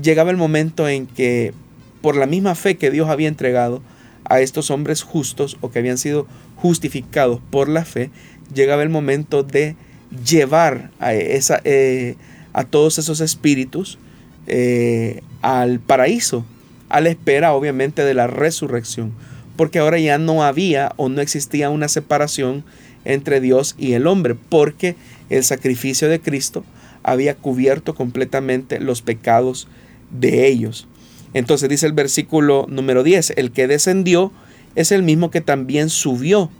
llegaba 0.00 0.30
el 0.30 0.36
momento 0.36 0.88
en 0.88 1.06
que 1.06 1.52
por 2.00 2.16
la 2.16 2.26
misma 2.26 2.54
fe 2.54 2.76
que 2.76 2.90
Dios 2.90 3.08
había 3.08 3.28
entregado 3.28 3.82
a 4.24 4.40
estos 4.40 4.70
hombres 4.70 5.02
justos 5.02 5.56
o 5.60 5.70
que 5.70 5.78
habían 5.78 5.98
sido 5.98 6.26
justificados 6.56 7.40
por 7.50 7.68
la 7.68 7.84
fe, 7.84 8.10
llegaba 8.54 8.82
el 8.82 8.88
momento 8.88 9.42
de 9.42 9.76
llevar 10.24 10.90
a, 11.00 11.14
esa, 11.14 11.60
eh, 11.64 12.16
a 12.52 12.64
todos 12.64 12.98
esos 12.98 13.20
espíritus 13.20 13.98
eh, 14.46 15.22
al 15.42 15.80
paraíso, 15.80 16.44
a 16.88 17.00
la 17.00 17.10
espera 17.10 17.52
obviamente 17.52 18.04
de 18.04 18.14
la 18.14 18.26
resurrección, 18.26 19.12
porque 19.56 19.78
ahora 19.78 19.98
ya 19.98 20.18
no 20.18 20.42
había 20.44 20.92
o 20.96 21.08
no 21.08 21.20
existía 21.20 21.70
una 21.70 21.88
separación 21.88 22.64
entre 23.04 23.40
Dios 23.40 23.74
y 23.78 23.92
el 23.92 24.06
hombre, 24.06 24.36
porque 24.48 24.96
el 25.30 25.44
sacrificio 25.44 26.08
de 26.08 26.20
Cristo 26.20 26.64
había 27.02 27.36
cubierto 27.36 27.94
completamente 27.94 28.80
los 28.80 29.02
pecados 29.02 29.68
de 30.10 30.48
ellos. 30.48 30.86
Entonces 31.34 31.68
dice 31.68 31.86
el 31.86 31.92
versículo 31.92 32.66
número 32.68 33.02
10, 33.02 33.34
el 33.36 33.52
que 33.52 33.66
descendió 33.66 34.32
es 34.74 34.92
el 34.92 35.02
mismo 35.02 35.30
que 35.30 35.40
también 35.40 35.88
subió 35.88 36.50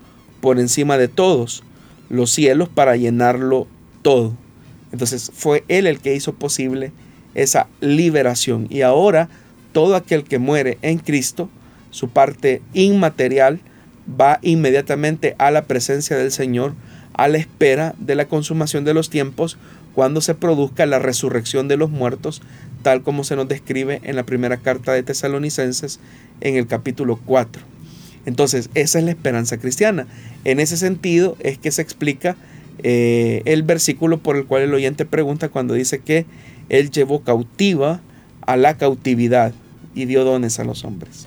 por 0.40 0.58
encima 0.58 0.98
de 0.98 1.08
todos 1.08 1.64
los 2.08 2.30
cielos 2.30 2.68
para 2.68 2.96
llenarlo 2.96 3.66
todo. 4.02 4.34
Entonces 4.92 5.30
fue 5.34 5.64
Él 5.68 5.86
el 5.86 6.00
que 6.00 6.14
hizo 6.14 6.34
posible 6.34 6.92
esa 7.36 7.68
liberación. 7.80 8.66
Y 8.70 8.80
ahora 8.80 9.28
todo 9.72 9.94
aquel 9.94 10.24
que 10.24 10.38
muere 10.38 10.78
en 10.82 10.98
Cristo, 10.98 11.48
su 11.90 12.08
parte 12.08 12.62
inmaterial, 12.74 13.60
va 14.08 14.38
inmediatamente 14.42 15.36
a 15.38 15.50
la 15.50 15.64
presencia 15.64 16.16
del 16.16 16.32
Señor 16.32 16.74
a 17.14 17.28
la 17.28 17.38
espera 17.38 17.94
de 17.98 18.14
la 18.14 18.26
consumación 18.26 18.84
de 18.84 18.94
los 18.94 19.10
tiempos 19.10 19.56
cuando 19.94 20.20
se 20.20 20.34
produzca 20.34 20.84
la 20.84 20.98
resurrección 20.98 21.68
de 21.68 21.78
los 21.78 21.90
muertos, 21.90 22.42
tal 22.82 23.02
como 23.02 23.24
se 23.24 23.36
nos 23.36 23.48
describe 23.48 24.00
en 24.04 24.16
la 24.16 24.24
primera 24.24 24.58
carta 24.58 24.92
de 24.92 25.02
Tesalonicenses 25.02 26.00
en 26.42 26.56
el 26.56 26.66
capítulo 26.66 27.18
4. 27.24 27.62
Entonces, 28.26 28.68
esa 28.74 28.98
es 28.98 29.04
la 29.04 29.12
esperanza 29.12 29.56
cristiana. 29.56 30.06
En 30.44 30.60
ese 30.60 30.76
sentido 30.76 31.36
es 31.40 31.56
que 31.56 31.70
se 31.70 31.80
explica 31.80 32.36
eh, 32.82 33.40
el 33.46 33.62
versículo 33.62 34.18
por 34.18 34.36
el 34.36 34.44
cual 34.44 34.62
el 34.62 34.74
oyente 34.74 35.06
pregunta 35.06 35.48
cuando 35.48 35.72
dice 35.72 36.00
que 36.00 36.26
Él 36.68 36.90
llevó 36.90 37.22
cautiva 37.22 38.00
a 38.42 38.56
la 38.56 38.76
cautividad 38.76 39.52
y 39.94 40.04
dio 40.04 40.24
dones 40.24 40.58
a 40.58 40.64
los 40.64 40.84
hombres. 40.84 41.26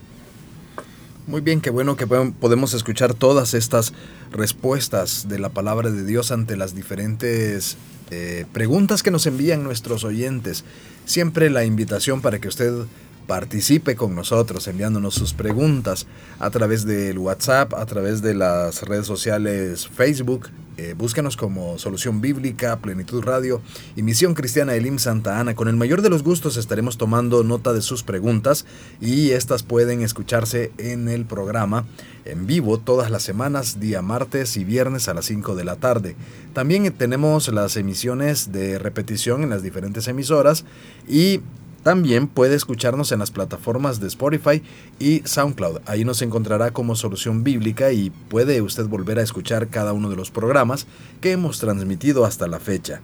Muy 1.27 1.41
bien, 1.41 1.61
qué 1.61 1.69
bueno 1.69 1.95
que 1.95 2.07
podemos 2.07 2.73
escuchar 2.73 3.13
todas 3.13 3.53
estas 3.53 3.93
respuestas 4.31 5.27
de 5.29 5.37
la 5.37 5.49
palabra 5.49 5.91
de 5.91 6.03
Dios 6.03 6.31
ante 6.31 6.57
las 6.57 6.73
diferentes 6.73 7.77
eh, 8.09 8.45
preguntas 8.51 9.03
que 9.03 9.11
nos 9.11 9.27
envían 9.27 9.63
nuestros 9.63 10.03
oyentes. 10.03 10.63
Siempre 11.05 11.51
la 11.51 11.65
invitación 11.65 12.21
para 12.21 12.39
que 12.39 12.47
usted 12.47 12.73
participe 13.29 13.95
con 13.95 14.15
nosotros 14.15 14.67
enviándonos 14.67 15.13
sus 15.13 15.35
preguntas 15.35 16.07
a 16.39 16.49
través 16.49 16.83
del 16.83 17.19
WhatsApp, 17.19 17.75
a 17.75 17.85
través 17.85 18.23
de 18.23 18.33
las 18.33 18.81
redes 18.81 19.05
sociales 19.05 19.87
Facebook. 19.87 20.49
Eh, 20.77 20.95
búsquenos 20.97 21.37
como 21.37 21.77
Solución 21.77 22.21
Bíblica, 22.21 22.77
Plenitud 22.77 23.23
Radio 23.23 23.61
y 23.95 24.01
Misión 24.01 24.33
Cristiana 24.33 24.73
Elim 24.73 24.97
Santa 24.97 25.39
Ana. 25.39 25.53
Con 25.53 25.67
el 25.67 25.75
mayor 25.75 26.01
de 26.01 26.09
los 26.09 26.23
gustos 26.23 26.57
estaremos 26.57 26.97
tomando 26.97 27.43
nota 27.43 27.71
de 27.71 27.83
sus 27.83 28.01
preguntas 28.01 28.65
y 28.99 29.29
estas 29.29 29.61
pueden 29.61 30.01
escucharse 30.01 30.71
en 30.79 31.07
el 31.07 31.25
programa 31.25 31.85
en 32.25 32.47
vivo 32.47 32.79
todas 32.79 33.11
las 33.11 33.21
semanas, 33.21 33.79
día 33.79 34.01
martes 34.01 34.57
y 34.57 34.63
viernes 34.63 35.07
a 35.07 35.13
las 35.13 35.25
5 35.25 35.53
de 35.53 35.65
la 35.65 35.75
tarde. 35.75 36.15
También 36.53 36.91
tenemos 36.93 37.47
las 37.49 37.77
emisiones 37.77 38.51
de 38.51 38.79
repetición 38.79 39.43
en 39.43 39.51
las 39.51 39.61
diferentes 39.61 40.07
emisoras 40.07 40.65
y 41.07 41.41
también 41.83 42.27
puede 42.27 42.55
escucharnos 42.55 43.11
en 43.11 43.19
las 43.19 43.31
plataformas 43.31 43.99
de 43.99 44.07
Spotify 44.07 44.61
y 44.99 45.21
SoundCloud. 45.25 45.79
Ahí 45.85 46.05
nos 46.05 46.21
encontrará 46.21 46.71
como 46.71 46.95
solución 46.95 47.43
bíblica 47.43 47.91
y 47.91 48.09
puede 48.09 48.61
usted 48.61 48.85
volver 48.85 49.19
a 49.19 49.23
escuchar 49.23 49.67
cada 49.67 49.93
uno 49.93 50.09
de 50.09 50.15
los 50.15 50.31
programas 50.31 50.87
que 51.21 51.31
hemos 51.31 51.59
transmitido 51.59 52.25
hasta 52.25 52.47
la 52.47 52.59
fecha. 52.59 53.01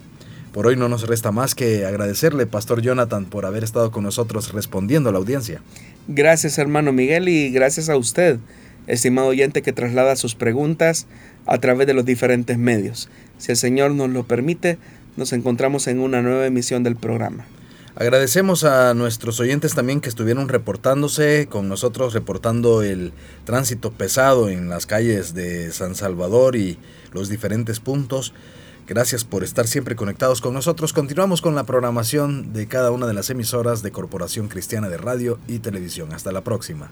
Por 0.52 0.68
hoy 0.68 0.78
no 0.78 0.88
nos 0.88 1.08
resta 1.08 1.32
más 1.32 1.54
que 1.54 1.86
agradecerle, 1.86 2.46
Pastor 2.46 2.82
Jonathan, 2.82 3.26
por 3.26 3.46
haber 3.46 3.64
estado 3.64 3.92
con 3.92 4.04
nosotros 4.04 4.54
respondiendo 4.54 5.10
a 5.10 5.12
la 5.12 5.18
audiencia. 5.18 5.62
Gracias, 6.08 6.58
hermano 6.58 6.94
Miguel, 6.94 7.28
y 7.28 7.50
gracias 7.50 7.90
a 7.90 7.98
usted, 7.98 8.40
estimado 8.88 9.28
oyente, 9.28 9.62
que 9.62 9.74
traslada 9.74 10.16
sus 10.16 10.36
preguntas 10.36 11.08
a 11.46 11.58
través 11.58 11.88
de 11.88 11.94
los 11.94 12.06
diferentes 12.06 12.58
medios. 12.58 13.10
Si 13.38 13.52
el 13.52 13.58
Señor 13.58 13.92
nos 13.92 14.10
lo 14.10 14.24
permite, 14.24 14.78
nos 15.18 15.34
encontramos 15.34 15.88
en 15.88 16.00
una 16.00 16.22
nueva 16.22 16.46
emisión 16.46 16.84
del 16.84 16.96
programa. 16.96 17.46
Agradecemos 17.98 18.66
a 18.66 18.94
nuestros 18.94 19.40
oyentes 19.40 19.74
también 19.74 20.02
que 20.02 20.10
estuvieron 20.10 20.50
reportándose 20.50 21.48
con 21.50 21.70
nosotros, 21.70 22.14
reportando 22.14 22.82
el 22.82 23.14
tránsito 23.46 23.92
pesado 23.92 24.50
en 24.50 24.68
las 24.68 24.86
calles 24.86 25.34
de 25.34 25.72
San 25.72 25.96
Salvador 25.96 26.58
y 26.58 26.78
los 27.14 27.30
diferentes 27.30 27.80
puntos. 27.80 28.34
Gracias 28.86 29.24
por 29.24 29.46
estar 29.46 29.66
siempre 29.66 29.96
conectados 29.96 30.42
con 30.42 30.54
nosotros. 30.54 30.92
Continuamos 30.92 31.42
con 31.42 31.56
la 31.56 31.64
programación 31.64 32.52
de 32.52 32.68
cada 32.68 32.92
una 32.92 33.08
de 33.08 33.14
las 33.14 33.30
emisoras 33.30 33.82
de 33.82 33.92
Corporación 33.92 34.50
Cristiana 34.50 34.90
de 34.90 34.98
Radio 34.98 35.40
y 35.48 35.60
Televisión. 35.60 36.12
Hasta 36.12 36.34
la 36.34 36.42
próxima. 36.42 36.92